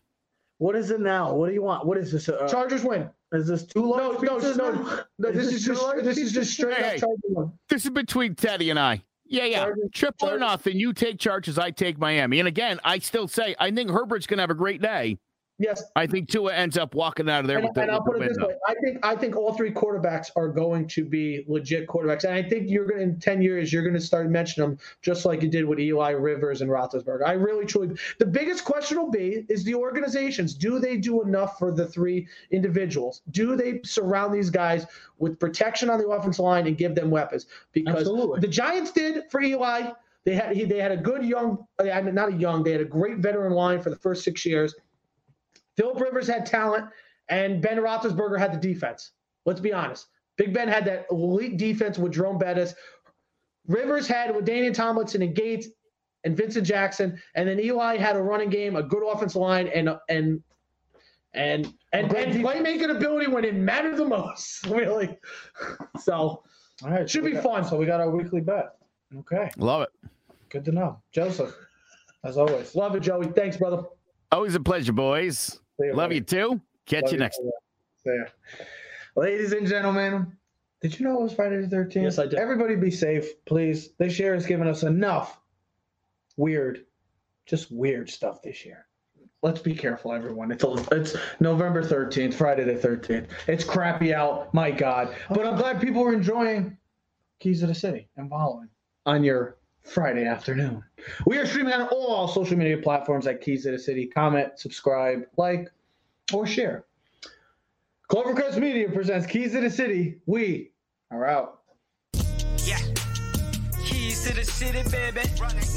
[0.58, 1.34] What is it now?
[1.36, 1.86] What do you want?
[1.86, 2.28] What is this?
[2.30, 3.10] Uh, Chargers win.
[3.34, 5.00] Is this two No, large no, pizzas no, now?
[5.20, 5.32] no.
[5.32, 7.00] This Is is this just this is just straight Hey, up hey.
[7.00, 7.52] Chargers.
[7.70, 9.04] This is between Teddy and I.
[9.26, 9.66] Yeah, yeah.
[9.66, 10.78] Chargers- Triple or nothing.
[10.80, 12.40] You take Chargers, I take Miami.
[12.40, 15.18] And again, I still say I think Herbert's going to have a great day.
[15.60, 18.04] Yes, I think Tua ends up walking out of there and, with the, and I'll
[18.06, 20.88] with the put it this way: I think I think all three quarterbacks are going
[20.90, 23.96] to be legit quarterbacks, and I think you're going to in ten years you're going
[23.96, 27.26] to start mentioning them just like you did with Eli Rivers and Roethlisberger.
[27.26, 31.58] I really truly the biggest question will be is the organizations do they do enough
[31.58, 33.24] for the three individuals?
[33.32, 34.86] Do they surround these guys
[35.18, 37.48] with protection on the offensive line and give them weapons?
[37.74, 38.42] Because Absolutely.
[38.42, 39.90] the Giants did for Eli.
[40.24, 42.82] They had he, they had a good young, I mean not a young, they had
[42.82, 44.76] a great veteran line for the first six years.
[45.78, 46.88] Philip Rivers had talent,
[47.30, 49.12] and Ben Roethlisberger had the defense.
[49.46, 50.08] Let's be honest.
[50.38, 52.74] Big Ben had that elite defense with Jerome Bettis.
[53.68, 55.68] Rivers had with Daniel Tomlinson and Gates
[56.24, 59.90] and Vincent Jackson, and then Eli had a running game, a good offensive line, and
[60.10, 60.42] and
[61.34, 65.18] and and, and playmaking ability when it mattered the most, really.
[66.02, 66.44] So All
[66.90, 67.10] right.
[67.10, 67.66] Should so be got- fun.
[67.66, 68.76] So we got our weekly bet.
[69.20, 69.52] Okay.
[69.58, 69.90] Love it.
[70.50, 71.02] Good to know.
[71.12, 71.54] Joseph,
[72.24, 72.74] as always.
[72.76, 73.28] love it, Joey.
[73.28, 73.84] Thanks, brother.
[74.32, 75.60] Always a pleasure, boys.
[75.80, 76.16] See Love buddy.
[76.16, 76.62] you too.
[76.86, 77.38] Catch Love you next.
[77.40, 77.52] brother.
[78.04, 78.16] See
[78.60, 78.66] ya.
[79.16, 80.32] Ladies and gentlemen,
[80.82, 82.04] did you know it was Friday the 13th?
[82.04, 82.36] Yes, I did.
[82.36, 83.90] Everybody be safe, please.
[83.98, 85.40] This year has given us enough
[86.38, 86.86] weird,
[87.46, 88.86] just weird stuff this year.
[89.44, 90.52] Let's be careful, everyone.
[90.52, 93.28] It's a, it's November 13th, Friday the 13th.
[93.48, 95.16] It's crappy out, my God.
[95.30, 96.78] But I'm glad people are enjoying
[97.40, 98.68] Keys of the City and following
[99.06, 100.84] on your Friday afternoon.
[101.26, 104.06] We are streaming on all social media platforms at Keys to the City.
[104.06, 105.72] Comment, subscribe, like,
[106.34, 106.86] or share.
[108.12, 110.20] Clovercrest Media presents Keys to the City.
[110.26, 110.72] We
[111.12, 111.62] are out.
[112.64, 112.80] Yeah.
[113.86, 115.22] Keys to the city, baby.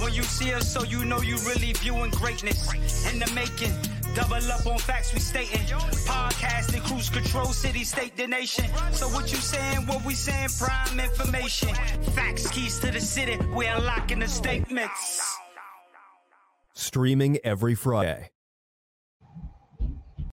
[0.03, 4.00] When you see us, so you know you really viewing greatness in the making.
[4.15, 5.66] Double up on facts we stating.
[6.07, 8.65] Podcasting, cruise control, city, state, the nation.
[8.93, 9.87] So what you saying?
[9.87, 10.49] What we saying?
[10.59, 11.74] Prime information.
[12.15, 13.39] Facts, keys to the city.
[13.55, 15.37] we're unlocking the statements.
[16.74, 18.31] Streaming every Friday.